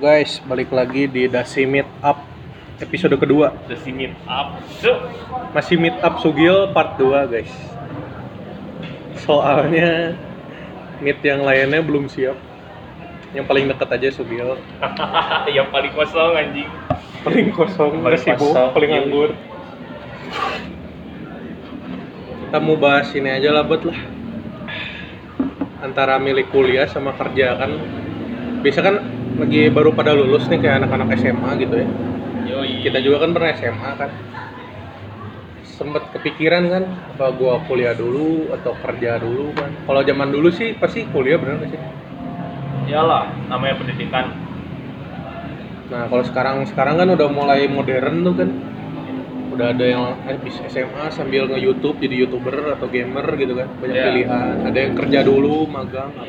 Guys, 0.00 0.40
balik 0.48 0.72
lagi 0.72 1.04
di 1.04 1.28
Dasi 1.28 1.68
Meet 1.68 1.84
Up 2.00 2.24
episode 2.80 3.20
kedua. 3.20 3.52
The 3.68 3.76
meet 3.92 4.16
up. 4.24 4.64
Masih 5.52 5.76
Meet 5.76 6.00
Up 6.00 6.24
Sugil 6.24 6.72
part 6.72 6.96
2, 6.96 7.28
guys. 7.28 7.52
Soalnya 9.28 10.16
meet 11.04 11.20
yang 11.20 11.44
lainnya 11.44 11.84
belum 11.84 12.08
siap. 12.08 12.40
Yang 13.36 13.44
paling 13.44 13.68
dekat 13.68 13.88
aja 13.92 14.08
Sugil. 14.08 14.56
yang 15.56 15.68
paling 15.68 15.92
kosong 15.92 16.32
anjing. 16.32 16.79
Paling 17.20 17.48
kosong, 17.52 18.00
Paling 18.00 18.20
sibuk, 18.20 18.54
paling 18.56 18.90
iya. 18.90 18.96
nganggur. 19.04 19.30
Kita 22.48 22.58
mau 22.58 22.76
bahas 22.80 23.12
ini 23.12 23.28
aja 23.28 23.52
lah, 23.52 23.62
buat 23.68 23.84
lah. 23.84 24.00
Antara 25.84 26.16
milik 26.16 26.48
kuliah 26.48 26.88
sama 26.88 27.12
kerja 27.16 27.60
kan. 27.60 27.70
Biasa 28.60 28.80
kan 28.84 28.96
lagi 29.40 29.72
baru 29.72 29.92
pada 29.96 30.12
lulus 30.12 30.48
nih 30.48 30.60
kayak 30.60 30.84
anak-anak 30.84 31.16
SMA 31.16 31.50
gitu 31.60 31.74
ya. 31.80 31.88
Yoi. 32.50 32.82
kita 32.82 32.98
juga 32.98 33.22
kan 33.22 33.30
pernah 33.30 33.50
SMA 33.54 33.90
kan 33.94 34.10
sempet 35.62 36.02
kepikiran 36.12 36.66
kan 36.66 36.84
apa 37.16 37.30
gua 37.38 37.62
kuliah 37.64 37.94
dulu 37.94 38.50
atau 38.52 38.74
kerja 38.84 39.22
dulu 39.22 39.54
kan 39.54 39.70
kalau 39.86 40.02
zaman 40.02 40.28
dulu 40.34 40.50
sih 40.50 40.74
pasti 40.76 41.06
kuliah 41.08 41.38
bener 41.38 41.62
gak 41.62 41.72
sih 41.72 41.80
Iyalah, 42.90 43.30
namanya 43.46 43.78
pendidikan. 43.78 44.34
Nah 45.90 46.06
kalau 46.06 46.22
sekarang 46.22 46.56
sekarang 46.64 46.94
kan 46.96 47.08
udah 47.10 47.28
mulai 47.28 47.66
modern 47.66 48.22
tuh 48.22 48.34
kan 48.34 48.50
udah 49.50 49.74
ada 49.74 49.84
yang 49.84 50.02
habis 50.22 50.56
SMA 50.64 51.10
sambil 51.10 51.44
nge 51.44 51.58
YouTube 51.58 51.98
jadi 51.98 52.24
youtuber 52.24 52.54
atau 52.72 52.86
gamer 52.86 53.26
gitu 53.34 53.52
kan 53.52 53.68
banyak 53.76 53.92
Iya. 53.92 54.06
pilihan 54.06 54.54
ada 54.64 54.78
yang 54.78 54.94
kerja 54.94 55.18
dulu 55.20 55.66
magang 55.66 56.14
apa. 56.14 56.24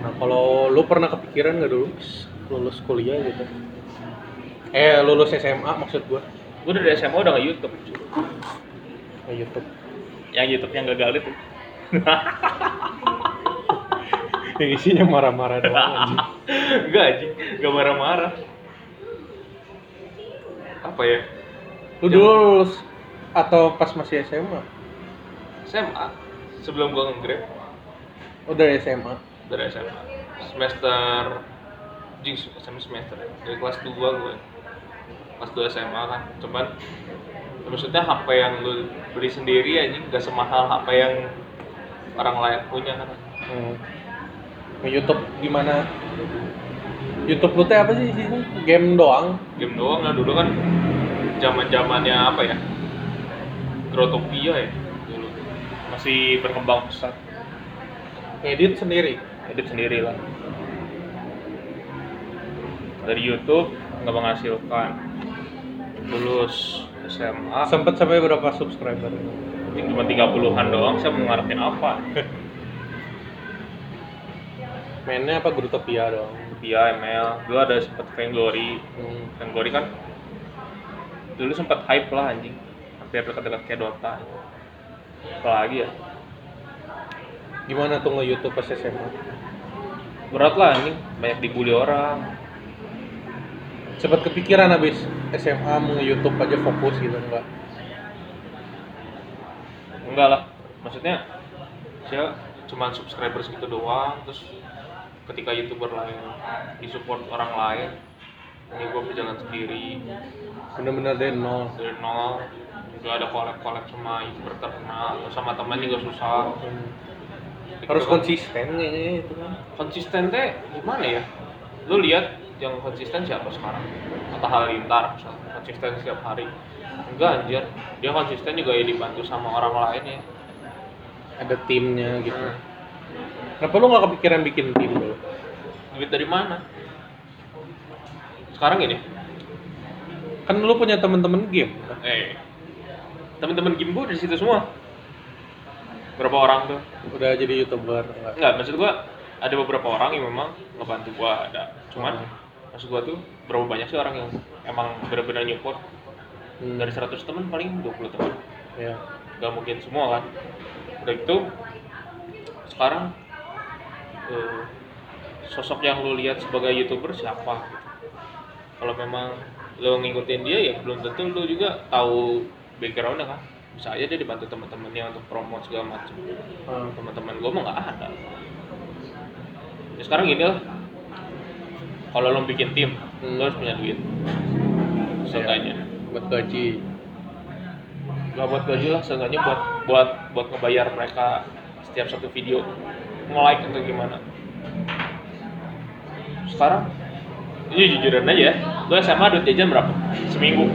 nah 0.00 0.12
kalau 0.16 0.66
lu 0.66 0.82
pernah 0.82 1.06
kepikiran 1.08 1.60
gak 1.60 1.70
dulu 1.70 1.88
lulus 2.48 2.80
kuliah 2.82 3.20
gitu 3.20 3.44
eh 4.72 4.98
lulus 5.00 5.30
SMA 5.32 5.72
maksud 5.78 6.02
gua 6.06 6.24
Gue 6.62 6.72
dari 6.72 6.94
SMA 6.94 7.18
udah 7.18 7.34
nge 7.34 7.42
YouTube. 7.44 7.74
nge 9.26 9.34
YouTube 9.34 9.66
Yang 10.30 10.46
YouTube 10.54 10.72
yang 10.72 10.86
gagal 10.88 11.10
itu. 11.18 11.30
yang 14.60 14.70
isinya 14.76 15.04
marah-marah 15.06 15.58
doang 15.62 15.92
anjing. 16.02 16.20
Enggak 16.88 17.04
anjing, 17.14 17.32
enggak 17.60 17.72
marah-marah. 17.72 18.32
Apa 20.82 21.02
ya? 21.06 21.20
Lu 22.02 22.06
dulu 22.10 22.30
lulus 22.34 22.72
atau 23.32 23.78
pas 23.78 23.94
masih 23.94 24.26
SMA? 24.26 24.60
SMA 25.70 26.06
sebelum 26.66 26.92
gua 26.92 27.14
nge-grab 27.14 27.46
Udah 28.50 28.66
SMA. 28.82 29.14
dari 29.46 29.70
SMA. 29.70 30.02
Semester 30.50 31.38
jing 32.26 32.34
semester 32.58 33.16
ya. 33.18 33.28
Dari 33.46 33.56
kelas 33.62 33.78
2 33.86 33.94
gue. 33.94 34.34
Kelas 35.38 35.50
2 35.54 35.74
SMA 35.74 36.02
kan. 36.10 36.22
Cuman 36.42 36.66
maksudnya 37.70 38.02
HP 38.02 38.26
yang 38.34 38.54
lu 38.66 38.90
beli 39.14 39.30
sendiri 39.30 39.78
anjing 39.78 40.02
gak 40.10 40.22
semahal 40.26 40.66
HP 40.66 40.88
yang 40.98 41.14
orang 42.18 42.36
lain 42.42 42.60
punya 42.70 42.92
kan. 42.98 43.08
Hmm. 43.46 43.74
Nge 44.82 44.90
YouTube 44.90 45.22
gimana? 45.38 45.86
YouTube 47.30 47.54
lu 47.54 47.64
teh 47.70 47.78
apa 47.78 47.94
sih 47.94 48.10
isinya? 48.10 48.42
Game 48.66 48.98
doang. 48.98 49.38
game 49.54 49.78
doang 49.78 50.02
lah 50.02 50.10
dulu 50.10 50.34
kan 50.34 50.50
zaman 51.38 51.70
zamannya 51.70 52.14
apa 52.14 52.42
ya 52.42 52.56
Growtopia 53.94 54.54
ya 54.58 54.70
dulu 55.06 55.26
masih 55.94 56.42
berkembang 56.42 56.86
pesat 56.90 57.14
Edit 58.42 58.74
sendiri. 58.74 59.22
edit 59.50 59.66
sendiri 59.70 60.02
lah 60.02 60.14
dari 63.02 63.22
YouTube 63.22 63.74
nggak 64.02 64.14
menghasilkan 64.14 64.90
lulus 66.10 66.86
SMA 67.10 67.66
Sempet 67.66 67.98
sampai 67.98 68.22
berapa 68.22 68.54
subscriber? 68.54 69.10
cuma 69.72 70.06
30-an 70.06 70.66
doang 70.70 70.96
saya 71.02 71.10
mau 71.16 71.26
ngarepin 71.26 71.58
apa 71.58 71.90
Mainnya 75.02 75.42
apa 75.42 75.50
Grutopia 75.50 76.14
doang? 76.14 76.30
Growtopia 76.62 76.94
ML 76.94 77.26
dulu 77.50 77.58
ada 77.58 77.76
sempet 77.82 78.06
Vainglory 78.14 78.78
Hmm. 78.94 79.26
Vainglory 79.34 79.70
kan 79.74 79.90
dulu 81.34 81.50
sempat 81.58 81.82
hype 81.90 82.12
lah 82.14 82.30
anjing 82.30 82.54
hampir 83.02 83.26
dekat-dekat 83.26 83.60
kayak 83.66 83.80
Dota 83.82 84.22
apalagi 85.42 85.82
ya 85.82 85.88
Gimana 87.66 87.98
tuh 88.02 88.14
nge 88.18 88.26
YouTube 88.26 88.54
pas 88.54 88.66
SMA? 88.66 89.06
berat 90.30 90.54
lah 90.54 90.78
anjing 90.78 90.94
banyak 91.18 91.38
dibully 91.42 91.74
orang 91.74 92.38
Sempet 93.98 94.22
kepikiran 94.22 94.70
habis 94.70 95.02
SMA 95.34 95.74
mau 95.82 95.98
nge 95.98 96.04
YouTube 96.06 96.38
aja 96.38 96.56
fokus 96.62 96.94
gitu 97.02 97.16
enggak? 97.18 97.44
enggak 100.06 100.28
lah 100.30 100.42
maksudnya 100.86 101.26
saya 102.06 102.38
cuma 102.70 102.94
subscriber 102.94 103.42
segitu 103.42 103.66
doang 103.66 104.22
terus 104.28 104.46
ketika 105.32 105.50
youtuber 105.50 105.90
lain 105.90 106.16
disupport 106.78 107.24
orang 107.28 107.52
lain 107.52 107.90
ini 108.72 108.84
gue 108.88 109.02
berjalan 109.04 109.36
sendiri 109.38 109.84
Bener-bener 110.72 111.14
dari 111.16 111.34
nol. 111.34 111.68
dari 111.76 111.92
nol 111.98 112.40
juga 112.96 113.18
ada 113.18 113.26
collab 113.32 113.84
sama 113.88 114.22
youtuber 114.24 114.54
terkenal 114.56 115.18
atau 115.18 115.30
sama 115.30 115.52
teman 115.52 115.80
juga 115.80 115.98
susah 116.00 116.54
Hmm. 116.62 116.88
Harus 117.82 118.06
konsisten 118.06 118.78
kayaknya 118.78 119.26
itu 119.26 119.34
kan. 119.34 119.58
konsisten 119.74 120.30
teh 120.30 120.54
gimana 120.70 121.02
ya 121.02 121.22
lu 121.90 121.98
lihat 121.98 122.38
yang 122.62 122.78
konsisten 122.78 123.26
siapa 123.26 123.50
sekarang 123.50 123.82
Atta 124.30 124.46
Halilintar 124.46 125.18
misalnya 125.18 125.58
konsisten 125.58 125.90
setiap 125.98 126.22
hari 126.22 126.46
enggak 127.10 127.42
anjir 127.42 127.66
dia 127.98 128.10
konsisten 128.14 128.54
juga 128.54 128.70
ya 128.70 128.86
dibantu 128.86 129.26
sama 129.26 129.50
orang 129.52 129.74
lain 129.74 130.02
ya 130.06 130.18
Ada 131.42 131.56
timnya 131.66 132.22
gitu. 132.22 132.38
Hmm. 132.38 132.54
Kenapa 133.58 133.74
lu 133.82 133.86
nggak 133.90 134.04
kepikiran 134.06 134.40
bikin 134.46 134.66
tim 134.78 134.90
dulu? 134.94 135.11
Duit 135.92 136.08
dari 136.08 136.24
mana 136.24 136.62
sekarang 138.52 138.78
gini 138.78 138.96
Kan 140.42 140.58
lu 140.58 140.74
punya 140.74 140.98
temen-temen 140.98 141.46
game. 141.48 141.70
eh 142.02 142.34
teman-teman 143.38 143.74
game 143.74 143.90
gue 143.92 144.04
di 144.08 144.16
situ 144.16 144.34
semua 144.34 144.66
berapa 146.12 146.36
orang 146.36 146.60
tuh 146.66 146.80
Udah 147.12 147.34
jadi 147.34 147.62
youtuber 147.62 148.04
enggak? 148.04 148.34
enggak 148.36 148.52
maksud 148.56 148.74
gua 148.76 149.06
ada 149.38 149.54
beberapa 149.56 149.86
orang 149.88 150.12
yang 150.12 150.24
memang 150.24 150.50
ngebantu 150.76 151.10
gua 151.14 151.46
ada 151.46 151.72
cuman 151.90 152.14
Hmm. 152.16 152.30
maksud 152.70 152.88
gua 152.88 153.02
tuh 153.02 153.18
berapa 153.44 153.64
banyak 153.64 153.86
sih 153.86 153.96
orang 153.96 154.14
yang 154.16 154.28
emang 154.64 154.98
benar-benar 155.06 155.42
nyupport 155.42 155.78
Hmm. 156.58 156.76
dari 156.76 156.90
100 156.90 157.18
teman 157.20 157.46
paling 157.48 157.80
20 157.80 158.06
teman 158.08 158.34
ya. 158.76 158.94
nggak 159.36 159.52
mungkin 159.52 159.76
semua 159.80 160.04
kan 160.12 160.22
udah 161.02 161.14
gitu 161.16 161.36
sekarang 162.68 163.10
eh, 164.28 164.60
sosok 165.52 165.84
yang 165.84 166.00
lu 166.00 166.16
lihat 166.16 166.40
sebagai 166.40 166.72
youtuber 166.72 167.12
siapa? 167.12 167.68
Kalau 168.80 168.94
memang 168.96 169.36
lu 169.78 170.00
ngikutin 170.00 170.40
dia 170.48 170.58
ya 170.72 170.74
belum 170.80 171.04
tentu 171.04 171.28
lu 171.28 171.44
juga 171.44 171.84
tahu 171.92 172.48
backgroundnya 172.80 173.28
kan. 173.28 173.40
Bisa 173.76 173.96
aja 173.96 174.04
dia 174.04 174.18
dibantu 174.20 174.48
teman-temannya 174.48 175.12
untuk 175.16 175.24
promote 175.28 175.64
segala 175.68 175.96
macam. 175.96 176.16
Hmm. 176.68 176.88
teman-teman 176.96 177.34
gue 177.40 177.50
mah 177.52 177.62
nggak 177.68 177.80
ada. 177.94 178.08
Ya 180.00 180.02
sekarang 180.08 180.26
gini 180.28 180.44
lah. 180.44 180.58
Kalau 182.12 182.28
lo 182.32 182.44
bikin 182.44 182.72
tim 182.72 182.96
Hmm. 183.22 183.38
lo 183.38 183.48
harus 183.48 183.56
punya 183.60 183.76
duit. 183.76 183.98
Seenggaknya. 185.28 185.76
Buat 186.12 186.26
gaji. 186.32 186.80
nggak 188.32 188.48
buat 188.48 188.64
gaji 188.64 188.88
lah 188.88 189.04
seenggaknya 189.04 189.44
buat 189.44 189.60
buat 189.84 190.08
buat 190.32 190.46
ngebayar 190.56 190.88
mereka 190.96 191.44
setiap 191.84 192.08
satu 192.08 192.32
video. 192.32 192.64
Nge-like 193.28 193.68
atau 193.68 193.80
gimana 193.84 194.16
sekarang 196.52 196.86
ini 197.72 197.96
jujuran 197.96 198.28
aja 198.28 198.42
ya 198.52 198.54
lo 198.86 198.94
SMA 199.00 199.26
duit 199.32 199.44
jajan 199.48 199.72
berapa 199.72 199.92
seminggu 200.28 200.66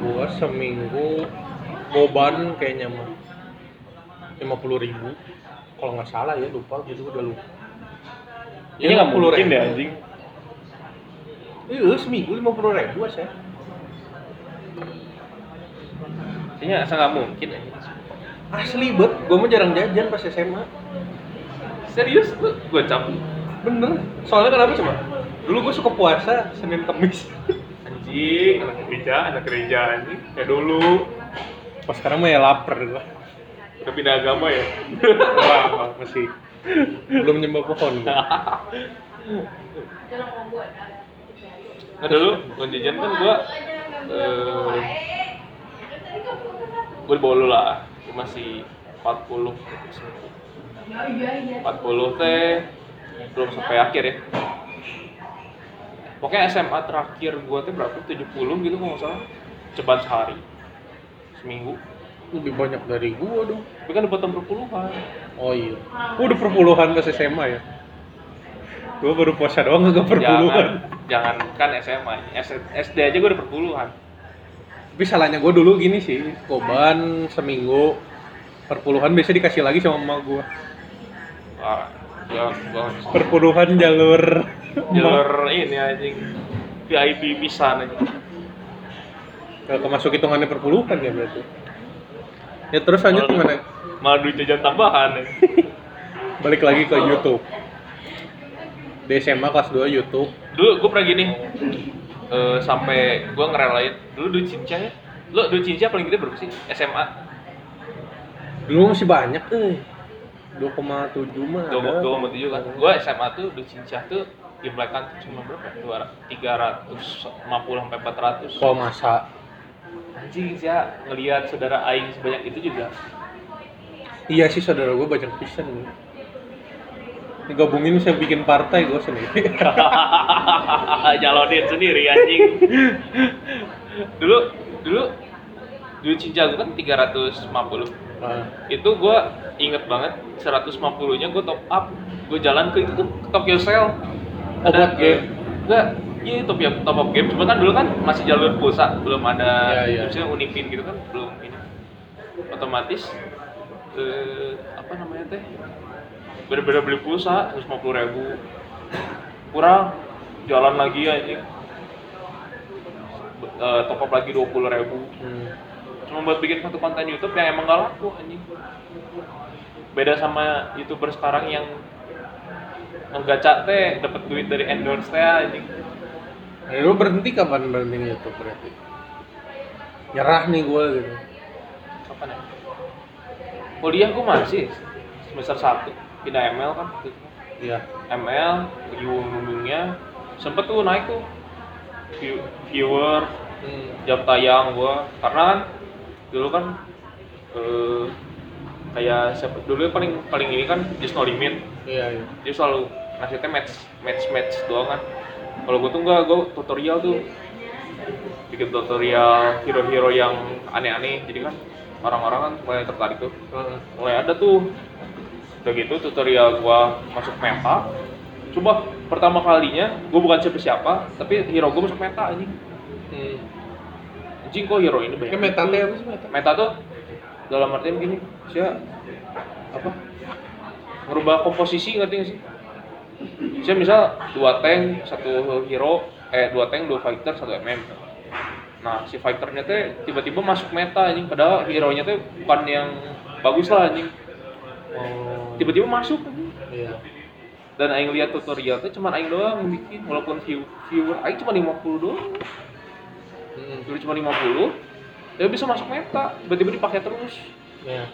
Gua 0.00 0.24
seminggu 0.40 1.28
boban 1.92 2.56
kayaknya 2.56 2.88
mah 2.88 3.04
lima 4.40 4.56
puluh 4.56 4.80
ribu. 4.80 5.12
Kalau 5.76 5.92
nggak 5.96 6.08
salah 6.08 6.40
ya 6.40 6.48
lupa 6.48 6.80
gitu 6.88 7.08
udah 7.08 7.20
lupa. 7.20 7.44
ini 8.80 8.96
nggak 8.96 9.12
50 9.12 9.20
mungkin 9.20 9.36
ribu. 9.36 9.52
deh 9.52 9.60
anjing 9.60 9.90
Iya 11.68 11.92
seminggu 12.00 12.32
lima 12.32 12.50
puluh 12.56 12.72
ribu 12.72 13.04
saya. 13.12 13.28
ini 16.64 16.72
asal 16.80 16.96
nggak 16.96 17.12
mungkin 17.16 17.48
anjing 17.60 17.76
Asli 18.50 18.88
bet, 18.96 19.12
gua 19.28 19.36
mah 19.36 19.48
jarang 19.52 19.76
jajan 19.76 20.08
pas 20.08 20.24
SMA. 20.24 20.64
serius 21.92 22.32
lu 22.40 22.56
gue 22.56 22.82
cap 22.88 23.04
Bener. 23.60 23.90
Soalnya 24.24 24.50
kenapa 24.56 24.72
coba? 24.76 24.94
dulu 25.40 25.66
gue 25.66 25.74
suka 25.74 25.90
puasa 25.98 26.54
senin 26.62 26.86
kemis 26.86 27.26
anjing 27.82 28.62
anak 28.62 28.86
gereja 28.86 29.34
anak 29.34 29.42
gereja 29.48 29.78
anjing. 29.98 30.20
Kayak 30.36 30.46
dulu. 30.46 31.10
Pas 31.88 31.96
sekarang 31.98 32.22
mah 32.22 32.30
ya 32.30 32.38
lapar 32.38 32.78
gue 32.78 33.02
udah 33.80 33.94
pindah 33.96 34.20
agama 34.20 34.52
ya 34.52 34.64
Wah, 35.40 35.96
masih. 35.96 36.28
Belum 37.08 37.40
nyembah 37.40 37.64
pohon 37.64 38.04
gua. 38.04 38.20
nah 42.00 42.08
dulu 42.08 42.30
gue 42.56 42.66
jajan 42.72 42.96
kan 42.96 43.12
gua 43.20 43.34
eh 44.08 44.80
gue 47.08 47.14
di 47.16 47.22
bawah 47.22 47.36
lu 47.36 47.46
lah. 47.50 47.88
Gue 48.06 48.14
masih 48.14 48.62
40 49.02 49.56
40 51.64 52.20
teh 52.20 52.50
belum 53.36 53.48
sampai 53.54 53.76
akhir 53.78 54.02
ya. 54.02 54.14
Pokoknya 56.20 56.52
SMA 56.52 56.78
terakhir 56.84 57.32
gua 57.48 57.64
tuh 57.64 57.72
berapa? 57.72 57.96
70 58.04 58.20
gitu 58.36 58.76
kalau 58.76 58.92
nggak 58.92 59.00
salah. 59.00 59.20
Ceban 59.72 59.98
sehari. 60.04 60.36
Seminggu. 61.40 61.80
Lebih 62.36 62.52
banyak 62.54 62.82
dari 62.84 63.16
gua 63.16 63.48
dong. 63.48 63.64
Tapi 63.64 63.92
kan 63.96 64.04
bottom 64.06 64.36
perpuluhan. 64.36 64.92
Oh 65.40 65.56
iya. 65.56 65.80
Gua 66.20 66.24
udah 66.28 66.38
perpuluhan 66.38 66.88
ke 66.92 67.00
SMA 67.08 67.44
ya. 67.56 67.60
Gua 69.00 69.16
baru 69.16 69.32
puasa 69.32 69.64
doang 69.64 69.88
gak 69.88 70.04
perpuluhan. 70.04 70.84
Jangan. 71.08 71.08
Jangan. 71.08 71.36
Kan 71.56 71.70
SMA 71.80 72.14
SD 72.76 72.96
aja 73.00 73.16
gua 73.16 73.32
udah 73.32 73.40
perpuluhan. 73.40 73.88
Tapi 74.92 75.04
salahnya 75.08 75.40
gua 75.40 75.56
dulu 75.56 75.80
gini 75.80 76.04
sih. 76.04 76.36
Koban 76.44 77.32
seminggu. 77.32 77.96
Perpuluhan 78.68 79.16
biasa 79.16 79.32
dikasih 79.32 79.64
lagi 79.64 79.80
sama 79.80 79.96
emak 79.98 80.18
gua. 80.28 80.44
Wah, 81.60 81.88
gua 82.30 82.54
perpuluhan 83.10 83.74
jalur 83.76 84.22
jalur 84.94 85.28
ini 85.50 85.76
anjing. 85.76 86.14
VIP 86.90 87.38
pisan 87.38 87.86
aja 87.86 87.98
Gak 89.70 89.78
kemasuk 89.78 90.10
hitungannya 90.10 90.50
perpuluhan 90.50 90.98
ya 90.98 91.14
berarti. 91.14 91.42
Ya 92.74 92.80
terus 92.82 92.98
lanjut 93.02 93.30
Malah- 93.30 93.34
gimana? 93.34 93.54
malah 94.02 94.18
duit 94.22 94.34
jajan 94.34 94.58
tambahan 94.58 95.10
ya. 95.14 95.24
balik 96.42 96.62
lagi 96.62 96.86
ke 96.86 96.96
YouTube. 96.98 97.38
Di 99.06 99.18
SMA 99.18 99.46
kelas 99.46 99.70
2 99.70 99.86
YouTube. 99.86 100.30
Dulu 100.58 100.70
gue 100.82 100.88
pernah 100.90 101.06
gini. 101.06 101.24
Eh, 102.30 102.58
sampai 102.62 103.30
gue 103.30 103.46
ngerelain. 103.46 103.94
Dulu 104.14 104.26
duit 104.34 104.50
cinca 104.50 104.74
ya? 104.74 104.90
Lo 105.30 105.46
duit 105.46 105.62
cinca 105.62 105.86
paling 105.86 106.10
gede 106.10 106.18
berapa 106.18 106.34
sih? 106.34 106.50
SMA 106.70 107.30
dulu 108.66 108.94
masih 108.94 109.02
banyak 109.02 109.42
eh 109.50 109.74
2,7 110.58 110.74
mah 110.82 111.06
dua 111.70 111.78
ada. 111.78 112.00
dua 112.02 112.14
mau 112.18 112.28
tujuh 112.32 112.48
kan. 112.50 112.62
Gue 112.74 112.90
SMA 112.98 113.26
tuh 113.38 113.46
duit 113.54 113.68
cinca 113.70 114.02
tuh 114.10 114.26
imlekan 114.66 115.06
tuh 115.14 115.18
cuma 115.28 115.46
berapa? 115.46 115.68
Dua 115.78 115.96
tiga 116.26 116.52
ratus 116.58 117.30
lima 117.46 117.58
puluh 117.62 117.80
sampai 117.86 117.98
empat 118.02 118.16
ratus. 118.18 118.52
Kalau 118.58 118.74
masa? 118.74 119.30
Anjing 120.18 120.58
sih 120.58 120.66
ya 120.66 121.00
ngelihat 121.06 121.48
saudara 121.48 121.86
aing 121.86 122.10
sebanyak 122.18 122.50
itu 122.50 122.72
juga. 122.72 122.90
Iya 124.26 124.50
sih 124.50 124.62
saudara 124.62 124.94
gue 124.94 125.06
banyak 125.06 125.30
pisan 125.38 125.66
nih 125.70 125.86
digabungin 127.50 127.98
saya 127.98 128.14
bikin 128.14 128.46
partai 128.46 128.86
gue 128.86 129.00
sendiri. 129.02 129.42
Jalonin 131.22 131.64
sendiri 131.66 132.02
anjing. 132.06 132.42
Dulu 134.22 134.38
dulu 134.86 135.02
duit 136.06 136.18
cinca 136.22 136.46
gue 136.46 136.56
kan 136.56 136.70
350 136.78 137.50
Nah, 138.20 138.44
itu 138.68 138.84
gue 138.84 139.18
inget 139.60 139.84
banget 139.84 140.16
150 140.40 141.20
nya 141.20 141.28
gue 141.28 141.42
top 141.44 141.60
up. 141.68 141.92
Gue 142.32 142.40
jalan 142.40 142.72
ke 142.72 142.88
itu 142.88 142.92
tuh 142.96 143.06
ke 143.06 143.28
Tokyo 143.28 143.56
Sale 143.60 143.92
Oh, 144.60 144.68
buat 144.68 144.92
game? 145.00 145.24
enggak 145.64 145.84
iya 146.20 146.44
top 146.44 146.60
up 146.60 146.74
top 146.84 146.96
up 147.00 147.08
game. 147.12 147.28
Cuma 147.32 147.44
kan 147.44 147.60
dulu 147.60 147.72
kan 147.76 147.86
masih 148.04 148.24
jalur 148.24 148.56
pulsa 148.60 148.96
belum 149.04 149.20
ada 149.24 149.84
iya. 149.88 150.08
misalnya 150.08 150.28
Unipin 150.32 150.72
gitu 150.72 150.82
kan 150.84 150.96
belum 151.12 151.30
ini. 151.44 151.56
Otomatis 152.52 153.08
eh, 153.96 154.56
apa 154.76 154.92
namanya 154.96 155.36
teh? 155.36 155.42
Bener-bener 156.48 156.82
beli 156.82 156.98
pulsa 157.04 157.52
150 157.56 157.68
ribu. 158.00 158.24
Kurang 159.52 159.92
jalan 160.48 160.74
lagi 160.80 161.04
aja 161.06 161.38
Eh, 163.40 163.80
top 163.88 164.00
up 164.00 164.12
lagi 164.12 164.32
20 164.32 164.48
ribu. 164.72 164.98
Hmm. 165.20 165.48
cuma 166.08 166.26
buat 166.26 166.42
bikin 166.42 166.58
satu 166.58 166.74
konten 166.82 167.06
YouTube 167.06 167.30
yang 167.38 167.54
emang 167.54 167.70
gak 167.70 167.78
laku 167.86 168.10
anjing 168.18 168.42
beda 169.94 170.14
sama 170.18 170.74
youtuber 170.78 171.10
sekarang 171.10 171.50
yang 171.50 171.66
ngegaca 173.10 173.66
teh 173.66 173.98
dapat 173.98 174.22
duit 174.30 174.46
dari 174.46 174.64
endorse 174.70 175.10
teh 175.10 175.18
anjing. 175.18 175.66
Lu 176.70 176.94
berhenti 176.94 177.34
kapan 177.34 177.74
berhenti 177.74 178.14
YouTube 178.14 178.36
berarti? 178.38 178.70
Nyerah 180.14 180.42
nih 180.46 180.62
gue 180.62 180.84
gitu. 180.94 181.12
Kapan 182.06 182.34
ya? 182.34 182.38
Kuliah 183.80 184.10
gua 184.12 184.24
masih 184.38 184.70
semester 185.32 185.56
1 185.56 185.88
pindah 186.20 186.52
ML 186.52 186.72
kan 186.76 186.88
iya. 187.64 187.80
ML 188.12 188.68
umumnya 189.00 189.96
sempet 190.38 190.68
tuh 190.70 190.86
naik 190.86 191.10
tuh. 191.10 191.22
View- 192.20 192.46
viewer 192.70 193.26
hmm. 193.64 194.06
jam 194.06 194.22
tayang 194.22 194.78
gua. 194.78 195.10
Karena 195.18 195.42
kan 195.42 195.58
dulu 196.30 196.48
kan 196.54 196.64
eh, 197.58 198.04
kayak 198.94 199.38
siapa 199.38 199.62
dulu 199.66 199.86
yang 199.86 199.94
paling 199.94 200.12
paling 200.28 200.48
ini 200.50 200.64
kan 200.66 200.82
just 200.98 201.14
no 201.14 201.22
limit. 201.22 201.62
Iya 201.86 202.18
iya. 202.18 202.24
Dia 202.42 202.52
selalu 202.54 202.90
ngasihnya 203.22 203.48
match 203.50 203.72
match 204.02 204.22
match 204.34 204.54
doang 204.66 204.88
kan. 204.90 205.00
Kalau 205.66 205.76
gue 205.78 205.90
tuh 205.92 206.00
enggak 206.02 206.20
gue 206.26 206.38
tutorial 206.56 206.96
tuh 207.04 207.16
bikin 208.50 208.68
tutorial 208.74 209.62
hero-hero 209.62 210.10
yang 210.10 210.34
aneh-aneh. 210.74 211.22
Jadi 211.28 211.38
kan 211.46 211.54
orang-orang 212.02 212.40
kan 212.40 212.52
mulai 212.66 212.82
tertarik 212.88 213.16
tuh. 213.22 213.32
Mulai 214.00 214.14
ada 214.26 214.32
tuh. 214.34 214.72
Udah 215.60 215.72
gitu 215.76 215.94
tutorial 216.00 216.64
gua 216.64 217.04
masuk 217.12 217.36
meta. 217.36 217.92
Coba 218.50 218.88
pertama 219.06 219.44
kalinya 219.44 219.94
gue 220.10 220.20
bukan 220.22 220.40
siapa 220.42 220.58
siapa 220.58 220.92
tapi 221.20 221.46
hero 221.50 221.70
gue 221.70 221.82
masuk 221.86 222.00
meta 222.00 222.34
anjing. 222.34 222.50
Hmm. 223.10 223.38
anjing 224.46 224.64
kok 224.66 224.80
hero 224.82 224.98
ini 225.04 225.14
banyak? 225.14 225.38
Meta 225.38 225.62
sih 225.70 226.06
meta? 226.08 226.26
Meta 226.32 226.50
tuh 226.56 226.70
dalam 227.50 227.74
artian 227.74 227.98
gini 227.98 228.16
sih 228.54 228.62
apa 228.62 229.90
merubah 231.10 231.42
komposisi 231.42 231.98
ngerti 231.98 232.14
gak 232.14 232.28
sih? 232.30 232.38
Sih 233.66 233.74
misal 233.76 234.16
dua 234.32 234.62
tank 234.62 235.04
satu 235.10 235.66
hero 235.66 236.06
eh 236.30 236.54
dua 236.54 236.70
tank 236.70 236.86
dua 236.86 237.02
fighter 237.02 237.34
satu 237.34 237.50
mm 237.50 237.82
nah 238.80 239.04
si 239.04 239.20
fighternya 239.20 239.60
teh 239.68 239.92
tiba-tiba 240.08 240.40
masuk 240.40 240.72
meta 240.72 241.12
anjing. 241.12 241.28
Padahal 241.28 241.68
hero 241.68 241.92
nya 241.92 242.00
teh 242.00 242.16
bukan 242.16 242.60
yang 242.64 242.88
bagus 243.44 243.68
lah 243.68 243.92
anjing. 243.92 244.08
Oh. 244.96 245.52
Tiba-tiba 245.60 245.84
masuk 245.84 246.24
anjing. 246.24 246.48
iya. 246.72 246.96
Dan 247.76 247.92
aing 247.92 248.08
lihat 248.16 248.32
tutorial 248.32 248.80
teh 248.80 248.88
cuman 248.88 249.12
aing 249.20 249.28
doang 249.28 249.68
bikin 249.68 250.00
walaupun 250.08 250.40
view 250.48 250.64
viewer 250.88 251.20
aing 251.28 251.36
cuma 251.36 251.52
50 251.52 252.00
doang. 252.00 252.24
Hmm. 253.50 253.82
dulu 253.84 253.96
cuma 254.00 254.14
50 254.16 254.89
dia 255.38 255.46
bisa 255.50 255.64
masuk 255.68 255.86
meta 255.86 256.34
tiba-tiba 256.46 256.70
dipakai 256.74 257.00
terus. 257.04 257.34
Ya. 257.84 258.06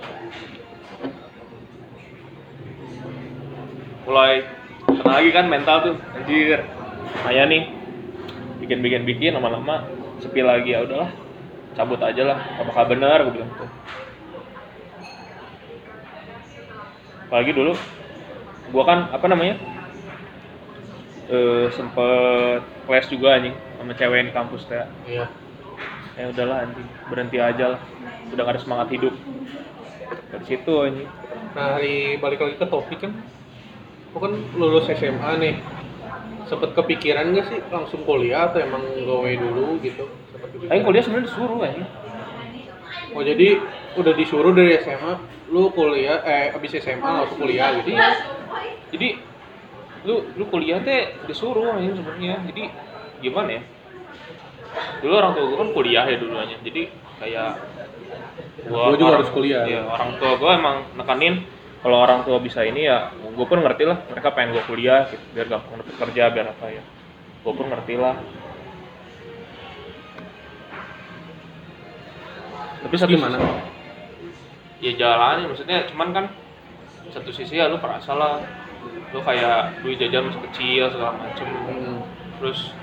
Mulai 4.06 4.46
kena 4.86 5.12
lagi 5.20 5.30
kan 5.30 5.46
mental 5.46 5.76
tuh 5.82 5.94
anjir. 6.14 6.60
Ayah 7.26 7.46
nih 7.48 7.70
bikin 8.62 8.82
bikin 8.82 9.02
bikin 9.06 9.32
lama-lama 9.34 9.86
sepi 10.18 10.42
lagi 10.42 10.74
ya 10.74 10.84
udahlah. 10.84 11.10
Cabut 11.76 12.00
aja 12.00 12.22
lah 12.24 12.38
apakah 12.56 12.88
benar 12.88 13.20
gue 13.20 13.36
bilang 13.36 13.52
tuh 13.52 13.68
apalagi 17.26 17.52
dulu 17.52 17.74
gua 18.70 18.84
kan 18.86 18.98
apa 19.10 19.26
namanya 19.26 19.58
eh 21.26 21.66
sempet 21.74 22.62
clash 22.86 23.10
juga 23.10 23.34
anjing 23.34 23.52
sama 23.76 23.92
cewek 23.98 24.30
di 24.30 24.32
kampus 24.32 24.62
teh. 24.70 24.86
Iya 25.10 25.26
ya 26.16 26.32
udahlah 26.32 26.64
anjing 26.64 26.88
berhenti 27.12 27.38
aja 27.40 27.76
lah 27.76 27.80
udah 28.32 28.42
gak 28.42 28.54
ada 28.56 28.60
semangat 28.60 28.88
hidup 28.92 29.14
dari 30.32 30.44
situ 30.48 30.72
anjing 30.80 31.08
nah 31.52 31.76
hari 31.76 32.16
balik 32.20 32.40
lagi 32.40 32.56
ke 32.56 32.66
topik 32.68 32.98
kan 33.04 33.12
lu 34.12 34.18
kan 34.20 34.32
lulus 34.56 34.88
SMA 34.88 35.30
nih 35.40 35.54
sempet 36.48 36.72
kepikiran 36.72 37.36
gak 37.36 37.46
sih 37.52 37.60
langsung 37.68 38.00
kuliah 38.08 38.48
atau 38.48 38.62
emang 38.62 38.80
gawe 39.02 39.32
dulu 39.34 39.76
gitu? 39.82 40.08
Aing 40.72 40.86
kuliah 40.86 41.02
sebenarnya 41.04 41.28
disuruh 41.28 41.60
anjing 41.60 41.88
oh 43.12 43.22
jadi 43.24 43.48
udah 43.96 44.12
disuruh 44.16 44.52
dari 44.56 44.76
SMA 44.80 45.12
lu 45.52 45.70
kuliah 45.72 46.20
eh 46.26 46.52
abis 46.52 46.80
SMA 46.80 47.06
langsung 47.06 47.38
kuliah 47.38 47.76
gitu 47.80 47.92
Iya. 47.94 48.08
Jadi 48.90 49.08
lu 50.06 50.22
lu 50.38 50.44
kuliah 50.46 50.78
teh 50.82 51.18
disuruh 51.26 51.74
aja 51.74 51.90
sebenarnya. 51.90 52.38
Jadi 52.50 52.62
gimana 53.20 53.58
ya? 53.58 53.62
Dulu 55.00 55.14
orang 55.16 55.32
tua 55.32 55.44
gue 55.48 55.58
kan 55.58 55.70
kuliah 55.72 56.04
ya 56.04 56.16
dulunya. 56.20 56.56
Jadi 56.60 56.82
kayak 57.22 57.50
Gua 58.66 58.98
juga 58.98 59.22
harus 59.22 59.30
kuliah. 59.30 59.62
Iya, 59.62 59.86
orang 59.86 60.18
tua 60.18 60.34
gue 60.36 60.50
emang 60.50 60.76
nekanin 60.98 61.46
kalau 61.86 62.02
orang 62.02 62.26
tua 62.26 62.42
bisa 62.42 62.66
ini 62.66 62.90
ya 62.90 63.14
gue 63.14 63.46
pun 63.46 63.62
ngerti 63.62 63.86
lah 63.86 64.02
mereka 64.10 64.34
pengen 64.34 64.58
gue 64.58 64.64
kuliah 64.66 65.06
gitu, 65.06 65.22
biar 65.30 65.46
gampang 65.46 65.78
dapet 65.78 65.94
kerja 66.02 66.22
biar 66.34 66.46
apa 66.50 66.66
ya 66.72 66.82
gue 67.46 67.52
pun 67.54 67.66
ngerti 67.70 67.94
lah 67.94 68.18
tapi 72.82 72.94
satu 72.98 73.14
gimana? 73.14 73.38
ya 74.82 74.92
jalanin 74.98 75.46
maksudnya 75.46 75.86
cuman 75.94 76.08
kan 76.10 76.24
satu 77.14 77.30
sisi 77.30 77.54
ya 77.54 77.70
lu 77.70 77.78
perasa 77.78 78.18
lah 78.18 78.42
lu 79.14 79.22
kayak 79.22 79.78
duit 79.86 80.02
jajan 80.02 80.26
masih 80.26 80.42
kecil 80.50 80.90
segala 80.90 81.14
macem 81.22 81.46
Hmm. 81.46 82.02
terus 82.42 82.74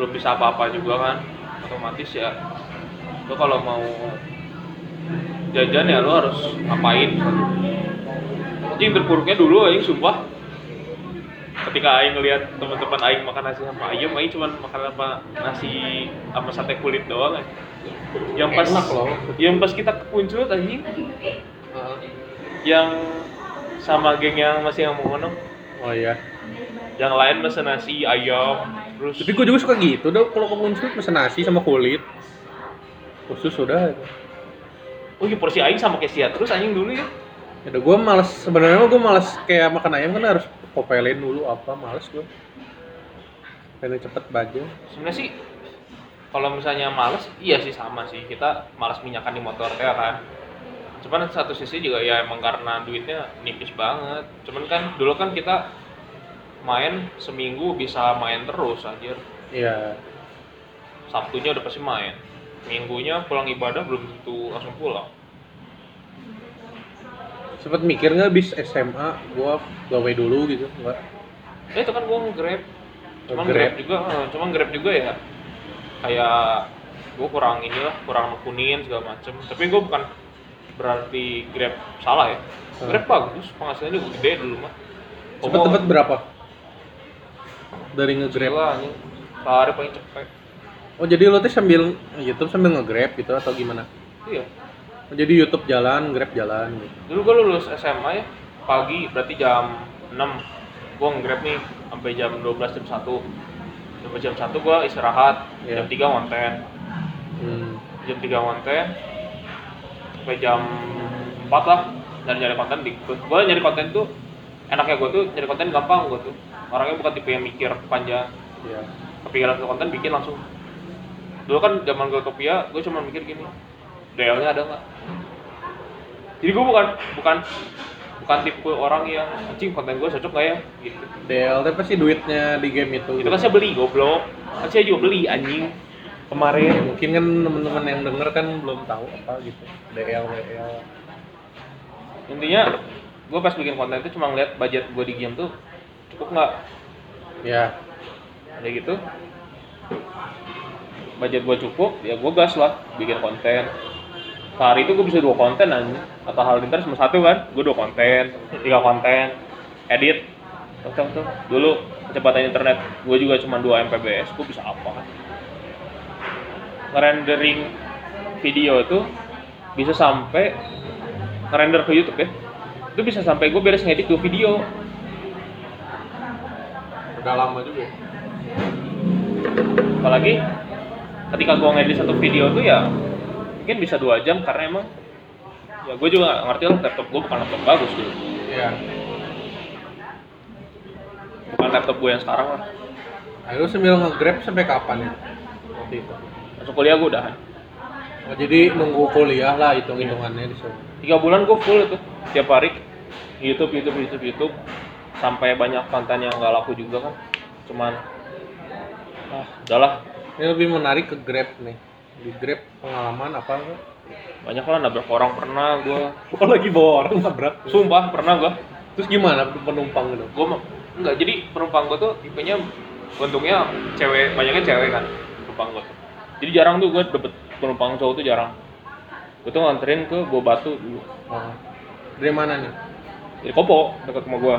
belum 0.00 0.16
bisa 0.16 0.32
apa-apa 0.32 0.72
juga 0.72 0.96
kan 0.96 1.16
otomatis 1.68 2.08
ya 2.16 2.32
lu 3.28 3.36
kalau 3.36 3.60
mau 3.60 3.84
jajan 5.52 5.92
ya 5.92 6.00
lu 6.00 6.08
harus 6.08 6.56
ngapain 6.64 7.20
anjing 8.72 8.96
terpuruknya 8.96 9.36
dulu 9.36 9.68
aing 9.68 9.84
sumpah 9.84 10.24
ketika 11.68 12.00
aing 12.00 12.16
ngeliat 12.16 12.48
teman-teman 12.56 13.00
aing 13.12 13.28
makan 13.28 13.44
nasi 13.44 13.60
sama 13.60 13.92
ayam 13.92 14.16
aing 14.16 14.32
cuman 14.32 14.56
makan 14.64 14.80
apa 14.88 15.08
nasi 15.36 16.08
sama 16.32 16.48
sate 16.48 16.80
kulit 16.80 17.04
doang 17.04 17.36
ya. 17.36 17.44
yang 18.40 18.56
pas 18.56 18.64
Enak 18.64 18.88
loh. 18.88 19.12
yang 19.36 19.60
pas 19.60 19.68
kita 19.76 20.00
ke 20.00 20.04
Puncut 20.08 20.48
anjing 20.48 20.80
Heeh. 20.80 21.96
yang 22.64 22.88
sama 23.84 24.16
geng 24.16 24.40
yang 24.40 24.64
masih 24.64 24.88
yang 24.88 24.96
mau 24.96 25.20
Oh 25.80 25.92
iya. 25.92 26.16
Yang 27.00 27.16
lain 27.16 27.40
mesen 27.40 27.64
nasi 27.64 28.04
ayam 28.04 28.68
terus 29.00 29.24
Tapi 29.24 29.32
gue 29.32 29.46
juga 29.48 29.58
suka 29.60 29.74
gitu 29.80 30.12
dong 30.12 30.28
kalau 30.36 30.46
ke 30.52 30.56
Munchut 30.56 30.92
pesen 30.92 31.16
nasi 31.16 31.40
sama 31.40 31.64
kulit. 31.64 32.04
Khusus 33.30 33.54
udah. 33.62 33.94
oh 35.20 35.26
iya 35.28 35.36
porsi 35.36 35.60
aing 35.60 35.76
sama 35.76 36.00
kayak 36.00 36.12
sia 36.12 36.28
terus 36.32 36.48
anjing 36.48 36.72
dulu 36.72 36.96
ya 36.96 37.04
Ya 37.60 37.76
gue 37.76 37.96
males 38.00 38.28
sebenarnya 38.40 38.88
gue 38.88 39.00
males 39.00 39.28
kayak 39.44 39.68
makan 39.68 39.92
ayam 39.92 40.16
kan 40.16 40.24
harus 40.36 40.44
popelin 40.72 41.20
dulu 41.20 41.44
apa 41.44 41.76
males 41.76 42.08
gue. 42.08 42.24
Pengen 43.80 44.00
cepet 44.00 44.24
baja. 44.32 44.64
sebenarnya 44.92 45.16
sih 45.16 45.28
kalau 46.30 46.54
misalnya 46.54 46.88
males 46.94 47.26
iya 47.42 47.58
sih 47.58 47.74
sama 47.74 48.06
sih 48.06 48.22
kita 48.30 48.70
malas 48.78 49.02
minyakan 49.02 49.34
di 49.34 49.42
motor 49.42 49.70
ya 49.76 49.92
kan 49.92 50.14
cuman 51.00 51.26
satu 51.32 51.56
sisi 51.56 51.80
juga 51.82 51.98
ya 52.04 52.22
emang 52.22 52.38
karena 52.44 52.84
duitnya 52.84 53.32
nipis 53.42 53.72
banget 53.74 54.24
cuman 54.46 54.62
kan 54.68 54.82
dulu 55.00 55.16
kan 55.16 55.32
kita 55.32 55.72
main 56.62 56.92
seminggu 57.16 57.72
bisa 57.74 58.14
main 58.14 58.44
terus 58.44 58.82
anjir 58.82 59.16
Iya. 59.50 59.96
sabtunya 61.08 61.50
udah 61.50 61.62
pasti 61.62 61.78
main 61.78 62.14
minggunya 62.62 63.24
pulang 63.24 63.48
ibadah 63.48 63.82
belum 63.82 64.04
tentu 64.06 64.50
langsung 64.50 64.76
pulang 64.76 65.08
Sempet 67.60 67.82
mikir 67.82 68.08
nggak 68.10 68.32
bis 68.32 68.56
SMA 68.56 69.08
gue 69.30 69.52
gawe 69.88 70.10
dulu 70.14 70.48
gitu 70.48 70.64
enggak? 70.78 70.96
ya 71.70 71.78
itu 71.78 71.92
kan 71.92 72.02
gua 72.02 72.18
nge-grab 72.24 72.62
cuman 73.26 73.44
Nge-grab. 73.44 73.62
grab 73.62 73.74
juga 73.78 73.96
eh, 74.02 74.26
cuman 74.28 74.48
grab 74.50 74.70
juga 74.72 74.90
ya 74.90 75.12
kayak 76.00 76.40
gua 77.14 77.28
kurang 77.28 77.56
inilah 77.60 77.94
kurang 78.02 78.26
nekunin 78.32 78.82
segala 78.82 79.14
macem 79.14 79.36
tapi 79.44 79.62
gua 79.66 79.80
bukan 79.82 80.02
berarti 80.74 81.24
grab 81.50 81.74
salah 82.00 82.26
ya 82.28 82.38
Hmm. 82.80 82.88
grab 82.88 83.04
bagus 83.04 83.44
penghasilannya 83.54 84.00
gede 84.10 84.32
dulu 84.38 84.56
mah 84.58 84.72
Sempet 85.38 85.60
dapat 85.62 85.82
berapa? 85.84 86.14
Dari 87.92 88.12
nge-grab. 88.14 88.50
Gila, 88.50 88.66
anjing. 88.72 88.94
sehari 89.40 89.72
paling 89.72 89.92
cepet 89.92 90.26
Oh 91.00 91.08
jadi 91.08 91.24
lo 91.26 91.40
tuh 91.40 91.48
sambil 91.48 91.96
YouTube 92.20 92.52
sambil 92.52 92.76
nge-grab 92.76 93.16
gitu 93.16 93.32
atau 93.32 93.52
gimana? 93.52 93.88
iya 94.26 94.44
Oh, 95.10 95.18
jadi 95.18 95.32
YouTube 95.32 95.66
jalan, 95.66 96.14
Grab 96.14 96.30
jalan 96.30 96.70
gitu. 96.78 96.94
dulu 97.10 97.20
gua 97.24 97.34
lulus 97.42 97.66
SMA 97.72 98.10
ya 98.14 98.24
pagi 98.62 99.10
berarti 99.10 99.34
jam 99.34 99.82
6 100.12 100.14
gua 101.00 101.08
nge-grab 101.16 101.40
nih 101.42 101.58
sampai 101.88 102.14
jam 102.14 102.30
12 102.38 102.76
jam 102.76 102.84
1 102.86 103.02
sampai 104.00 104.18
jam 104.22 104.34
1 104.36 104.54
gua 104.60 104.76
istirahat 104.84 105.50
Iya. 105.66 105.82
jam 105.82 105.86
3 105.88 106.06
konten 106.06 106.52
Hmm. 107.40 107.70
jam 108.04 108.18
3 108.20 108.38
konten 108.38 108.84
sampai 110.14 110.36
jam 110.38 110.60
4 111.48 111.64
lah 111.64 111.80
nyari 112.28 112.38
nyari 112.38 112.54
konten 112.54 112.78
di 112.84 112.90
gue 113.00 113.38
nyari 113.42 113.62
konten 113.64 113.86
tuh 113.90 114.06
enaknya 114.68 114.94
gue 114.94 115.08
tuh 115.10 115.24
nyari 115.32 115.46
konten 115.48 115.72
gampang 115.72 116.06
gue 116.06 116.20
tuh 116.22 116.34
orangnya 116.70 116.96
bukan 116.98 117.12
tipe 117.18 117.30
yang 117.30 117.44
mikir 117.44 117.70
panjang 117.90 118.30
Iya. 118.60 118.80
kepikiran 119.24 119.56
satu 119.56 119.68
konten 119.72 119.88
bikin 119.88 120.12
langsung 120.12 120.36
dulu 121.48 121.58
kan 121.64 121.72
zaman 121.82 122.12
gue 122.12 122.20
topia 122.20 122.68
gue 122.70 122.80
cuma 122.84 123.00
mikir 123.00 123.24
gini 123.24 123.42
DL 124.14 124.36
nya 124.38 124.52
ada 124.52 124.62
nggak 124.68 124.82
jadi 126.44 126.50
gue 126.52 126.64
bukan 126.64 126.86
bukan 127.16 127.36
bukan 128.20 128.38
tipe 128.44 128.70
orang 128.70 129.08
yang 129.08 129.28
anjing 129.48 129.72
konten 129.72 129.96
gue 129.96 130.08
cocok 130.12 130.30
nggak 130.30 130.46
ya 130.46 130.56
gitu 130.84 131.04
DL 131.24 131.58
tapi 131.64 131.74
pasti 131.80 131.94
duitnya 131.96 132.60
di 132.60 132.68
game 132.68 133.00
itu. 133.00 133.12
itu 133.18 133.28
kan 133.32 133.40
saya 133.40 133.52
beli 133.52 133.72
goblok 133.72 134.28
kan 134.60 134.68
saya 134.68 134.84
juga 134.84 135.08
beli 135.08 135.24
anjing 135.24 135.72
kemarin 136.30 136.84
mungkin 136.86 137.08
kan 137.16 137.24
teman-teman 137.26 137.84
yang 137.88 138.00
denger 138.06 138.28
kan 138.30 138.46
belum 138.62 138.86
tahu 138.86 139.02
apa 139.10 139.42
gitu. 139.42 139.64
DL, 139.98 140.24
WL. 140.30 140.72
intinya 142.30 142.78
gue 143.26 143.40
pas 143.42 143.54
bikin 143.56 143.74
konten 143.74 143.98
itu 143.98 144.14
cuma 144.14 144.30
ngeliat 144.30 144.54
budget 144.60 144.84
gue 144.94 145.04
di 145.08 145.14
game 145.18 145.34
tuh 145.34 145.50
cukup 146.14 146.28
nggak? 146.34 146.50
Ya. 147.46 147.64
ada 148.60 148.68
gitu? 148.68 148.94
Budget 151.16 151.42
gue 151.44 151.56
cukup 151.68 152.00
ya 152.04 152.16
gue 152.16 152.32
gas 152.36 152.54
lah 152.56 152.80
bikin 153.00 153.20
konten. 153.24 153.64
Sehari 154.56 154.84
itu 154.84 154.92
gue 154.92 155.06
bisa 155.08 155.24
dua 155.24 155.32
konten 155.32 155.72
aja 155.72 156.00
atau 156.28 156.42
hal 156.44 156.60
lintar 156.60 156.84
cuma 156.84 156.96
satu 156.96 157.24
kan? 157.24 157.48
Gue 157.56 157.64
dua 157.64 157.76
konten 157.76 158.36
tiga 158.60 158.78
konten. 158.84 159.36
Edit. 159.88 160.28
Tuh, 160.80 160.96
tuh, 160.96 161.26
dulu 161.52 161.76
kecepatan 162.08 162.48
internet 162.48 162.80
gue 163.04 163.16
juga 163.20 163.36
cuma 163.44 163.60
2 163.60 163.92
mbps 163.92 164.32
gue 164.32 164.46
bisa 164.48 164.64
apa? 164.64 165.04
Ngerendering 166.96 167.68
video 168.40 168.80
itu 168.80 169.04
bisa 169.76 169.92
sampai 169.92 170.56
ngerender 171.52 171.84
ke 171.84 171.92
YouTube 171.92 172.16
ya. 172.16 172.28
Itu 172.96 173.00
bisa 173.04 173.20
sampai 173.20 173.52
gue 173.52 173.60
beres 173.60 173.84
ngedit 173.84 174.08
dua 174.08 174.20
video 174.24 174.64
Udah 177.20 177.34
lama 177.36 177.60
juga. 177.62 177.84
apalagi 180.00 180.40
ketika 181.36 181.52
gua 181.60 181.76
ngedit 181.76 182.00
satu 182.00 182.16
video 182.16 182.48
tuh 182.56 182.64
ya 182.64 182.88
mungkin 183.60 183.76
bisa 183.76 184.00
dua 184.00 184.24
jam 184.24 184.40
karena 184.40 184.72
emang 184.72 184.84
ya 185.84 185.92
gue 185.92 186.08
juga 186.08 186.24
nggak 186.24 186.40
ngerti 186.48 186.64
lah 186.64 186.78
laptop 186.88 187.06
gue 187.12 187.20
bukan 187.20 187.38
laptop 187.44 187.60
bagus 187.68 187.90
dulu 187.92 188.12
Iya. 188.50 188.68
bukan 191.52 191.68
laptop 191.70 191.96
gue 192.00 192.10
yang 192.10 192.22
sekarang 192.24 192.48
lah 192.56 192.62
Ayo 193.50 193.66
sambil 193.66 193.98
nge-grab 193.98 194.36
sampai 194.46 194.62
kapan 194.62 194.96
ya? 195.04 195.12
Waktu 195.74 195.94
itu. 196.06 196.14
masuk 196.60 196.72
kuliah 196.72 196.96
gue 196.96 197.08
udahan 197.10 197.34
Oh, 198.30 198.34
jadi 198.38 198.70
nunggu 198.72 199.10
kuliah 199.10 199.58
lah 199.58 199.74
hitung-hitungannya 199.74 200.54
di 200.54 200.56
sana. 200.56 200.76
tiga 201.02 201.18
bulan 201.18 201.44
gue 201.44 201.58
full 201.60 201.82
itu 201.84 201.96
tiap 202.32 202.48
hari 202.48 202.70
YouTube 203.42 203.74
YouTube 203.74 203.96
YouTube 204.06 204.22
YouTube 204.24 204.52
sampai 205.20 205.54
banyak 205.54 205.84
konten 205.86 206.18
yang 206.20 206.32
nggak 206.32 206.52
laku 206.52 206.72
juga 206.72 207.04
kan 207.04 207.14
cuman 207.68 207.92
ah 209.30 209.46
udahlah 209.64 209.92
Ini 210.40 210.56
lebih 210.56 210.72
menarik 210.72 211.04
ke 211.06 211.20
Grab 211.20 211.52
nih. 211.60 211.76
Di 212.18 212.32
Grab 212.34 212.64
pengalaman 212.80 213.36
apa 213.36 213.52
enggak? 213.54 213.80
banyak 214.40 214.64
lah 214.64 214.78
nabrak 214.80 215.06
orang 215.06 215.36
pernah 215.36 215.68
gue 215.78 216.00
Oh 216.34 216.46
lagi 216.48 216.68
bawa 216.68 216.90
orang 217.04 217.14
nabrak. 217.20 217.54
sumpah 217.68 218.08
pernah 218.10 218.34
gue 218.40 218.52
Terus 218.96 219.06
gimana 219.06 219.46
penumpang 219.54 220.16
gitu? 220.16 220.24
gue 220.26 220.46
enggak 220.96 221.14
jadi 221.14 221.32
penumpang 221.52 221.86
gue 221.86 221.98
tuh 222.00 222.12
tipenya 222.20 222.56
untungnya 223.14 223.68
cewek 223.94 224.32
banyaknya 224.34 224.62
cewek 224.64 224.88
kan 224.90 225.04
penumpang 225.44 225.68
gue 225.70 225.82
tuh 225.84 225.94
jadi 226.40 226.50
jarang 226.56 226.74
tuh 226.80 226.88
gue 226.88 227.02
dapet 227.06 227.32
penumpang 227.60 227.90
cowok 227.94 228.14
tuh 228.16 228.24
jarang 228.24 228.50
gue 229.40 229.50
tuh 229.50 229.60
nganterin 229.60 230.00
ke 230.04 230.16
Gua 230.26 230.42
Batu 230.42 230.74
dulu 230.74 231.00
Oh. 231.28 231.52
Dari 232.16 232.32
mana 232.32 232.58
nih? 232.58 232.72
di 233.40 233.52
Kopo 233.52 233.94
dekat 234.02 234.24
rumah 234.24 234.40
gue 234.40 234.56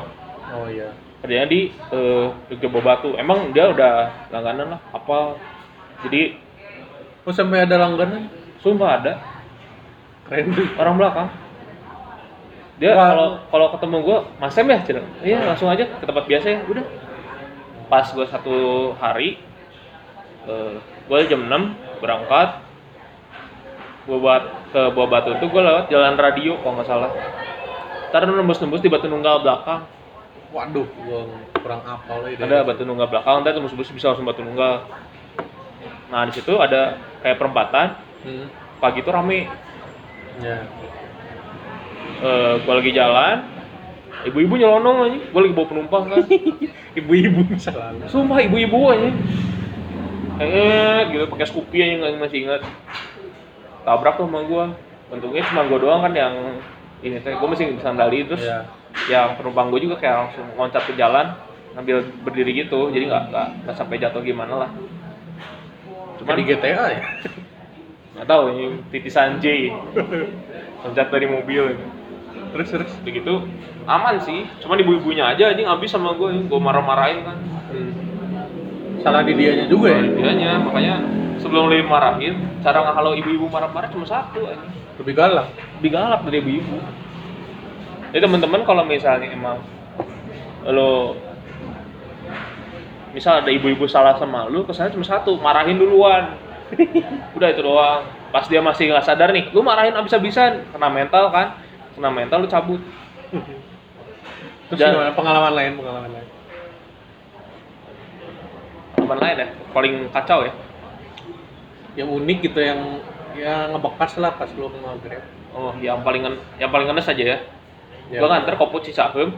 Oh 0.51 0.67
iya. 0.67 0.91
kerjanya 1.21 1.47
di 1.47 1.69
eh, 1.69 2.27
Jogja 2.57 2.81
Batu. 2.81 3.13
Emang 3.15 3.53
dia 3.53 3.69
udah 3.69 4.27
langganan 4.33 4.77
lah 4.77 4.81
apa 4.91 5.37
jadi 6.07 6.35
Oh 7.21 7.29
sampai 7.29 7.69
ada 7.69 7.77
langganan? 7.77 8.33
sumpah 8.61 8.97
ada. 8.97 9.13
Keren. 10.25 10.53
Orang 10.77 10.97
belakang. 10.97 11.29
Dia 12.81 12.97
kalau 12.97 13.45
kalau 13.53 13.67
ketemu 13.77 13.97
gue 14.01 14.17
mas 14.41 14.53
Sam 14.57 14.65
ya 14.73 14.81
Cina? 14.81 15.05
iya 15.21 15.45
langsung 15.45 15.69
aja 15.69 15.85
ke 15.85 16.01
tempat 16.01 16.25
biasa 16.25 16.45
ya 16.49 16.59
udah. 16.65 16.85
Pas 17.93 18.09
gue 18.09 18.25
satu 18.25 18.57
hari 18.97 19.37
eh 20.49 20.75
gue 20.81 21.17
jam 21.29 21.45
6 21.45 22.01
berangkat. 22.01 22.49
Gue 24.09 24.17
buat 24.17 24.73
ke 24.73 24.81
Buah 24.97 25.09
Batu 25.13 25.37
tuh 25.37 25.45
gue 25.45 25.61
lewat 25.61 25.93
jalan 25.93 26.17
radio 26.17 26.57
kalau 26.65 26.81
nggak 26.81 26.89
salah. 26.89 27.13
Ntar 28.09 28.25
nembus-nembus 28.25 28.81
di 28.81 28.89
Batu 28.89 29.05
Nunggal 29.05 29.45
belakang 29.45 29.85
Waduh, 30.51 30.87
gua 31.07 31.19
kurang 31.63 31.81
apal 31.87 32.27
ya. 32.27 32.35
ada 32.43 32.67
Batu 32.67 32.83
Nunggal 32.83 33.07
belakang 33.07 33.39
ntar 33.39 33.55
nembus-nembus 33.55 33.91
bisa 33.95 34.11
langsung 34.11 34.27
Batu 34.27 34.43
Nunggal. 34.43 34.83
Nah 36.11 36.27
di 36.27 36.33
situ 36.35 36.59
ada 36.59 36.99
kayak 37.23 37.39
perempatan. 37.39 37.87
Hmm. 38.21 38.47
pagi 38.77 39.01
tuh 39.01 39.13
rame. 39.13 39.45
Ya. 40.41 40.65
eh 42.21 42.53
gue 42.61 42.73
lagi 42.73 42.91
jalan 42.93 43.45
ibu-ibu 44.25 44.53
nyelonong 44.57 44.97
aja. 45.07 45.19
Gue 45.31 45.41
lagi 45.47 45.53
bawa 45.53 45.67
penumpang 45.69 46.03
kan. 46.09 46.17
Ibu-ibu. 46.99 47.41
Selalu 47.57 48.05
sumpah 48.09 48.41
ibu-ibu 48.41 48.77
aja. 48.91 49.09
Eh 50.41 50.99
gitu 51.13 51.25
pakai 51.29 51.45
Scoopy 51.47 51.77
aja 51.79 51.93
nggak 52.01 52.19
masih 52.19 52.39
ingat. 52.49 52.61
Tabrak 53.85 54.17
tuh 54.17 54.25
sama 54.25 54.43
gue 54.45 54.65
untungnya 55.11 55.43
cuma 55.47 55.61
gue 55.65 55.79
doang 55.79 56.01
kan 56.03 56.13
yang 56.13 56.33
ini 57.01 57.21
teh. 57.21 57.37
Gue 57.37 57.47
masih 57.47 57.77
sandali 57.79 58.25
terus 58.25 58.43
Iya. 58.43 58.65
Yang 59.07 59.39
penumpang 59.39 59.71
gue 59.71 59.87
juga 59.87 59.95
kayak 59.99 60.15
langsung 60.27 60.45
loncat 60.59 60.83
ke 60.85 60.93
jalan 60.99 61.33
ngambil 61.75 61.97
berdiri 62.27 62.51
gitu. 62.65 62.91
Jadi 62.91 63.07
nggak 63.07 63.23
nggak 63.31 63.47
nggak 63.65 63.75
sampai 63.75 63.97
jatuh 63.99 64.21
gimana 64.23 64.67
lah. 64.67 64.69
Cuma 66.19 66.37
di 66.37 66.43
GTA 66.45 66.85
ya? 66.91 67.01
Nggak 68.11 68.27
tahu 68.27 68.43
ini 68.53 68.65
titisan 68.91 69.39
J. 69.39 69.71
Loncat 70.83 71.07
dari 71.09 71.27
mobil. 71.31 71.79
Terus 72.51 72.67
terus 72.67 72.91
begitu 73.01 73.47
aman 73.87 74.19
sih. 74.21 74.45
Cuman 74.61 74.77
ibu-ibunya 74.83 75.31
aja 75.31 75.55
anjing 75.55 75.67
habis 75.67 75.89
sama 75.89 76.13
gue 76.13 76.45
gue 76.45 76.59
marah-marahin 76.59 77.23
kan. 77.23 77.37
Hmm. 77.71 77.91
salah 79.01 79.25
di 79.25 79.33
dianya 79.33 79.65
juga 79.65 79.97
ya? 79.97 80.03
Dianya, 80.05 80.61
makanya 80.61 80.95
sebelum 81.41 81.73
lebih 81.73 81.89
marahin 81.89 82.37
cara 82.61 82.85
ngehalau 82.85 83.17
ibu-ibu 83.17 83.49
marah-marah 83.49 83.89
cuma 83.89 84.05
satu 84.05 84.45
anjing. 84.45 84.75
Lebih 85.01 85.13
galak? 85.17 85.49
Lebih 85.81 85.89
galak 85.89 86.21
dari 86.27 86.37
ibu-ibu 86.43 86.77
jadi 88.11 88.27
teman-teman 88.27 88.61
kalau 88.67 88.83
misalnya 88.83 89.31
emang 89.31 89.63
lo 90.67 91.15
misal 93.11 93.43
ada 93.43 93.51
ibu-ibu 93.51 93.87
salah 93.87 94.15
sama 94.19 94.47
lu 94.47 94.63
kesannya 94.63 94.95
cuma 94.95 95.03
satu 95.07 95.35
marahin 95.39 95.79
duluan. 95.79 96.35
Udah 97.35 97.51
itu 97.51 97.59
doang. 97.59 98.07
Pas 98.31 98.47
dia 98.47 98.63
masih 98.63 98.87
nggak 98.87 99.03
sadar 99.03 99.35
nih 99.35 99.51
lu 99.51 99.63
marahin 99.63 99.95
abis-abisan. 99.95 100.63
Kena 100.71 100.87
mental 100.87 101.31
kan? 101.31 101.59
Kena 101.95 102.09
mental 102.11 102.43
lu 102.43 102.47
cabut. 102.47 102.79
Terus 104.71 104.79
Dan- 104.79 104.95
gimana? 104.95 105.11
Pengalaman 105.11 105.53
lain 105.55 105.71
pengalaman 105.75 106.11
lain? 106.15 106.27
Apa 109.01 109.13
lain 109.19 109.35
ya? 109.35 109.47
Paling 109.75 109.93
kacau 110.11 110.39
ya? 110.47 110.53
Yang 111.99 112.09
unik 112.15 112.37
gitu 112.47 112.59
yang 112.63 112.79
yang 113.35 113.75
ngebekas 113.75 114.19
lah 114.19 114.35
pas 114.35 114.51
lu 114.55 114.67
mau 114.83 114.95
grab 114.99 115.23
oh 115.55 115.71
yang 115.79 116.03
paling 116.03 116.23
yang 116.59 116.71
paling 116.71 116.87
ngenes 116.91 117.07
aja 117.07 117.23
ya 117.23 117.37
Ya. 118.11 118.19
gua 118.19 118.27
nganter 118.35 118.59
koput 118.59 118.83
Cicahem 118.83 119.31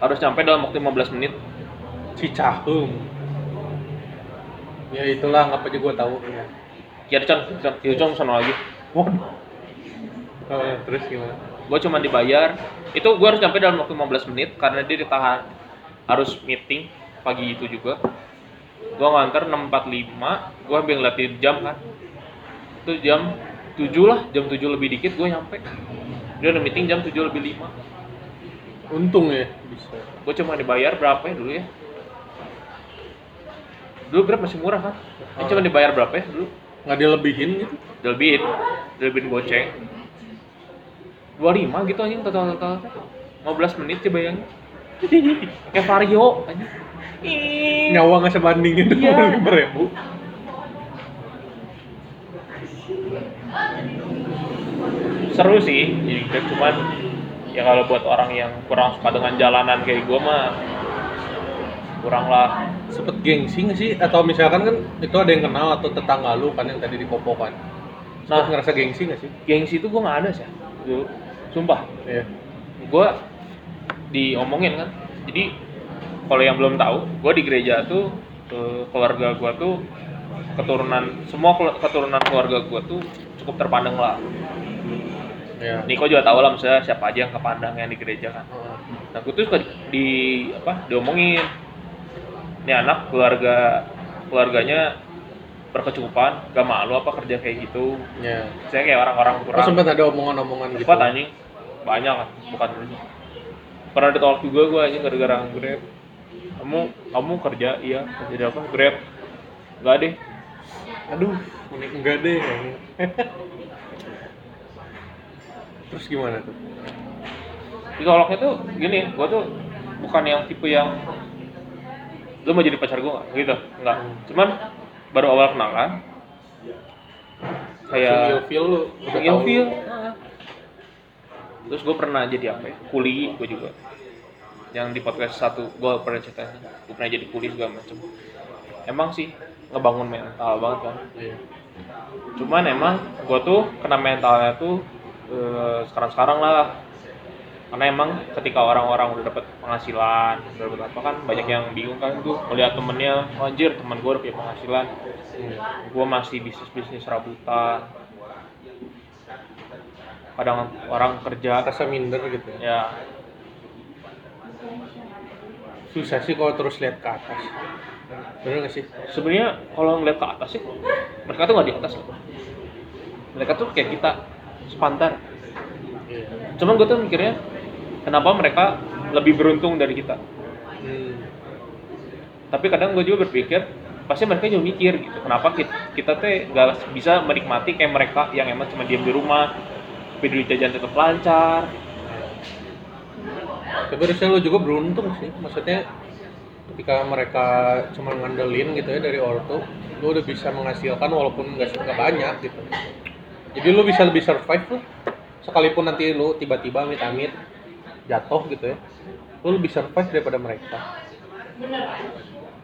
harus 0.00 0.18
nyampe 0.20 0.40
dalam 0.44 0.64
waktu 0.64 0.80
15 0.80 1.14
menit. 1.16 1.32
Cicahem 2.16 3.16
ya 4.94 5.02
itulah 5.12 5.50
nggak 5.50 5.66
aja 5.66 5.78
gue 5.78 5.94
tahu. 5.96 6.14
Ya 6.30 6.44
Kircon, 7.06 7.38
Kircon 7.82 8.10
sana 8.18 8.42
lagi. 8.42 8.54
Waduh. 8.94 9.30
Oh, 10.46 10.76
terus 10.86 11.02
gimana? 11.10 11.34
Gue 11.66 11.78
cuma 11.82 11.98
dibayar. 11.98 12.54
Itu 12.94 13.18
gue 13.18 13.26
harus 13.26 13.42
sampai 13.42 13.62
dalam 13.62 13.78
waktu 13.82 13.94
15 13.94 14.30
menit 14.30 14.54
karena 14.58 14.82
dia 14.86 14.96
ditahan. 14.98 15.46
Harus 16.06 16.38
meeting 16.46 16.90
pagi 17.26 17.54
itu 17.54 17.66
juga. 17.66 17.98
Gue 18.96 19.08
nganter 19.10 19.50
6.45 19.50 20.66
gue 20.66 20.76
ambil 20.76 20.96
ngeliat 21.02 21.16
di 21.18 21.26
jam 21.42 21.62
kan. 21.62 21.76
Itu 22.82 22.92
jam 23.02 23.34
7 23.78 23.90
lah 24.06 24.20
jam 24.30 24.46
7 24.46 24.56
lebih 24.74 24.88
dikit 24.98 25.18
gue 25.18 25.26
nyampe 25.28 25.60
dia 26.40 26.48
udah 26.52 26.62
meeting 26.62 26.84
jam 26.86 27.00
7 27.00 27.12
lebih 27.12 27.56
5 27.56 28.94
untung 28.94 29.34
ya 29.34 29.50
bisa. 29.66 29.98
Gue 30.22 30.34
cuma 30.38 30.54
dibayar 30.54 30.94
berapa 30.94 31.22
ya 31.26 31.34
dulu 31.34 31.50
ya? 31.50 31.64
Dulu 34.14 34.22
Grab 34.22 34.40
masih 34.46 34.58
murah 34.62 34.78
kan 34.78 34.94
ini 35.38 35.44
cuma 35.50 35.62
dibayar 35.62 35.90
berapa 35.90 36.14
ya 36.14 36.24
dulu? 36.30 36.46
Nggak 36.86 36.98
dilebihin 37.02 37.50
gitu? 37.66 37.74
Dilebihin 38.04 38.42
dilebihin 39.02 39.26
goceng 39.32 39.68
25 41.42 41.90
gitu 41.92 42.00
anjing 42.00 42.22
total 42.24 42.56
total 42.56 42.74
15 43.44 43.80
menit 43.84 43.98
coba 44.02 44.14
bayangin. 44.18 44.44
Kayak 45.74 45.86
vario 45.86 46.24
anjing. 46.48 46.70
Nyawa 47.92 48.14
nggak 48.22 48.34
sebanding 48.38 48.74
itu 48.76 48.94
Iya. 49.02 49.14
lima 49.40 49.50
ribu 49.52 49.82
seru 55.36 55.60
sih 55.60 55.92
jadi 55.92 56.22
Grab 56.32 56.44
cuman 56.48 56.74
ya 57.52 57.62
kalau 57.64 57.84
buat 57.88 58.04
orang 58.04 58.30
yang 58.32 58.52
kurang 58.68 58.96
suka 58.96 59.12
dengan 59.12 59.36
jalanan 59.36 59.84
kayak 59.84 60.08
gue 60.08 60.18
mah 60.20 60.56
kurang 62.04 62.30
lah. 62.30 62.70
Sempet 62.86 63.18
gengsi 63.26 63.66
nggak 63.66 63.78
sih? 63.78 63.90
Atau 63.98 64.22
misalkan 64.22 64.62
kan 64.62 64.76
itu 65.02 65.16
ada 65.18 65.26
yang 65.26 65.42
kenal 65.50 65.74
atau 65.74 65.90
tetangga 65.90 66.38
lu 66.38 66.54
kan 66.54 66.70
yang 66.70 66.78
tadi 66.78 67.02
di 67.02 67.06
Kopo 67.08 67.34
kan 67.34 67.50
nah. 68.30 68.46
ngerasa 68.46 68.70
gengsi 68.72 69.06
nggak 69.06 69.20
sih? 69.20 69.30
Gengsi 69.44 69.78
itu 69.78 69.86
gue 69.90 70.00
nggak 70.00 70.18
ada 70.24 70.30
sih 70.32 70.46
dulu. 70.86 71.04
Sumpah. 71.54 71.80
Iya. 72.04 72.24
gue 72.86 73.06
diomongin 74.14 74.78
kan 74.78 74.88
jadi 75.26 75.50
kalau 76.30 76.42
yang 76.44 76.54
belum 76.54 76.78
tahu 76.78 76.96
gue 77.24 77.32
di 77.34 77.42
gereja 77.42 77.82
tuh 77.90 78.14
eh, 78.54 78.86
keluarga 78.94 79.34
gue 79.34 79.50
tuh 79.58 79.82
keturunan 80.54 81.26
semua 81.26 81.58
keturunan 81.82 82.22
keluarga 82.22 82.62
gue 82.62 82.80
tuh 82.86 83.00
cukup 83.42 83.66
terpandang 83.66 83.98
lah 83.98 84.16
Iya. 85.56 85.88
Niko 85.88 86.04
juga 86.04 86.20
tahu 86.20 86.38
lah 86.44 86.52
misalnya 86.52 86.84
siapa 86.84 87.08
aja 87.08 87.18
yang 87.24 87.32
kepandang 87.32 87.74
yang 87.80 87.88
di 87.88 87.96
gereja 87.96 88.28
kan 88.28 88.44
Heeh. 88.44 88.76
nah 89.16 89.18
gue 89.24 89.32
tuh 89.32 89.44
suka 89.48 89.58
di 89.88 90.06
apa 90.52 90.84
diomongin 90.86 91.40
ini 92.66 92.72
anak 92.76 93.08
keluarga 93.08 93.88
keluarganya 94.28 95.00
berkecukupan 95.72 96.52
gak 96.56 96.66
malu 96.66 96.96
apa 96.96 97.10
kerja 97.22 97.40
kayak 97.40 97.68
gitu 97.68 97.96
Iya. 98.20 98.48
saya 98.68 98.84
kayak 98.84 99.00
orang-orang 99.00 99.34
Oh, 99.40 99.42
kurang 99.48 99.64
sempat 99.64 99.86
ada 99.92 100.02
omongan-omongan 100.08 100.68
gitu. 100.76 100.84
Cepat 100.88 101.00
anjing. 101.12 101.28
Banyak 101.86 102.14
kan, 102.18 102.28
bukan 102.50 102.68
dulu. 102.74 102.96
Pernah 103.94 104.10
ditolak 104.12 104.40
juga 104.42 104.60
gue 104.68 104.80
anjing 104.82 105.02
gara-gara 105.04 105.36
Grab. 105.52 105.80
Kamu 106.56 106.80
kamu 107.12 107.32
kerja 107.44 107.70
iya, 107.80 108.00
kerja 108.04 108.34
di 108.34 108.44
apa? 108.44 108.60
Grab. 108.72 108.94
Enggak 109.80 109.96
deh. 110.02 110.12
Aduh, 111.14 111.32
ini 111.76 111.86
enggak 111.94 112.16
deh. 112.24 112.40
Terus 115.92 116.04
gimana 116.10 116.42
tuh? 116.42 116.56
Ditolaknya 117.96 118.36
tuh 118.36 118.52
gini, 118.76 118.98
gue 119.14 119.26
tuh 119.30 119.42
bukan 120.04 120.22
yang 120.26 120.40
tipe 120.50 120.66
yang 120.68 121.00
lu 122.46 122.54
mau 122.54 122.62
jadi 122.62 122.78
pacar 122.78 123.02
gue 123.02 123.10
nggak? 123.10 123.26
Gitu 123.34 123.54
nggak. 123.82 123.96
Cuman 124.30 124.48
baru 125.10 125.26
awal 125.34 125.46
kenalan 125.54 125.90
kayak 127.86 128.46
feel 128.50 128.64
lu 128.66 128.80
tahu. 129.02 129.22
ilfil. 129.22 129.64
Terus 131.66 131.82
gue 131.82 131.96
pernah 131.98 132.22
jadi 132.30 132.54
apa 132.54 132.70
ya? 132.70 132.76
Kuli 132.90 133.34
gue 133.34 133.48
juga. 133.50 133.70
Yang 134.70 134.86
di 134.94 135.00
podcast 135.02 135.40
satu 135.40 135.72
gue 135.74 135.92
pernah 136.06 136.20
cerita 136.22 136.46
gue 136.86 136.94
pernah 136.94 137.10
jadi 137.10 137.26
kuli 137.30 137.50
segala 137.50 137.78
macem. 137.78 137.98
Emang 138.86 139.10
sih 139.10 139.34
ngebangun 139.74 140.06
mental 140.06 140.62
banget 140.62 140.80
kan. 140.86 140.96
Iya. 141.18 141.36
cuman 142.40 142.64
emang 142.64 142.96
gue 143.28 143.38
tuh 143.44 143.68
kena 143.84 144.00
mentalnya 144.00 144.56
tuh 144.56 144.80
sekarang 145.90 146.10
sekarang 146.14 146.38
lah 146.38 146.70
karena 147.66 147.84
emang 147.90 148.10
ketika 148.38 148.62
orang-orang 148.62 149.18
udah 149.18 149.24
dapat 149.26 149.44
penghasilan 149.58 150.38
udah 150.54 150.64
dapat 150.70 150.80
apa 150.86 151.00
kan 151.02 151.16
banyak 151.26 151.46
yang 151.50 151.64
bingung 151.74 151.98
kan 151.98 152.14
tuh 152.22 152.38
melihat 152.46 152.78
temennya 152.78 153.26
"Oh, 153.42 153.50
anjir 153.50 153.74
teman 153.74 153.98
gue 153.98 154.10
udah 154.10 154.22
punya 154.22 154.34
penghasilan 154.38 154.86
Hmm. 155.36 155.52
gue 155.92 156.04
masih 156.08 156.38
bisnis 156.40 156.70
bisnis 156.72 157.04
rabutan 157.04 157.84
kadang 160.36 160.68
orang 160.88 161.20
kerja 161.20 161.60
Rasa 161.60 161.84
minder 161.84 162.20
gitu 162.32 162.48
ya. 162.56 162.64
ya 162.64 162.80
Susah 165.92 166.20
sih 166.24 166.36
kalau 166.36 166.52
terus 166.56 166.76
lihat 166.76 167.00
ke 167.00 167.08
atas. 167.08 167.40
Bener 168.44 168.68
gak 168.68 168.72
sih? 168.72 168.84
sebenarnya 169.12 169.60
kalau 169.74 170.00
ngeliat 170.00 170.16
ke 170.20 170.26
atas 170.28 170.48
sih 170.56 170.62
mereka 171.26 171.42
tuh 171.50 171.54
nggak 171.58 171.68
di 171.68 171.74
atas 171.74 171.92
loh 171.98 172.06
mereka 173.34 173.52
tuh 173.58 173.68
kayak 173.74 173.88
kita 173.98 174.10
sepantar 174.70 175.18
Iya. 176.06 176.22
cuman 176.62 176.78
gue 176.78 176.86
tuh 176.86 176.98
mikirnya 177.02 177.34
kenapa 178.06 178.30
mereka 178.38 178.64
lebih 179.10 179.34
beruntung 179.38 179.74
dari 179.78 179.94
kita 179.98 180.16
Hmm. 180.76 181.18
tapi 182.52 182.66
kadang 182.70 182.94
gue 182.94 183.02
juga 183.02 183.26
berpikir 183.26 183.64
pasti 184.06 184.22
mereka 184.22 184.46
juga 184.46 184.62
mikir 184.62 184.92
gitu 185.02 185.18
kenapa 185.18 185.50
kita, 185.50 185.74
kita 185.98 186.12
teh 186.22 186.46
gak 186.54 186.78
bisa 186.94 187.18
menikmati 187.26 187.74
kayak 187.74 187.90
mereka 187.90 188.30
yang 188.30 188.46
emang 188.46 188.70
cuma 188.70 188.86
diam 188.86 189.02
di 189.02 189.10
rumah 189.10 189.50
duit 190.22 190.46
jajan 190.50 190.74
tetap 190.74 190.90
lancar 190.94 191.66
Tapi 193.86 194.02
harusnya 194.02 194.26
lu 194.34 194.42
juga 194.42 194.58
beruntung 194.58 195.14
sih. 195.22 195.30
Maksudnya 195.38 195.86
ketika 196.74 197.06
mereka 197.06 197.46
cuma 197.94 198.10
ngandelin 198.18 198.74
gitu 198.74 198.88
ya 198.90 199.00
dari 199.00 199.18
ortu, 199.22 199.62
lu 200.02 200.06
udah 200.10 200.24
bisa 200.26 200.50
menghasilkan 200.50 201.10
walaupun 201.10 201.54
nggak 201.54 201.70
nggak 201.86 201.98
banyak 201.98 202.34
gitu. 202.50 202.60
Jadi 203.56 203.68
lu 203.72 203.82
bisa 203.82 204.04
lebih 204.04 204.20
survive 204.20 204.64
tuh. 204.68 204.80
Sekalipun 205.40 205.86
nanti 205.88 206.12
lu 206.12 206.36
tiba-tiba 206.36 206.84
amit-amit 206.84 207.32
jatuh 208.06 208.46
gitu 208.50 208.74
ya, 208.74 208.76
lu 209.42 209.58
lebih 209.58 209.70
survive 209.70 210.08
daripada 210.10 210.38
mereka. 210.38 210.78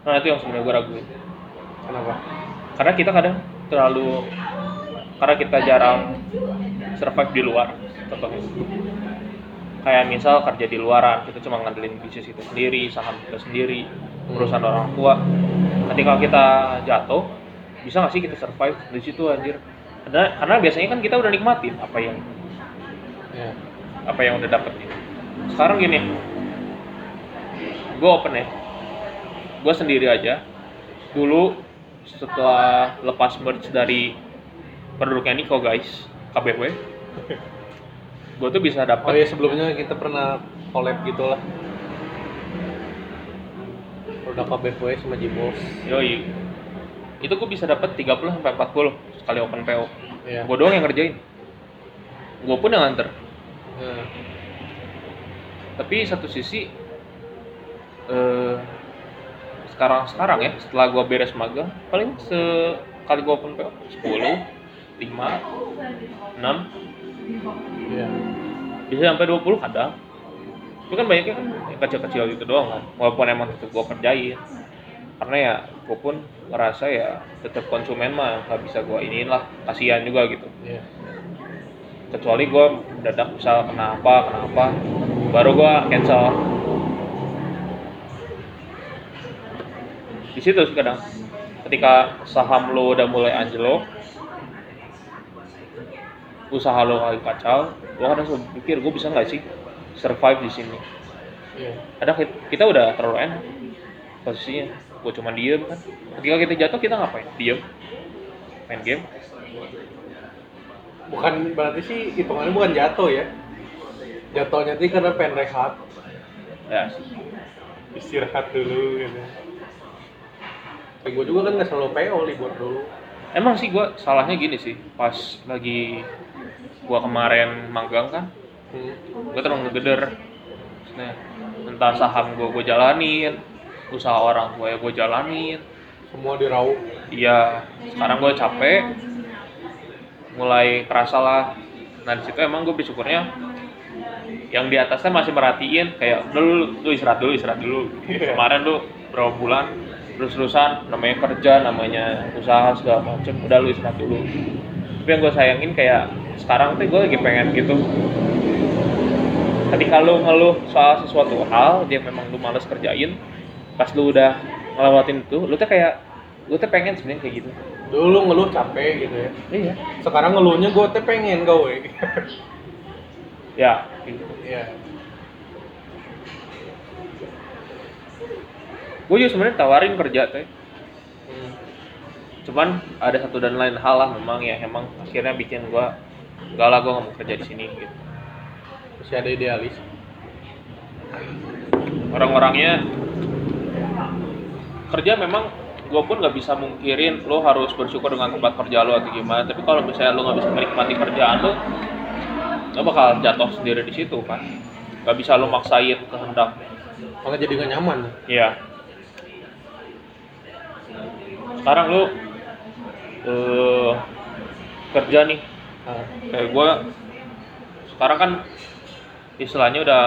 nah 0.03 0.19
itu 0.19 0.27
yang 0.35 0.39
sebenarnya 0.43 0.67
gue 0.67 0.75
raguin 0.75 1.07
Kenapa? 1.87 2.15
karena 2.77 2.93
kita 2.99 3.11
kadang 3.15 3.37
terlalu 3.71 4.09
karena 5.17 5.35
kita 5.39 5.59
jarang 5.63 6.01
survive 6.99 7.31
di 7.33 7.43
luar 7.47 7.73
contohnya 8.11 8.43
kayak 9.83 10.05
misal 10.11 10.43
kerja 10.43 10.67
di 10.67 10.79
luaran 10.79 11.25
kita 11.31 11.39
cuma 11.47 11.63
ngandelin 11.63 11.97
bisnis 12.03 12.29
itu 12.29 12.43
sendiri 12.43 12.91
saham 12.91 13.15
kita 13.27 13.39
sendiri 13.41 13.87
urusan 14.31 14.63
orang 14.63 14.91
tua 14.99 15.17
ketika 15.95 16.13
kita 16.19 16.45
jatuh 16.87 17.23
bisa 17.83 17.97
nggak 18.03 18.13
sih 18.13 18.23
kita 18.23 18.37
survive 18.39 18.77
di 18.91 19.01
situ 19.03 19.23
anjir 19.31 19.57
karena, 20.09 20.25
karena 20.41 20.55
biasanya 20.59 20.89
kan 20.91 21.01
kita 21.01 21.15
udah 21.19 21.31
nikmatin 21.31 21.75
apa 21.79 21.99
yang 22.03 22.17
ya. 23.33 23.51
apa 24.07 24.21
yang 24.23 24.43
udah 24.43 24.51
dapetin 24.51 24.91
sekarang 25.53 25.83
gini. 25.83 25.99
Gue 27.99 28.11
open 28.11 28.35
ya. 28.35 28.47
Gue 29.63 29.75
sendiri 29.75 30.07
aja. 30.11 30.43
Dulu 31.13 31.55
setelah 32.03 32.99
lepas 33.03 33.39
merge 33.39 33.71
dari 33.71 34.17
produknya 34.99 35.39
Niko 35.39 35.63
guys 35.63 35.87
KBW 36.35 36.75
gue 38.43 38.49
tuh 38.51 38.63
bisa 38.63 38.83
oh 38.83 38.91
dapet 38.91 39.23
ya 39.23 39.27
sebelumnya 39.31 39.71
kita 39.79 39.95
pernah 39.95 40.43
collab 40.75 40.99
gitu 41.07 41.31
lah 41.31 41.39
produk 44.27 44.47
KBW 44.51 44.99
sama 44.99 45.15
Jibos. 45.15 45.59
Yoi 45.87 46.27
itu 47.23 47.33
gue 47.33 47.49
bisa 47.49 47.65
dapet 47.71 47.95
30 47.95 48.35
sampai 48.35 48.53
40 48.59 49.23
sekali 49.23 49.39
open 49.39 49.63
PO 49.63 49.85
ya 50.27 50.43
gue 50.43 50.57
doang 50.59 50.75
yang 50.75 50.85
ngerjain. 50.87 51.15
Gue 52.43 52.57
pun 52.59 52.75
yang 52.75 52.83
nganter. 52.83 53.07
Nah, 53.79 54.03
tapi 55.79 56.05
satu 56.05 56.27
sisi 56.29 56.67
eh 58.11 58.57
sekarang 59.73 60.05
sekarang 60.11 60.39
ya 60.45 60.53
setelah 60.61 60.93
gua 60.93 61.09
beres 61.09 61.33
magang 61.33 61.73
paling 61.89 62.13
sekali 62.21 63.21
gua 63.25 63.41
open 63.41 63.57
PO 63.57 63.71
10 64.05 64.05
5 64.05 65.07
6 65.07 65.07
ya 67.97 68.07
bisa 68.93 69.03
sampai 69.09 69.27
20 69.27 69.65
kadang. 69.65 69.97
Itu 70.87 71.01
kan 71.01 71.09
banyaknya 71.09 71.35
kan 71.41 71.47
kecil-kecil 71.89 72.37
gitu 72.37 72.45
doang 72.45 72.69
kan 72.69 72.83
walaupun 73.01 73.25
emang 73.27 73.49
tetap 73.49 73.73
gua 73.73 73.89
kerjain 73.89 74.37
karena 75.23 75.37
ya 75.47 75.55
gua 75.87 75.99
pun 76.03 76.15
ngerasa 76.51 76.85
ya 76.91 77.09
tetap 77.47 77.65
konsumen 77.71 78.11
mah 78.19 78.43
nggak 78.51 78.61
bisa 78.67 78.79
gua 78.83 78.99
iniin 79.07 79.31
lah 79.31 79.47
kasihan 79.71 80.03
juga 80.03 80.27
gitu. 80.27 80.47
Ya 80.67 80.83
kecuali 82.13 82.45
gue 82.45 82.67
mendadak 83.01 83.29
misal 83.41 83.65
kenapa 83.73 84.15
kenapa 84.29 84.65
baru 85.33 85.51
gue 85.57 85.73
cancel. 85.89 86.29
Di 90.37 90.41
situ 90.45 90.61
sih 90.65 90.77
kadang 90.77 91.01
ketika 91.65 92.21
saham 92.29 92.73
lo 92.77 92.93
udah 92.93 93.07
mulai 93.09 93.33
anjlok 93.33 93.89
usaha 96.53 96.85
lo 96.85 97.01
lagi 97.01 97.21
kacau 97.25 97.73
lo 97.97 98.05
kadang 98.13 98.27
suka 98.29 98.39
pikir 98.61 98.77
gue 98.85 98.93
bisa 98.93 99.09
nggak 99.09 99.29
sih 99.29 99.41
survive 99.97 100.45
di 100.45 100.51
sini? 100.53 100.77
Ya 101.57 101.73
kadang 102.01 102.17
ki- 102.21 102.37
kita 102.53 102.65
udah 102.69 102.93
terlalu 102.97 103.19
enak 103.25 103.41
posisinya 104.25 104.67
gue 105.03 105.13
cuma 105.19 105.31
diem 105.35 105.63
kan. 105.67 105.79
Ketika 106.19 106.37
kita 106.47 106.55
jatuh 106.67 106.79
kita 106.79 106.95
ngapain? 106.97 107.27
Diem. 107.37 107.59
Main 108.71 108.81
game. 108.87 109.03
Bukan 111.11 111.35
berarti 111.53 111.81
sih 111.85 112.01
hitungannya 112.17 112.55
bukan 112.55 112.73
jatuh 112.73 113.09
ya. 113.11 113.25
Jatuhnya 114.33 114.75
sih 114.81 114.89
karena 114.89 115.13
pengen 115.19 115.37
rehat. 115.37 115.77
Ya. 116.71 116.89
Istirahat 117.99 118.55
dulu 118.55 119.03
gitu. 119.03 119.21
Gue 121.03 121.25
juga 121.27 121.51
kan 121.51 121.53
nggak 121.59 121.69
selalu 121.69 121.89
PO 121.93 122.19
libur 122.31 122.53
dulu. 122.57 122.81
Emang 123.33 123.57
sih 123.57 123.73
gua 123.73 123.97
salahnya 123.97 124.37
gini 124.37 124.61
sih, 124.61 124.77
pas 124.93 125.17
lagi 125.49 126.05
gua 126.85 127.01
kemarin 127.01 127.73
magang 127.73 128.13
kan, 128.13 128.25
hmm. 128.77 129.33
gua 129.33 129.41
terlalu 129.41 129.73
ngegeder. 129.73 130.21
Maksudnya, 130.85 131.17
entah 131.65 131.97
saham 131.97 132.37
gua 132.37 132.53
gua 132.53 132.61
jalanin, 132.61 133.41
usaha 133.93 134.17
orang 134.17 134.57
gua 134.57 134.73
ya 134.73 134.77
gua 134.81 134.93
jalanin. 134.93 135.61
semua 136.13 136.37
diraup 136.37 136.77
Iya, 137.09 137.65
sekarang 137.97 138.21
gua 138.21 138.37
capek, 138.37 138.85
mulai 140.37 140.85
kerasa 140.85 141.17
lah. 141.17 141.45
Nah 142.05 142.13
di 142.21 142.23
situ 142.29 142.37
emang 142.37 142.69
gue 142.69 142.75
bersyukurnya 142.77 143.33
yang 144.53 144.69
di 144.69 144.77
atasnya 144.77 145.09
masih 145.09 145.33
merhatiin 145.33 145.97
kayak 145.97 146.29
udah 146.33 146.43
lu, 146.85 146.91
istirahat 146.93 147.25
dulu 147.25 147.33
istirahat 147.33 147.61
dulu 147.65 147.89
Iya. 148.05 148.37
kemarin 148.37 148.61
lu 148.69 148.85
berapa 149.09 149.33
bulan 149.41 149.65
terus-terusan 150.21 150.93
namanya 150.93 151.17
kerja 151.25 151.53
namanya 151.65 152.05
usaha 152.37 152.77
segala 152.77 153.01
macem 153.01 153.33
udah 153.41 153.59
lu 153.65 153.73
istirahat 153.73 153.97
dulu 153.97 154.21
tapi 155.03 155.09
yang 155.09 155.21
gue 155.25 155.33
sayangin 155.33 155.73
kayak 155.73 156.03
sekarang 156.37 156.77
tuh 156.77 156.85
gue 156.85 157.01
lagi 157.09 157.19
pengen 157.25 157.47
gitu 157.57 157.75
ketika 159.73 159.97
lu 160.05 160.21
ngeluh 160.21 160.61
soal 160.69 161.01
sesuatu 161.01 161.49
hal 161.49 161.89
dia 161.89 162.05
memang 162.05 162.29
lu 162.29 162.37
males 162.37 162.69
kerjain 162.69 163.17
pas 163.79 163.89
lu 163.97 164.13
udah 164.13 164.37
ngelewatin 164.77 165.25
itu 165.25 165.39
lu 165.49 165.55
tuh 165.57 165.69
kayak 165.69 166.01
lu 166.49 166.57
tuh 166.59 166.69
pengen 166.69 166.97
sebenarnya 166.99 167.21
kayak 167.23 167.35
gitu 167.43 167.51
dulu 167.93 168.19
ngeluh 168.29 168.49
capek 168.49 169.05
gitu 169.05 169.17
ya 169.17 169.31
iya 169.53 169.73
sekarang 170.01 170.33
ngeluhnya 170.33 170.73
gue 170.73 170.87
teh 170.97 171.05
pengen 171.05 171.45
gawe 171.45 171.73
ya 173.53 173.85
gitu. 174.09 174.25
Iya. 174.49 174.65
gue 179.09 179.17
juga 179.21 179.31
sebenarnya 179.31 179.57
tawarin 179.61 179.95
kerja 180.01 180.23
teh 180.33 180.47
Hmm. 181.23 181.49
cuman 182.45 182.69
ada 183.01 183.17
satu 183.25 183.41
dan 183.41 183.57
lain 183.57 183.79
hal 183.81 183.97
lah 183.97 184.13
memang 184.13 184.45
ya 184.45 184.61
emang 184.61 184.85
akhirnya 185.01 185.33
bikin 185.33 185.65
gue 185.73 185.87
enggak 186.53 186.69
lah 186.69 186.79
gue 186.85 186.93
nggak 186.93 187.05
mau 187.09 187.15
kerja 187.17 187.35
di 187.41 187.45
sini 187.47 187.65
gitu 187.73 187.95
masih 189.01 189.17
ada 189.17 189.31
idealis 189.33 189.77
orang-orangnya 192.13 192.85
kerja 194.93 195.17
memang 195.17 195.49
gue 195.89 196.03
pun 196.05 196.17
nggak 196.21 196.37
bisa 196.37 196.53
mungkirin 196.57 197.25
lo 197.25 197.41
harus 197.45 197.73
bersyukur 197.73 198.13
dengan 198.13 198.33
tempat 198.37 198.53
kerja 198.61 198.85
lo 198.85 199.01
atau 199.01 199.11
gimana. 199.13 199.49
Tapi 199.49 199.61
kalau 199.65 199.81
misalnya 199.85 200.13
lo 200.17 200.21
nggak 200.29 200.39
bisa 200.45 200.51
menikmati 200.53 200.93
kerjaan 200.97 201.37
lo 201.41 201.53
lo 202.73 202.81
bakal 202.89 203.21
jatuh 203.21 203.51
sendiri 203.53 203.85
di 203.85 203.93
situ 203.93 204.17
kan 204.25 204.41
nggak 205.05 205.17
bisa 205.17 205.37
lo 205.37 205.49
maksain 205.49 205.99
kehendak. 206.09 206.57
Malah 207.23 207.39
jadi 207.39 207.53
gak 207.55 207.71
nyaman. 207.71 207.99
Iya. 208.27 208.49
Sekarang 211.63 211.87
lu 211.95 212.03
eh 213.23 213.93
kerja 214.93 215.19
nih, 215.31 215.41
nah, 215.87 216.05
kayak 216.35 216.49
gue 216.51 216.69
sekarang 217.95 218.19
kan 218.19 218.31
istilahnya 219.39 219.87
udah 219.87 220.05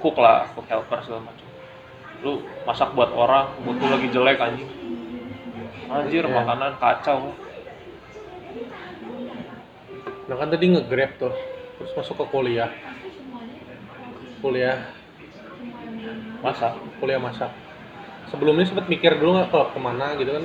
cook 0.00 0.16
lah, 0.16 0.48
cook 0.56 0.66
helper 0.66 0.98
segala 1.04 1.28
macam. 1.28 1.41
Lu 2.22 2.38
masak 2.62 2.94
buat 2.94 3.10
orang, 3.10 3.50
buat 3.62 3.76
lu 3.76 3.86
lagi 3.88 4.08
jelek 4.08 4.38
anjing. 4.38 4.70
Anjir, 5.86 6.24
Iya. 6.24 6.32
makanan 6.32 6.72
kacau. 6.78 7.34
nah 10.22 10.38
kan 10.38 10.48
tadi 10.48 10.70
nge-grab 10.70 11.18
tuh 11.18 11.34
terus 11.76 11.92
masuk 11.92 12.14
ke 12.14 12.26
kuliah 12.30 12.70
kuliah 14.40 14.78
Masak. 16.40 16.72
kuliah 16.98 17.18
masak 17.18 17.50
sebelumnya 18.26 18.64
sempet 18.64 18.86
mikir 18.86 19.18
dulu 19.18 19.36
nggak 19.36 19.50
kalau 19.50 19.66
ke 19.70 19.78
mana 19.78 20.14
gitu 20.16 20.30
kan 20.32 20.44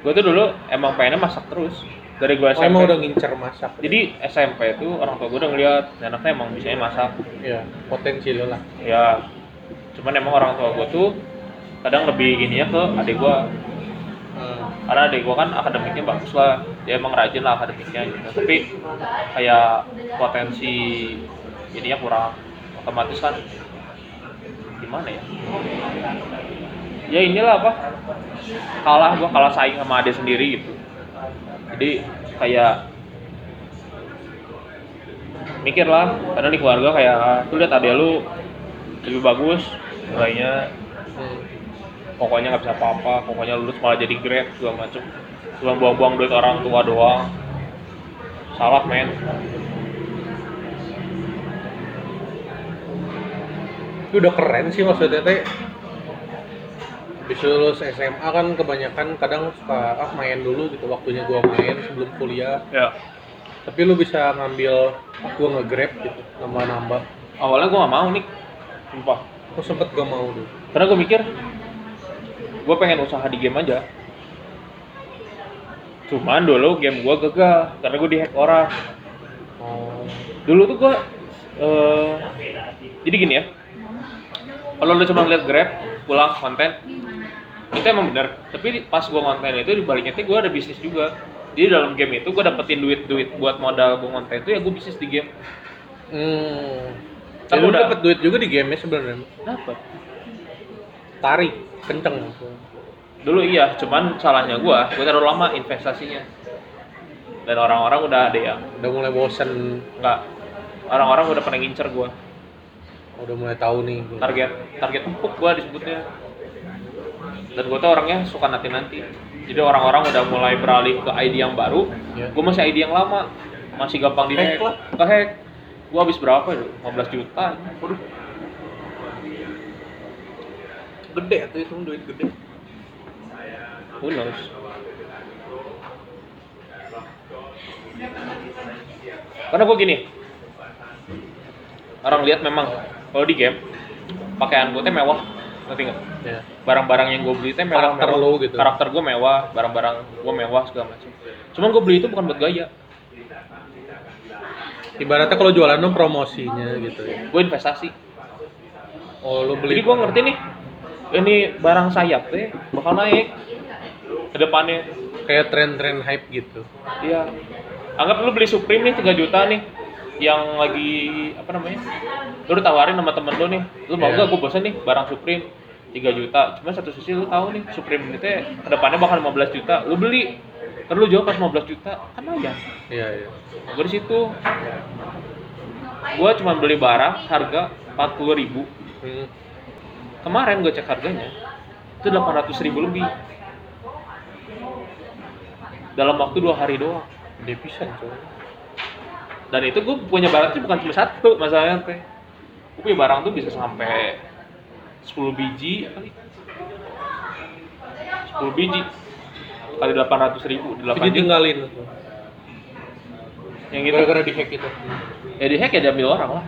Gue 0.00 0.16
tuh 0.16 0.24
dulu 0.24 0.48
emang 0.72 0.96
pengennya 0.96 1.20
masak 1.20 1.44
terus 1.52 1.76
dari 2.16 2.40
gue 2.40 2.48
oh, 2.48 2.54
SMP. 2.54 2.70
emang 2.72 2.88
udah 2.88 2.98
ngincer 2.98 3.32
masak 3.36 3.72
Jadi 3.84 4.00
SMP 4.24 4.60
itu 4.72 4.88
orang 4.88 5.20
tua 5.20 5.28
gue 5.28 5.36
udah 5.36 5.50
ngeliat 5.52 5.84
anaknya 6.00 6.30
emang 6.32 6.48
bisa 6.56 6.72
masak. 6.72 7.10
ya 7.44 7.60
potensi 7.92 8.32
lo 8.32 8.48
lah 8.48 8.60
ya 8.80 9.20
cuman 10.00 10.12
emang 10.16 10.32
orang 10.32 10.52
tua 10.56 10.72
gue 10.72 10.86
tuh 10.88 11.08
kadang 11.84 12.08
lebih 12.08 12.40
ininya 12.40 12.66
ke 12.72 12.82
adik 13.04 13.16
gue 13.20 13.36
Hmm. 14.30 14.72
karena 14.88 15.10
adik 15.10 15.26
gue 15.26 15.34
kan 15.36 15.52
akademiknya 15.52 16.00
bagus 16.06 16.32
lah. 16.32 16.64
Dia 16.88 16.96
emang 16.96 17.12
rajin 17.12 17.44
lah 17.44 17.60
akademiknya 17.60 18.08
gitu. 18.08 18.28
Tapi 18.32 18.72
kayak 19.36 19.84
potensi 20.16 20.72
ininya 21.76 21.98
kurang. 22.00 22.32
Otomatis 22.80 23.20
kan 23.20 23.36
gimana 24.80 25.12
ya? 25.12 25.22
Ya 27.12 27.20
inilah 27.20 27.60
apa? 27.60 27.72
Kalah 28.80 29.12
gue 29.20 29.28
kalah 29.28 29.52
saing 29.52 29.76
sama 29.76 30.00
adik 30.00 30.16
sendiri 30.16 30.56
gitu. 30.56 30.72
Jadi 31.76 31.90
kayak 32.40 32.88
mikir 35.68 35.84
lah 35.84 36.16
karena 36.32 36.48
di 36.48 36.58
keluarga 36.58 36.88
kayak 36.96 37.18
tuh 37.52 37.60
lihat 37.60 37.76
adek 37.76 37.92
lu 37.92 38.24
lebih 39.04 39.20
bagus 39.20 39.68
nilainya 40.10 40.74
pokoknya 42.20 42.52
nggak 42.52 42.62
bisa 42.66 42.74
apa-apa 42.76 43.24
pokoknya 43.24 43.56
lulus 43.56 43.78
malah 43.80 43.96
jadi 43.96 44.14
grade 44.20 44.50
segala 44.58 44.84
macem. 44.86 45.02
Cuma 45.60 45.72
buang-buang 45.76 46.20
duit 46.20 46.32
orang 46.32 46.60
tua 46.64 46.80
doang. 46.84 47.28
Salah 48.56 48.84
men. 48.84 49.08
Itu 54.10 54.20
udah 54.20 54.32
keren 54.34 54.66
sih 54.74 54.84
maksudnya 54.84 55.24
teh. 55.24 55.40
Habis 57.24 57.40
lulus 57.46 57.78
SMA 57.78 58.28
kan 58.28 58.46
kebanyakan 58.58 59.14
kadang 59.22 59.54
suka 59.54 59.96
ah 59.96 60.10
main 60.18 60.42
dulu 60.42 60.66
gitu. 60.74 60.90
Waktunya 60.90 61.24
gua 61.24 61.40
main 61.46 61.78
sebelum 61.88 62.10
kuliah. 62.18 62.60
Ya. 62.74 62.92
Tapi 63.64 63.86
lu 63.86 63.94
bisa 63.94 64.34
ngambil 64.34 64.96
gua 65.38 65.48
nge-grab 65.60 65.92
gitu 66.04 66.20
nambah-nambah. 66.42 67.00
Awalnya 67.40 67.72
gue 67.72 67.78
nggak 67.80 67.94
mau 67.96 68.08
nih 68.12 68.24
sumpah 68.92 69.18
aku 69.50 69.60
sempet 69.66 69.90
gak 69.90 70.06
mau 70.06 70.30
dulu 70.30 70.46
karena 70.70 70.84
gue 70.86 70.98
mikir 70.98 71.20
gue 72.60 72.76
pengen 72.78 73.02
usaha 73.02 73.24
di 73.26 73.38
game 73.40 73.58
aja. 73.58 73.82
Cuman 76.06 76.42
dulu 76.46 76.78
game 76.82 77.02
gue 77.02 77.14
gagal 77.28 77.74
karena 77.82 77.96
gue 77.98 78.10
dihack 78.10 78.32
orang. 78.34 78.68
Oh. 79.62 80.06
Dulu 80.46 80.62
tuh 80.70 80.76
gue 80.78 80.94
eh 81.60 82.14
jadi 83.06 83.16
gini 83.16 83.34
ya. 83.40 83.44
Kalau 84.80 84.92
lu 84.96 85.04
cuma 85.04 85.28
lihat 85.28 85.44
grab 85.50 85.68
pulang 86.06 86.32
konten 86.38 86.70
itu 87.74 87.86
emang 87.86 88.10
bener. 88.14 88.38
Tapi 88.54 88.86
pas 88.86 89.02
gue 89.06 89.18
konten 89.18 89.50
itu 89.56 89.70
di 89.70 89.82
baliknya 89.82 90.12
tuh 90.14 90.26
gue 90.26 90.36
ada 90.36 90.50
bisnis 90.52 90.78
juga. 90.78 91.16
Jadi 91.58 91.74
dalam 91.74 91.98
game 91.98 92.22
itu 92.22 92.30
gue 92.30 92.44
dapetin 92.46 92.78
duit 92.78 93.08
duit 93.10 93.34
buat 93.34 93.58
modal 93.58 93.98
gue 93.98 94.10
konten 94.14 94.36
itu 94.46 94.50
ya 94.54 94.58
gue 94.62 94.72
bisnis 94.74 94.94
di 95.00 95.06
game. 95.10 95.30
Hmm 96.10 97.10
Tapi 97.50 97.60
lu 97.60 97.68
udah- 97.74 97.82
dapet 97.90 97.98
duit 98.06 98.18
juga 98.22 98.36
di 98.38 98.48
game 98.48 98.78
sebenarnya. 98.78 99.26
Dapat 99.42 99.76
tarik 101.20 101.52
kenceng. 101.84 102.16
Dulu 103.20 103.40
iya 103.44 103.76
cuman 103.76 104.16
salahnya 104.16 104.56
gue 104.56 104.78
gue 104.96 105.04
terlalu 105.04 105.26
lama 105.26 105.46
investasinya. 105.52 106.22
Dan 107.44 107.56
orang-orang 107.58 108.00
udah 108.06 108.20
ada 108.30 108.38
yang 108.38 108.60
udah 108.78 108.88
mulai 108.94 109.10
bosen. 109.10 109.82
Nggak. 109.98 110.18
Orang-orang 110.90 111.24
udah 111.34 111.42
pernah 111.42 111.58
ngincer 111.58 111.88
gue 111.90 112.08
udah 113.20 113.36
mulai 113.36 113.52
tahu 113.52 113.84
nih 113.84 114.00
target 114.16 114.80
target 114.80 115.02
empuk 115.04 115.36
gue 115.36 115.50
disebutnya. 115.60 116.08
Dan 117.52 117.64
gue 117.68 117.78
tuh 117.82 117.90
orangnya 117.92 118.24
suka 118.24 118.48
nanti 118.48 118.72
nanti 118.72 119.04
jadi 119.50 119.60
orang-orang 119.66 120.08
udah 120.08 120.22
mulai 120.30 120.54
beralih 120.56 121.02
ke 121.02 121.10
ID 121.10 121.34
yang 121.42 121.58
baru. 121.58 121.90
Ya. 122.14 122.30
gue 122.30 122.42
masih 122.42 122.62
ID 122.70 122.86
yang 122.86 122.94
lama. 122.94 123.28
Masih 123.76 123.98
gampang 124.00 124.28
di 124.28 124.36
Hack 124.38 124.60
gue 125.90 126.00
habis 126.00 126.18
berapa 126.22 126.48
ya 126.54 126.64
15 126.86 127.14
juta. 127.14 127.44
Waduh. 127.82 128.00
Gede 131.10 131.38
tuh 131.50 131.58
itu 131.58 131.74
duit 131.82 132.02
gede? 132.06 132.30
Who 133.98 134.08
knows? 134.14 134.40
Karena 139.50 139.64
gue 139.66 139.76
gini. 139.82 139.96
Orang 142.00 142.24
lihat 142.24 142.40
memang 142.40 142.70
kalau 143.12 143.26
di 143.26 143.34
game 143.34 143.58
pakaian 144.38 144.70
gue 144.70 144.80
tuh 144.80 144.94
mewah. 144.94 145.20
Ngerti 145.68 145.82
nggak? 145.90 145.98
Ya 146.24 146.40
barang-barang 146.60 147.08
yang 147.16 147.22
gue 147.24 147.34
beli 147.40 147.50
itu 147.56 147.62
mewah 147.64 147.96
Karakter 147.96 148.08
mewah. 148.12 148.20
lo 148.20 148.30
gitu. 148.38 148.54
karakter 148.54 148.86
gue 148.92 149.02
mewah 149.02 149.38
barang-barang 149.56 149.96
gue 150.20 150.32
mewah 150.44 150.62
segala 150.68 150.86
macam. 150.92 151.08
Cuman 151.56 151.68
gue 151.72 151.82
beli 151.82 151.96
itu 151.98 152.08
bukan 152.12 152.24
buat 152.28 152.38
gaya 152.38 152.64
ibaratnya 155.00 155.36
kalau 155.40 155.50
jualan 155.50 155.80
lo 155.80 155.90
promosinya 155.96 156.76
gitu 156.78 157.02
ya. 157.08 157.32
Gue 157.32 157.40
investasi. 157.42 157.88
Oh 159.24 159.44
lo 159.44 159.56
jadi 159.56 159.80
beli 159.80 159.82
gue 159.84 159.96
ngerti 159.96 160.20
nih 160.24 160.36
ini 161.10 161.34
barang 161.58 161.88
sayap 161.90 162.30
deh 162.30 162.52
bakal 162.76 162.92
naik 162.94 163.32
ke 164.30 164.36
depannya. 164.38 164.84
Kayak 165.24 165.52
tren-tren 165.54 166.02
hype 166.04 166.26
gitu. 166.28 166.60
Iya. 167.00 167.28
Anggap 167.96 168.24
lu 168.24 168.30
beli 168.32 168.46
Supreme 168.48 168.90
nih 168.90 168.94
3 168.98 169.12
juta 169.16 169.46
nih 169.48 169.60
yang 170.20 170.60
lagi 170.60 171.32
apa 171.40 171.50
namanya 171.56 171.80
lu 172.44 172.52
udah 172.58 172.64
tawarin 172.64 172.98
sama 172.98 173.12
temen 173.16 173.34
lu 173.40 173.46
nih. 173.48 173.62
Lu 173.88 173.94
mau 173.96 174.12
Iya. 174.12 174.24
gak 174.24 174.26
gue 174.34 174.38
bosan 174.40 174.62
nih 174.66 174.74
barang 174.84 175.06
Supreme 175.08 175.42
3 175.96 176.10
juta. 176.12 176.40
Cuma 176.60 176.70
satu 176.76 176.90
sisi 176.92 177.14
lu 177.16 177.26
tahu 177.30 177.56
nih 177.56 177.62
Supreme 177.72 178.10
ini 178.10 178.18
teh 178.20 178.42
ke 178.42 178.68
depannya 178.68 178.98
bakal 179.00 179.22
15 179.22 179.54
juta. 179.54 179.86
Lu 179.86 179.96
beli 179.96 180.49
kan 180.90 180.98
lu 180.98 181.06
jual 181.06 181.22
pas 181.22 181.38
15 181.38 181.70
juta 181.70 181.92
kan 182.18 182.24
aja 182.26 182.50
iya 182.90 183.06
iya. 183.22 183.28
Gue 183.78 183.86
di 183.86 183.92
situ. 183.94 184.18
Gue 186.18 186.30
cuma 186.42 186.58
beli 186.58 186.74
barang 186.74 187.30
harga 187.30 187.70
40.000 187.94 188.40
ribu. 188.42 188.66
Hmm. 189.00 189.26
kemarin 190.20 190.60
gue 190.60 190.68
cek 190.76 190.84
harganya 190.84 191.32
itu 192.02 192.10
800.000 192.10 192.66
ribu 192.66 192.78
lebih. 192.90 193.06
Dalam 195.94 196.18
waktu 196.18 196.42
dua 196.42 196.58
hari 196.58 196.74
doang. 196.76 197.06
Gede 197.40 197.54
pisan 197.62 197.88
coy. 198.02 198.10
Dan 199.54 199.62
itu 199.70 199.78
gue 199.78 199.94
punya 200.10 200.26
barang 200.26 200.58
tuh 200.58 200.60
bukan 200.66 200.78
cuma 200.82 200.94
satu 200.98 201.38
masalahnya 201.38 201.86
teh. 201.86 202.02
Gue 202.74 202.82
punya 202.90 202.98
barang 202.98 203.30
tuh 203.30 203.32
bisa 203.32 203.48
sampai 203.54 204.18
10 205.06 205.38
biji 205.38 205.88
kali 205.88 206.10
10 208.36 208.58
biji 208.58 208.80
kali 209.80 209.92
800 209.96 210.52
ribu 210.52 210.76
8 210.76 210.84
jadi 210.84 211.08
juta. 211.08 211.16
Tinggalin 211.16 211.58
yang 213.70 213.82
gitu. 213.86 213.96
Gara-gara 213.96 214.20
di 214.26 214.32
hack 214.34 214.50
itu. 214.50 214.68
Ya 215.38 215.46
di 215.46 215.56
hack 215.56 215.72
ya 215.72 215.80
diambil 215.80 216.18
orang 216.18 216.30
lah. 216.38 216.44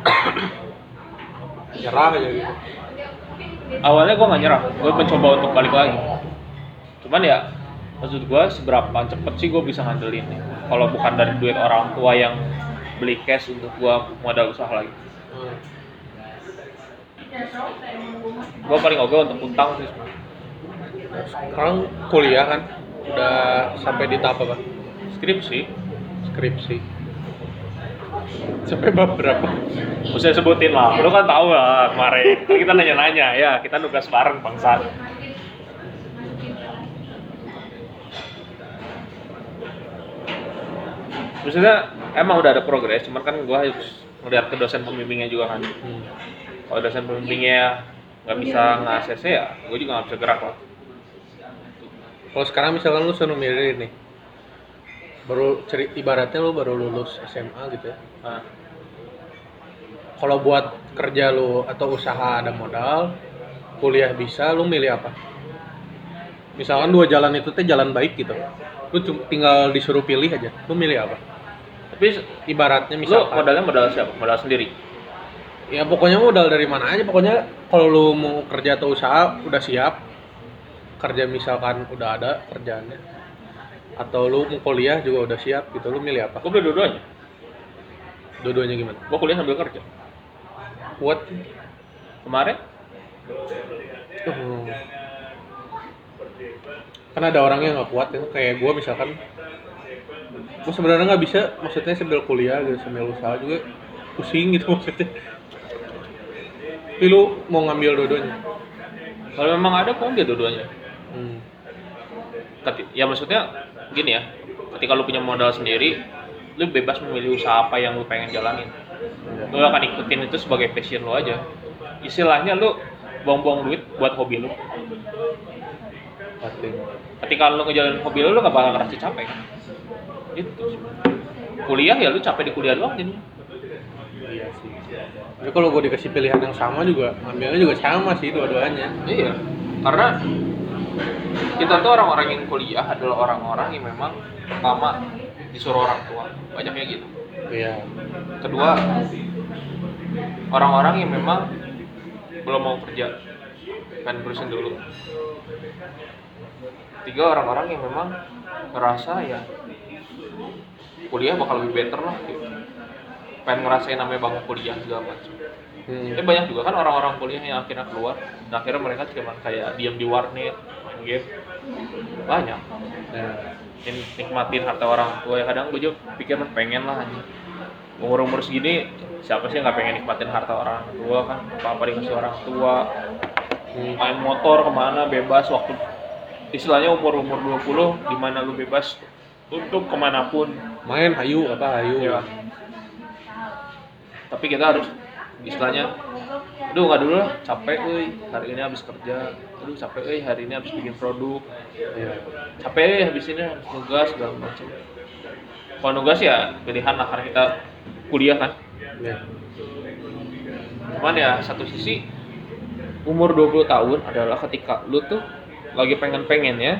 Nyerah 1.72 2.08
aja 2.12 2.28
gitu. 2.28 2.52
Awalnya 3.80 4.14
gue 4.20 4.26
gak 4.28 4.42
nyerah 4.42 4.60
gue 4.68 4.90
mencoba 4.92 5.28
untuk 5.40 5.50
balik 5.56 5.72
lagi. 5.72 5.98
Cuman 7.06 7.22
ya 7.24 7.38
maksud 8.02 8.26
gue 8.26 8.42
seberapa 8.52 8.98
cepet 9.08 9.34
sih 9.38 9.48
gue 9.48 9.62
bisa 9.62 9.86
ngandelin? 9.86 10.26
Nih 10.28 10.40
kalau 10.66 10.90
bukan 10.90 11.12
dari 11.14 11.32
duit 11.38 11.56
orang 11.56 11.94
tua 11.94 12.12
yang 12.12 12.34
beli 12.98 13.16
cash 13.24 13.48
untuk 13.48 13.70
gue 13.78 13.94
modal 14.20 14.52
usaha 14.52 14.68
lagi. 14.68 14.92
Hmm. 15.32 15.56
gue 18.68 18.76
paling 18.76 19.00
oke 19.00 19.16
untuk 19.24 19.38
utang 19.48 19.80
sih. 19.80 19.88
Sekarang 21.32 21.88
kuliah 22.12 22.44
kan 22.44 22.60
udah 23.08 23.34
sampai 23.82 24.06
di 24.06 24.16
tahap 24.22 24.42
apa? 24.46 24.56
Skripsi. 25.18 25.66
Skripsi. 26.32 26.76
Sampai 28.66 28.94
bab 28.94 29.18
berapa? 29.18 29.48
Usah 30.14 30.34
sebutin 30.34 30.70
lah, 30.70 30.98
lu 31.02 31.10
kan 31.10 31.26
tahu 31.26 31.50
lah 31.50 31.90
kemarin. 31.92 32.46
Kan 32.46 32.56
kita 32.58 32.72
nanya-nanya, 32.72 33.28
ya 33.34 33.50
kita 33.60 33.82
nugas 33.82 34.06
bareng 34.06 34.38
bangsa. 34.40 34.82
Maksudnya 41.42 41.90
emang 42.14 42.38
udah 42.38 42.54
ada 42.54 42.62
progres, 42.62 43.02
cuman 43.02 43.22
kan 43.26 43.34
gua 43.42 43.66
harus 43.66 44.06
ngeliat 44.22 44.46
ke 44.46 44.54
dosen 44.54 44.86
pembimbingnya 44.86 45.26
juga 45.26 45.50
kan. 45.50 45.60
Hmm. 45.62 46.06
Kalau 46.70 46.80
dosen 46.80 47.02
pembimbingnya 47.10 47.82
nggak 48.22 48.38
bisa 48.38 48.62
nge-ACC 48.86 49.24
ya, 49.26 49.46
gue 49.66 49.78
juga 49.82 49.98
nggak 49.98 50.06
bisa 50.06 50.18
gerak 50.22 50.40
lah 50.46 50.56
kalau 52.32 52.46
sekarang 52.48 52.80
misalkan 52.80 53.04
lu 53.04 53.12
suruh 53.12 53.36
milih 53.36 53.76
nih 53.76 53.90
baru 55.28 55.62
ceri 55.70 55.94
ibaratnya 55.94 56.42
lu 56.42 56.50
baru 56.50 56.74
lulus 56.74 57.22
SMA 57.30 57.62
gitu 57.78 57.94
ya. 57.94 57.96
Nah, 58.26 58.42
kalau 60.18 60.42
buat 60.42 60.74
kerja 60.98 61.30
lu 61.30 61.62
atau 61.62 61.94
usaha 61.94 62.42
ada 62.42 62.50
modal 62.50 63.14
kuliah 63.78 64.10
bisa 64.14 64.50
lu 64.50 64.66
milih 64.66 64.98
apa? 64.98 65.10
Misalkan 66.58 66.90
dua 66.90 67.06
jalan 67.06 67.38
itu 67.38 67.54
teh 67.54 67.62
jalan 67.62 67.94
baik 67.94 68.18
gitu. 68.18 68.34
Lu 68.92 68.98
tinggal 69.30 69.70
disuruh 69.70 70.02
pilih 70.02 70.26
aja 70.26 70.50
lu 70.66 70.74
milih 70.74 71.06
apa? 71.06 71.16
Tapi 71.94 72.18
ibaratnya 72.50 72.98
lu 72.98 73.02
misalkan 73.06 73.30
modalnya 73.38 73.62
modal 73.62 73.84
siapa? 73.94 74.12
Modal 74.18 74.38
sendiri? 74.42 74.68
ya 75.72 75.88
pokoknya 75.88 76.20
modal 76.20 76.52
dari 76.52 76.68
mana 76.68 76.92
aja. 76.92 77.02
Pokoknya 77.06 77.48
kalau 77.72 77.86
lu 77.88 78.06
mau 78.12 78.44
kerja 78.44 78.76
atau 78.76 78.92
usaha 78.92 79.40
udah 79.40 79.62
siap 79.62 80.11
kerja 81.02 81.26
misalkan 81.26 81.90
udah 81.90 82.08
ada 82.14 82.30
kerjaannya 82.54 82.98
atau 83.98 84.30
lu 84.30 84.48
mau 84.48 84.60
kuliah 84.62 85.02
juga 85.02 85.26
udah 85.28 85.38
siap 85.42 85.74
gitu 85.74 85.90
lu 85.90 85.98
milih 86.00 86.30
apa? 86.30 86.40
Gue 86.40 86.62
dua-duanya. 86.62 87.02
Dua-duanya 88.46 88.74
gimana? 88.78 88.98
Gue 89.10 89.18
kuliah 89.18 89.36
sambil 89.36 89.58
kerja. 89.58 89.80
Kuat 90.96 91.20
Kemarin? 92.22 92.56
Hmm. 94.22 94.66
kan 97.12 97.28
ada 97.28 97.44
orang 97.44 97.60
yang 97.60 97.74
nggak 97.76 97.90
kuat 97.92 98.08
ya 98.14 98.22
kayak 98.30 98.62
gue 98.62 98.70
misalkan. 98.72 99.18
Gue 100.62 100.72
sebenarnya 100.72 101.12
nggak 101.12 101.22
bisa 101.26 101.40
maksudnya 101.60 101.98
sambil 101.98 102.22
kuliah 102.24 102.62
gitu 102.62 102.78
sambil 102.86 103.10
usaha 103.10 103.36
juga 103.42 103.66
pusing 104.14 104.54
gitu 104.54 104.70
maksudnya. 104.78 105.10
Tapi 107.02 107.10
lu 107.10 107.42
mau 107.50 107.66
ngambil 107.66 107.98
dua-duanya? 107.98 108.34
Kalau 109.34 109.50
memang 109.58 109.74
ada, 109.74 109.90
gue 109.90 110.06
ambil 110.06 110.22
dua-duanya 110.22 110.81
hmm. 111.12 111.36
Keti- 112.62 112.90
ya 112.94 113.04
maksudnya 113.06 113.68
gini 113.92 114.16
ya 114.16 114.22
ketika 114.78 114.92
lu 114.96 115.04
punya 115.04 115.20
modal 115.20 115.52
sendiri 115.52 116.00
lu 116.56 116.68
bebas 116.68 117.00
memilih 117.00 117.40
usaha 117.40 117.68
apa 117.68 117.80
yang 117.80 117.96
lu 117.96 118.04
pengen 118.04 118.28
jalanin. 118.28 118.68
Lu 119.48 119.64
akan 119.64 119.82
ikutin 119.88 120.28
itu 120.28 120.36
sebagai 120.36 120.68
passion 120.76 121.04
lu 121.04 121.16
aja. 121.16 121.40
Istilahnya 122.04 122.58
lu 122.58 122.76
buang-buang 123.24 123.64
duit 123.68 123.80
buat 123.96 124.12
hobi 124.20 124.44
lu. 124.44 124.50
Ketika 127.24 127.44
lu 127.54 127.64
ngejalanin 127.64 128.04
hobi 128.04 128.20
lu 128.20 128.36
lu 128.36 128.40
gak 128.44 128.52
bakal 128.52 128.76
ngerasa 128.76 128.94
capek. 129.00 129.26
Itu 130.36 130.76
kuliah 131.64 131.96
ya 131.96 132.12
lu 132.12 132.20
capek 132.20 132.50
di 132.50 132.52
kuliah 132.52 132.76
doang 132.76 133.00
jadinya. 133.00 133.22
Iya 134.28 134.48
sih. 134.60 134.70
Tapi 135.40 135.50
kalau 135.56 135.72
gue 135.72 135.88
dikasih 135.88 136.12
pilihan 136.12 136.40
yang 136.40 136.54
sama 136.56 136.84
juga 136.84 137.16
ngambilnya 137.24 137.58
juga 137.58 137.74
sama 137.80 138.12
sih 138.20 138.28
dua-duanya. 138.28 138.92
Iya. 139.08 139.32
Karena 139.82 140.20
kita 141.58 141.74
tuh 141.80 141.90
orang-orang 141.94 142.26
yang 142.32 142.42
kuliah 142.48 142.84
adalah 142.84 143.16
orang-orang 143.28 143.68
yang 143.76 143.84
memang 143.88 144.12
pertama 144.48 145.00
disuruh 145.52 145.84
orang 145.84 146.00
tua. 146.08 146.24
Banyaknya 146.52 146.84
gitu. 146.88 147.06
Iya. 147.52 147.84
Kedua 148.40 148.68
orang-orang 150.52 150.94
yang 151.04 151.10
memang 151.12 151.40
belum 152.44 152.62
mau 152.62 152.76
kerja. 152.88 153.20
Pengen 154.02 154.24
berusaha 154.26 154.48
dulu. 154.50 154.76
Tiga 157.02 157.24
orang-orang 157.34 157.66
yang 157.74 157.82
memang 157.82 158.08
ngerasa 158.72 159.12
ya 159.26 159.40
kuliah 161.12 161.36
bakal 161.36 161.60
lebih 161.60 161.76
better 161.76 162.00
lah 162.00 162.16
gitu. 162.24 162.40
pengen 163.42 163.66
ngerasain 163.66 163.98
namanya 163.98 164.22
bangku 164.22 164.54
kuliah 164.54 164.78
segala 164.80 165.12
macam. 165.12 165.32
Hmm. 165.82 166.14
tapi 166.14 166.22
banyak 166.22 166.46
juga 166.46 166.70
kan 166.70 166.78
orang-orang 166.78 167.18
kuliah 167.18 167.42
yang 167.42 167.66
akhirnya 167.66 167.90
keluar 167.90 168.14
dan 168.14 168.54
akhirnya 168.54 168.80
mereka 168.86 169.02
cuma 169.10 169.34
kayak 169.42 169.74
diam 169.74 169.98
di 169.98 170.06
warnet 170.06 170.54
game 171.04 171.26
banyak. 172.26 172.60
Nah, 173.12 173.34
Nik- 173.82 174.14
nikmatin 174.14 174.62
harta 174.62 174.86
orang 174.86 175.26
tua 175.26 175.42
ya 175.42 175.44
kadang 175.44 175.74
gue 175.74 175.82
juga 175.82 175.98
pikir 176.14 176.38
pengen 176.54 176.86
lah 176.86 177.02
anjing. 177.02 177.26
Umur 177.98 178.22
umur 178.22 178.38
segini 178.38 178.86
siapa 179.26 179.50
sih 179.50 179.58
nggak 179.58 179.74
pengen 179.74 179.94
nikmatin 179.98 180.30
harta 180.30 180.54
orang 180.54 180.86
tua 180.94 181.26
kan? 181.26 181.38
Apa 181.58 181.66
apa 181.74 181.82
dikasih 181.90 182.14
orang 182.14 182.36
tua. 182.46 182.74
Main 183.74 184.22
motor 184.22 184.62
ke 184.62 184.70
mana 184.70 185.10
bebas 185.10 185.50
waktu 185.50 185.74
istilahnya 186.54 186.94
umur 186.94 187.18
umur 187.26 187.58
20 187.58 188.06
di 188.06 188.16
mana 188.20 188.46
lu 188.46 188.54
bebas 188.54 188.94
untuk 189.50 189.90
ke 189.90 189.96
mana 189.98 190.30
pun. 190.30 190.46
Main 190.86 191.18
hayu 191.18 191.50
apa 191.50 191.82
hayu. 191.82 191.98
Ya 191.98 192.22
tapi 194.32 194.48
kita 194.48 194.64
harus 194.72 194.88
istilahnya 195.44 195.92
aduh 196.70 196.84
nggak 196.86 197.00
dulu 197.02 197.14
lah. 197.18 197.30
Capek 197.42 197.78
euy 197.82 198.06
hari 198.30 198.46
ini 198.54 198.60
habis 198.62 198.80
kerja. 198.86 199.34
Aduh 199.64 199.74
capek 199.74 200.02
euy 200.06 200.20
hari 200.22 200.46
ini 200.46 200.54
habis 200.54 200.70
bikin 200.70 200.94
produk. 200.94 201.42
Iya. 201.74 202.22
capek 202.62 202.82
euy 202.86 203.02
habis 203.10 203.24
ini 203.26 203.42
harus 203.42 203.66
nugas 203.74 204.06
segala 204.14 204.32
macam 204.38 204.66
kalau 205.82 205.92
nugas 205.98 206.18
ya 206.22 206.54
pilihan 206.62 206.94
lah. 206.94 207.06
Karena 207.10 207.24
kita 207.26 207.44
kuliah 208.08 208.36
kan. 208.38 208.52
Iya. 209.02 209.18
cuman 210.92 211.18
ya 211.18 211.42
satu 211.42 211.66
sisi 211.66 212.06
umur 213.02 213.34
20 213.34 213.66
tahun 213.66 213.98
adalah 214.06 214.38
ketika 214.46 214.86
lu 214.86 215.02
tuh 215.10 215.18
lagi 215.74 215.98
pengen-pengen 215.98 216.62
ya 216.62 216.78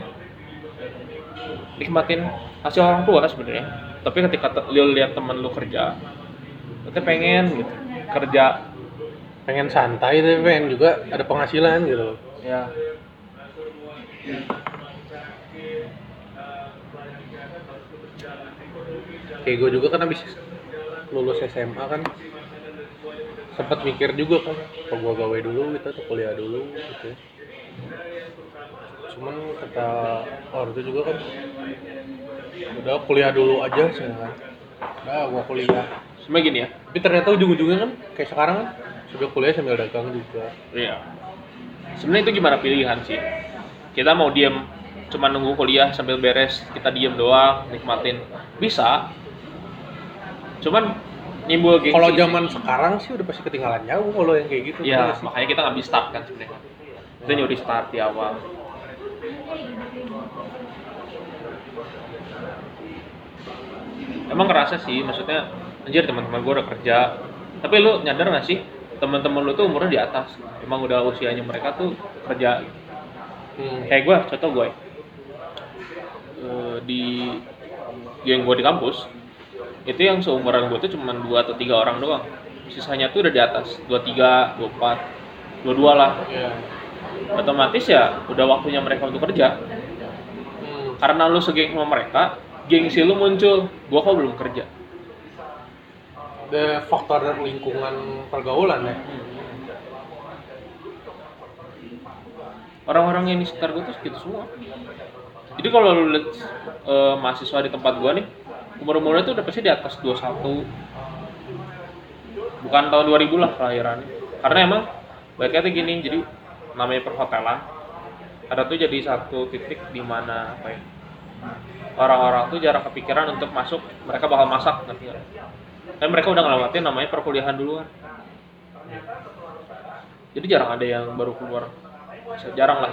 nikmatin 1.81 2.31
hasil 2.62 2.83
orang 2.87 3.03
tua 3.03 3.27
sebenarnya. 3.27 3.66
Tapi 4.03 4.18
ketika 4.31 4.62
lu 4.71 4.95
lihat 4.95 5.18
temen 5.18 5.42
lu 5.42 5.51
kerja 5.51 5.99
lu 6.87 6.90
pengen 6.95 7.45
gitu. 7.62 7.73
Kerja 8.12 8.71
pengen 9.42 9.68
santai 9.70 10.22
tapi 10.22 10.38
pengen 10.46 10.70
juga 10.70 11.02
ada 11.11 11.24
penghasilan 11.26 11.83
gitu. 11.87 12.14
Ya. 12.46 12.70
Kayak 19.42 19.57
gue 19.59 19.70
juga 19.74 19.87
kan 19.90 20.00
habis 20.07 20.22
lulus 21.11 21.42
SMA 21.50 21.85
kan 21.90 22.00
sempat 23.59 23.85
mikir 23.85 24.14
juga 24.14 24.46
kan 24.46 24.57
apa 24.57 24.94
gue 24.94 25.12
gawe 25.12 25.38
dulu 25.42 25.62
gitu 25.74 25.87
atau 25.90 26.05
kuliah 26.07 26.33
dulu 26.38 26.62
gitu. 26.72 27.11
Cuman 29.12 29.35
kata 29.59 29.88
orang 30.55 30.72
itu 30.72 30.83
juga 30.88 31.00
kan 31.11 31.16
udah 32.83 32.96
kuliah 33.05 33.31
dulu 33.35 33.66
aja 33.66 33.85
sih 33.90 34.07
kan. 34.07 34.33
Udah 35.02 35.26
gua 35.35 35.42
kuliah. 35.50 35.85
Sebenarnya 36.22 36.46
gini 36.46 36.59
ya 36.62 36.68
tapi 36.70 36.98
ternyata 37.02 37.28
ujung-ujungnya 37.35 37.78
kan 37.83 37.90
kayak 38.14 38.28
sekarang 38.31 38.57
kan 38.62 38.68
sudah 39.12 39.29
kuliah 39.31 39.53
sambil 39.53 39.77
dagang 39.77 40.09
juga 40.11 40.51
iya 40.72 41.01
sebenarnya 42.01 42.25
itu 42.29 42.33
gimana 42.40 42.57
pilihan 42.59 42.98
sih 43.05 43.20
kita 43.92 44.16
mau 44.16 44.33
diem 44.33 44.64
cuma 45.12 45.29
nunggu 45.29 45.53
kuliah 45.55 45.92
sambil 45.92 46.16
beres 46.16 46.64
kita 46.72 46.88
diem 46.88 47.12
doang 47.14 47.68
nikmatin 47.68 48.25
bisa 48.57 49.12
cuman 50.64 50.96
nimbul 51.46 51.77
gengsi 51.83 51.94
kalau 51.94 52.11
sih. 52.14 52.18
zaman 52.18 52.44
sekarang 52.48 52.92
sih 53.03 53.11
udah 53.12 53.27
pasti 53.27 53.42
ketinggalan 53.42 53.83
jauh 53.85 54.11
kalau 54.14 54.33
yang 54.38 54.46
kayak 54.46 54.62
gitu 54.72 54.81
Iya, 54.87 55.18
makanya 55.20 55.46
kita 55.51 55.61
ngambil 55.66 55.85
start 55.85 56.07
kan 56.14 56.22
sebenarnya. 56.22 56.59
Kita 57.22 57.33
nyuri 57.35 57.57
start 57.59 57.87
di 57.90 57.98
awal. 57.98 58.38
Emang 64.31 64.46
ngerasa 64.48 64.81
sih, 64.87 65.03
maksudnya 65.03 65.51
anjir 65.83 66.07
teman-teman 66.07 66.40
gue 66.46 66.53
udah 66.62 66.66
kerja. 66.66 66.96
Tapi 67.59 67.75
lu 67.83 68.07
nyadar 68.07 68.27
gak 68.38 68.46
sih 68.46 68.59
teman-teman 69.03 69.43
lu 69.43 69.53
tuh 69.59 69.67
umurnya 69.67 69.91
di 69.91 69.99
atas. 69.99 70.38
Emang 70.62 70.87
udah 70.87 71.03
usianya 71.03 71.43
mereka 71.43 71.75
tuh 71.75 71.99
kerja. 72.31 72.62
Hmm. 73.59 73.83
Kayak 73.91 74.03
gue, 74.07 74.17
contoh 74.31 74.51
gue. 74.55 74.69
Eh, 76.43 76.77
di 76.87 77.03
geng 78.23 78.47
gue 78.47 78.55
di 78.55 78.65
kampus, 78.65 79.11
itu 79.83 79.99
yang 79.99 80.23
seumuran 80.23 80.71
gue 80.71 80.79
tuh 80.87 80.95
cuma 80.95 81.11
dua 81.19 81.43
atau 81.43 81.59
tiga 81.59 81.83
orang 81.83 81.99
doang. 81.99 82.23
Sisanya 82.71 83.11
tuh 83.11 83.27
udah 83.27 83.33
di 83.35 83.43
atas, 83.43 83.83
dua 83.91 84.01
tiga, 84.07 84.55
dua 84.55 84.71
empat, 84.71 84.99
dua 85.67 85.75
dua 85.75 85.93
lah. 85.99 86.12
Iya. 86.31 86.51
Otomatis 87.35 87.85
ya 87.91 88.23
udah 88.31 88.47
waktunya 88.47 88.79
mereka 88.79 89.11
untuk 89.11 89.27
kerja. 89.27 89.59
Hmm. 90.62 90.95
Karena 91.03 91.27
lu 91.27 91.43
segeng 91.43 91.75
sama 91.75 91.91
mereka, 91.91 92.38
gengsi 92.71 93.03
lu 93.03 93.19
muncul. 93.19 93.67
Gua 93.91 94.01
kok 94.07 94.15
belum 94.15 94.38
kerja. 94.38 94.65
Ada 96.53 96.85
faktor 96.85 97.41
lingkungan 97.41 98.29
pergaulan 98.29 98.85
ya 98.85 98.97
Orang-orang 102.85 103.33
yang 103.33 103.38
di 103.41 103.49
sekitar 103.49 103.73
gue 103.73 103.88
tuh 103.88 103.97
gitu 104.05 104.19
semua. 104.21 104.45
Jadi 105.57 105.69
kalau 105.73 105.97
lu 105.97 106.12
lihat 106.12 106.29
eh, 106.85 107.15
mahasiswa 107.17 107.65
di 107.65 107.73
tempat 107.73 107.97
gua 107.97 108.12
nih, 108.21 108.29
umur-umurnya 108.85 109.25
tuh 109.25 109.33
udah 109.33 109.45
pasti 109.49 109.65
di 109.65 109.73
atas 109.73 109.97
21. 110.05 110.69
Bukan 112.69 112.85
tahun 112.93 113.05
2000 113.09 113.33
lah 113.41 113.51
kelahirannya. 113.57 114.09
Karena 114.45 114.59
emang 114.61 114.83
baiknya 115.41 115.65
tuh 115.65 115.73
gini, 115.73 115.93
jadi 116.05 116.19
namanya 116.77 117.01
perhotelan. 117.01 117.65
Ada 118.53 118.69
tuh 118.69 118.77
jadi 118.77 118.99
satu 119.01 119.49
titik 119.49 119.88
di 119.88 120.05
mana 120.05 120.61
apa 120.61 120.69
ya? 120.69 120.81
Orang-orang 121.97 122.53
tuh 122.53 122.61
jarang 122.61 122.85
kepikiran 122.93 123.41
untuk 123.41 123.49
masuk, 123.57 123.81
mereka 124.05 124.29
bakal 124.29 124.53
masak 124.53 124.85
ngerti 124.85 125.17
Dan 125.83 126.09
mereka 126.11 126.31
udah 126.31 126.42
ngelewatin 126.42 126.83
namanya 126.83 127.09
perkuliahan 127.11 127.55
duluan. 127.59 127.87
Jadi 130.33 130.47
jarang 130.49 130.71
ada 130.75 130.85
yang 130.87 131.12
baru 131.18 131.37
keluar. 131.37 131.68
Jarang 132.57 132.79
lah. 132.81 132.92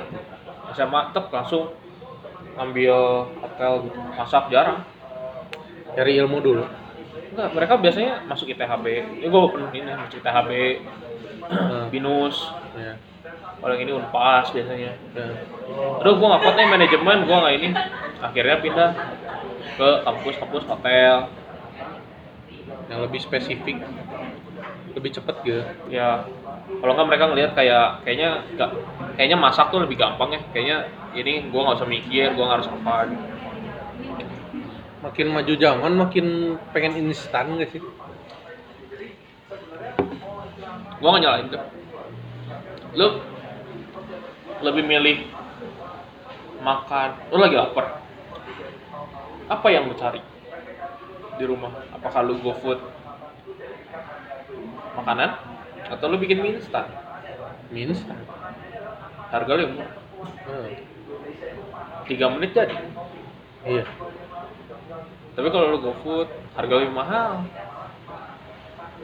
SMA 0.75 0.99
tetap 1.09 1.31
langsung 1.31 1.73
ambil 2.59 3.25
hotel 3.39 3.71
gitu. 3.87 3.99
Masak 4.13 4.51
jarang. 4.51 4.83
Cari 5.95 6.21
ilmu 6.21 6.37
dulu? 6.43 6.65
Enggak 7.33 7.49
mereka 7.55 7.73
biasanya 7.77 8.25
masuk 8.25 8.49
ITHB 8.51 8.85
ya 9.21 9.27
gue 9.29 9.41
open 9.41 9.69
ini 9.73 9.89
masuk 9.93 10.21
ITHB 10.21 10.51
Hmm. 11.49 11.89
binus. 11.89 12.53
Ya. 12.77 12.93
kalau 13.59 13.73
yang 13.73 13.89
ini 13.89 13.93
unpas 13.97 14.53
biasanya. 14.53 14.93
Ya. 15.17 15.25
aduh 15.99 16.13
gue 16.15 16.27
nggak 16.29 16.41
kuat 16.45 16.55
nih 16.55 16.67
manajemen. 16.69 17.17
Gue 17.25 17.37
nggak 17.41 17.55
ini. 17.57 17.69
Akhirnya 18.21 18.57
pindah 18.61 18.89
ke 19.79 19.89
kampus-kampus 20.05 20.63
hotel 20.69 21.25
yang 22.89 22.99
lebih 23.05 23.21
spesifik 23.21 23.77
lebih 24.97 25.11
cepet 25.13 25.35
gitu. 25.45 25.61
Ya 25.93 26.25
kalau 26.81 26.91
nggak 26.97 27.07
mereka 27.07 27.25
ngelihat 27.29 27.51
kayak 27.53 28.01
kayaknya 28.03 28.43
nggak 28.57 28.69
kayaknya 29.15 29.37
masak 29.37 29.69
tuh 29.69 29.85
lebih 29.85 30.01
gampang 30.01 30.33
ya. 30.33 30.41
Kayaknya 30.51 30.77
ini 31.13 31.47
gue 31.49 31.61
nggak 31.61 31.77
usah 31.77 31.89
mikir 31.89 32.33
gue 32.33 32.43
nggak 32.43 32.57
harus 32.61 32.69
apa. 32.69 32.95
Gitu. 33.09 33.25
makin 34.99 35.31
maju 35.31 35.53
zaman 35.55 35.91
makin 35.95 36.27
pengen 36.75 37.07
instan 37.07 37.55
gak 37.55 37.71
sih? 37.71 37.79
Gue 40.99 41.07
gak 41.07 41.23
nyalain 41.23 41.47
tuh. 41.47 41.63
Lu 42.99 43.07
lebih 44.59 44.83
milih 44.83 45.23
makan 46.59 47.15
lu 47.31 47.39
lagi 47.39 47.55
lapar. 47.55 48.03
Apa 49.47 49.67
yang 49.71 49.87
lu 49.87 49.95
cari 49.95 50.19
di 51.39 51.45
rumah? 51.47 51.71
Apakah 51.95 52.27
lu 52.27 52.43
go 52.43 52.51
food 52.59 52.83
makanan? 54.99 55.39
Atau 55.87 56.11
lu 56.11 56.19
bikin 56.19 56.43
mie 56.43 56.59
instan? 56.59 56.91
Mie 57.71 57.87
instan. 57.87 58.19
Harga 59.31 59.51
lu 59.55 59.71
murah. 59.71 59.95
Hmm. 60.19 60.69
tiga 62.11 62.27
menit 62.27 62.51
jadi. 62.51 62.75
Iya. 63.63 63.87
Tapi 65.39 65.47
kalau 65.47 65.71
lu 65.71 65.79
go 65.79 65.95
food 66.03 66.27
harga 66.59 66.73
lebih 66.75 66.91
mahal. 66.91 67.47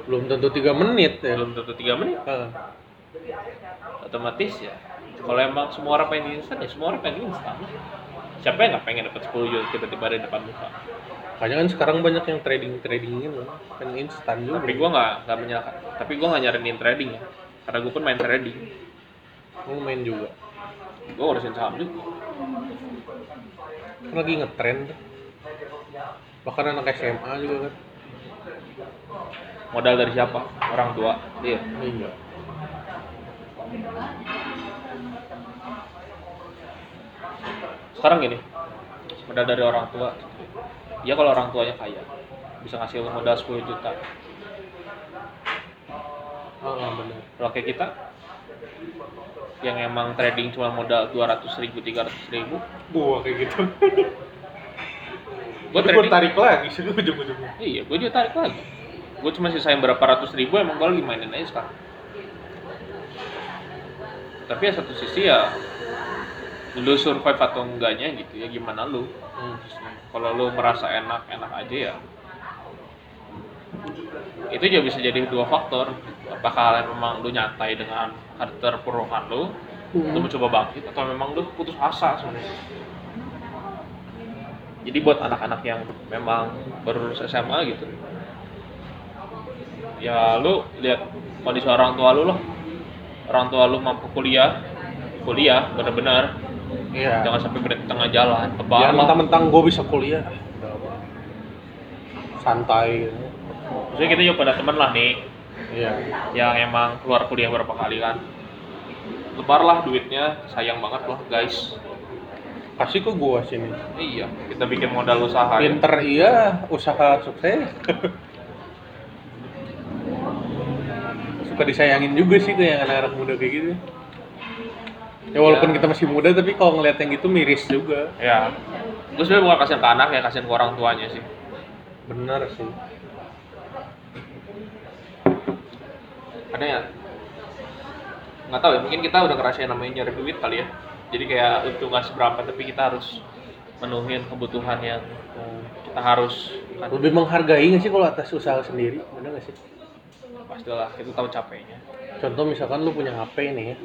Belum 0.05 0.27
tentu 0.27 0.51
tiga 0.51 0.75
menit 0.75 1.23
ya. 1.23 1.39
Belum 1.39 1.55
tentu 1.55 1.71
tiga 1.79 1.95
menit. 1.95 2.19
Ah. 2.27 2.75
otomatis 4.03 4.59
ya. 4.59 4.75
Kalau 5.17 5.39
emang 5.39 5.71
semua 5.71 5.97
orang 5.97 6.11
pengen 6.11 6.37
instan 6.37 6.59
ya 6.61 6.67
semua 6.67 6.93
orang 6.93 7.01
pengen 7.01 7.31
instan. 7.31 7.55
Siapa 8.43 8.59
yang 8.61 8.77
nggak 8.77 8.85
pengen 8.85 9.03
dapat 9.09 9.25
10 9.33 9.49
juta 9.49 9.65
tiba-tiba 9.73 10.03
ada 10.05 10.15
di 10.21 10.23
depan 10.27 10.41
muka 10.45 10.69
Makanya 11.35 11.55
kan 11.61 11.67
sekarang 11.67 11.97
banyak 11.99 12.23
yang 12.31 12.39
trading 12.47 12.73
tradingin 12.79 13.31
loh, 13.35 13.47
kan 13.75 13.91
instan 13.91 14.47
juga. 14.47 14.63
tapi 14.63 14.73
gua 14.79 14.87
nggak 14.95 15.11
nggak 15.27 15.37
menyalahkan 15.43 15.75
tapi 15.99 16.11
gua 16.15 16.27
nggak 16.31 16.43
nyaranin 16.47 16.77
trading 16.79 17.09
ya 17.11 17.21
karena 17.67 17.77
gua 17.83 17.91
pun 17.91 18.03
main 18.07 18.19
trading 18.19 18.57
Lu 19.65 19.81
main 19.81 20.01
juga. 20.05 20.29
gue 21.05 21.21
ngurusin 21.25 21.53
saham 21.57 21.73
juga 21.77 22.01
Kan 24.05 24.15
lagi 24.21 24.33
ngetren 24.37 24.77
tuh. 24.89 24.97
Bahkan 26.45 26.65
anak 26.71 26.85
SMA 26.93 27.31
juga 27.41 27.55
kan. 27.67 27.73
modal 29.73 29.95
dari 29.99 30.11
siapa 30.15 30.39
orang 30.71 30.89
tua 30.95 31.13
iya 31.43 31.59
Iya. 31.83 32.09
sekarang 37.97 38.19
gini 38.23 38.37
modal 39.27 39.45
dari 39.45 39.63
orang 39.65 39.85
tua 39.91 40.09
ya 41.05 41.13
kalau 41.13 41.31
orang 41.31 41.53
tuanya 41.53 41.77
kaya 41.77 42.01
bisa 42.65 42.81
ngasih 42.81 43.05
modal 43.05 43.35
10 43.37 43.61
juta 43.63 43.91
Oh, 46.65 46.73
benar. 46.97 47.21
kalau 47.37 47.49
kayak 47.53 47.77
kita 47.77 47.85
yang 49.61 49.77
emang 49.77 50.17
trading 50.17 50.49
cuma 50.49 50.73
modal 50.73 51.13
200 51.13 51.45
ribu 51.61 51.77
300 51.77 52.09
ribu 52.33 52.57
Gua 52.89 53.21
kayak 53.21 53.45
gitu. 53.45 53.61
gue 55.69 55.81
trading 55.83 56.01
gua 56.01 56.09
tarik 56.09 56.33
lagi 56.33 56.67
sih 56.73 56.81
ujung-ujungnya. 56.81 57.51
iya 57.61 57.85
gue 57.85 57.97
juga 58.01 58.11
tarik 58.17 58.33
lagi 58.33 58.61
gue 59.21 59.31
cuma 59.37 59.53
sisain 59.53 59.77
berapa 59.77 59.99
ratus 60.01 60.33
ribu 60.33 60.57
emang 60.57 60.81
gue 60.81 60.87
lagi 60.89 61.03
mainin 61.05 61.29
aja 61.37 61.45
sekarang 61.53 61.73
tapi 64.45 64.61
ya 64.65 64.73
satu 64.73 64.93
sisi 64.97 65.21
ya 65.29 65.53
lu 66.75 66.93
survive 66.99 67.39
atau 67.39 67.63
enggaknya 67.63 68.11
gitu 68.19 68.43
ya 68.43 68.47
gimana 68.51 68.83
lu? 68.83 69.07
Hmm. 69.35 69.59
kalau 70.15 70.31
lu 70.31 70.45
merasa 70.55 70.87
enak 70.87 71.27
enak 71.27 71.51
aja 71.51 71.75
ya. 71.75 71.95
Itu 74.51 74.63
juga 74.63 74.81
bisa 74.87 75.03
jadi 75.03 75.27
dua 75.27 75.43
faktor. 75.47 75.91
Apakah 76.31 76.83
memang 76.87 77.19
lu 77.19 77.29
nyatai 77.31 77.75
dengan 77.75 78.15
keterpurukan 78.39 79.27
lu 79.31 79.51
lu 79.95 80.17
mencoba 80.19 80.47
bangkit 80.51 80.83
atau 80.91 81.07
memang 81.07 81.35
lu 81.35 81.47
putus 81.55 81.75
asa 81.79 82.19
sebenarnya? 82.19 82.55
Jadi 84.85 84.97
buat 85.01 85.17
anak-anak 85.19 85.61
yang 85.63 85.81
memang 86.11 86.55
baru 86.83 87.09
lulus 87.09 87.23
SMA 87.25 87.59
gitu 87.71 87.87
ya 89.99 90.39
lu 90.41 90.65
lihat 90.83 91.07
kondisi 91.43 91.67
orang 91.67 91.95
tua 91.95 92.13
lu 92.15 92.23
lah. 92.27 92.39
Orang 93.25 93.49
tua 93.49 93.65
lu 93.65 93.81
mampu 93.81 94.05
kuliah 94.13 94.61
kuliah 95.25 95.73
bener-bener 95.73 96.37
Iya. 96.91 97.23
jangan 97.23 97.39
sampai 97.41 97.59
berhenti 97.61 97.85
tengah 97.85 98.07
jalan 98.09 98.47
Jangan 98.47 98.59
tebal 98.59 98.79
lah 98.79 98.93
mentang-mentang 98.93 99.43
gue 99.49 99.61
bisa 99.67 99.81
kuliah. 99.83 100.23
Santai 102.39 103.09
gitu. 103.09 103.17
maksudnya 103.89 104.09
kita 104.13 104.21
juga 104.21 104.37
pada 104.37 104.53
temen 104.57 104.75
lah 104.77 104.89
nih 104.93 105.13
Iya. 105.73 105.91
yang 106.35 106.53
emang 106.61 106.99
keluar 107.01 107.25
kuliah 107.25 107.49
berapa 107.49 107.73
kali 107.73 107.97
kan 107.97 108.21
lebar 109.35 109.61
lah 109.63 109.77
duitnya 109.81 110.45
sayang 110.51 110.79
banget 110.79 111.01
loh 111.07 111.19
guys 111.27 111.75
Kasih 112.75 113.07
ke 113.07 113.11
gua 113.15 113.39
sini. 113.47 113.71
iya 113.95 114.27
kita 114.51 114.67
bikin 114.67 114.91
modal 114.91 115.23
usaha 115.23 115.47
ya. 115.47 115.63
Pinter 115.63 115.95
iya, 116.03 116.59
usaha 116.67 117.23
sukses. 117.23 117.71
Suka 121.47 121.63
disayangin 121.63 122.19
juga 122.19 122.35
sih 122.35 122.51
tuh 122.51 122.67
yang 122.67 122.83
anak-anak 122.83 123.15
muda 123.15 123.33
kayak 123.39 123.51
gitu. 123.55 123.71
Ya 125.35 125.43
walaupun 125.43 125.69
Ya. 125.69 125.75
kita 125.75 125.87
masih 125.91 126.07
muda 126.07 126.31
tapi 126.31 126.55
kalau 126.55 126.79
ngeliat 126.79 126.95
yang 126.95 127.11
gitu 127.11 127.27
miris 127.27 127.67
juga. 127.67 128.07
ya 128.17 128.55
gue 129.15 129.23
sebenarnya 129.23 129.43
bukan 129.47 129.59
kasihan 129.63 129.79
ke 129.79 129.89
anak 129.91 130.07
ya 130.11 130.19
kasihan 130.23 130.45
ke 130.47 130.53
orang 130.53 130.71
tuanya 130.75 131.07
sih 131.07 131.23
Bener 132.07 132.41
sih. 132.51 132.67
karena 136.51 136.65
ya 136.67 136.79
nggak 138.47 138.61
tahu 138.61 138.71
ya 138.75 138.79
mungkin 138.79 138.99
kita 139.01 139.17
udah 139.23 139.35
ngerasain 139.35 139.67
namanya 139.67 139.91
nyari 140.03 140.11
duit 140.15 140.37
kali 140.39 140.55
ya 140.63 140.67
jadi 141.11 141.23
kayak 141.25 141.55
untuk 141.73 141.87
nggak 141.91 142.05
seberapa 142.05 142.39
tapi 142.39 142.61
kita 142.63 142.81
harus 142.91 143.19
menuhin 143.79 144.23
kebutuhan 144.27 144.79
yang 144.79 145.03
eh, 145.35 145.61
kita 145.87 145.99
harus 145.99 146.55
Lebih 146.75 147.11
menghargai 147.11 147.67
nggak 147.71 147.81
sih 147.81 147.91
kalau 147.91 148.03
atas 148.03 148.27
usaha 148.31 148.59
sendiri? 148.61 148.99
Bener 149.15 149.31
nggak 149.31 149.45
sih? 149.47 149.55
pastilah 150.45 150.91
kita 150.93 151.11
tahu 151.11 151.27
capeknya 151.27 151.75
Contoh 152.19 152.43
misalkan 152.45 152.83
lu 152.83 152.91
punya 152.91 153.11
HP 153.11 153.51
nih 153.51 153.65
ya. 153.73 153.77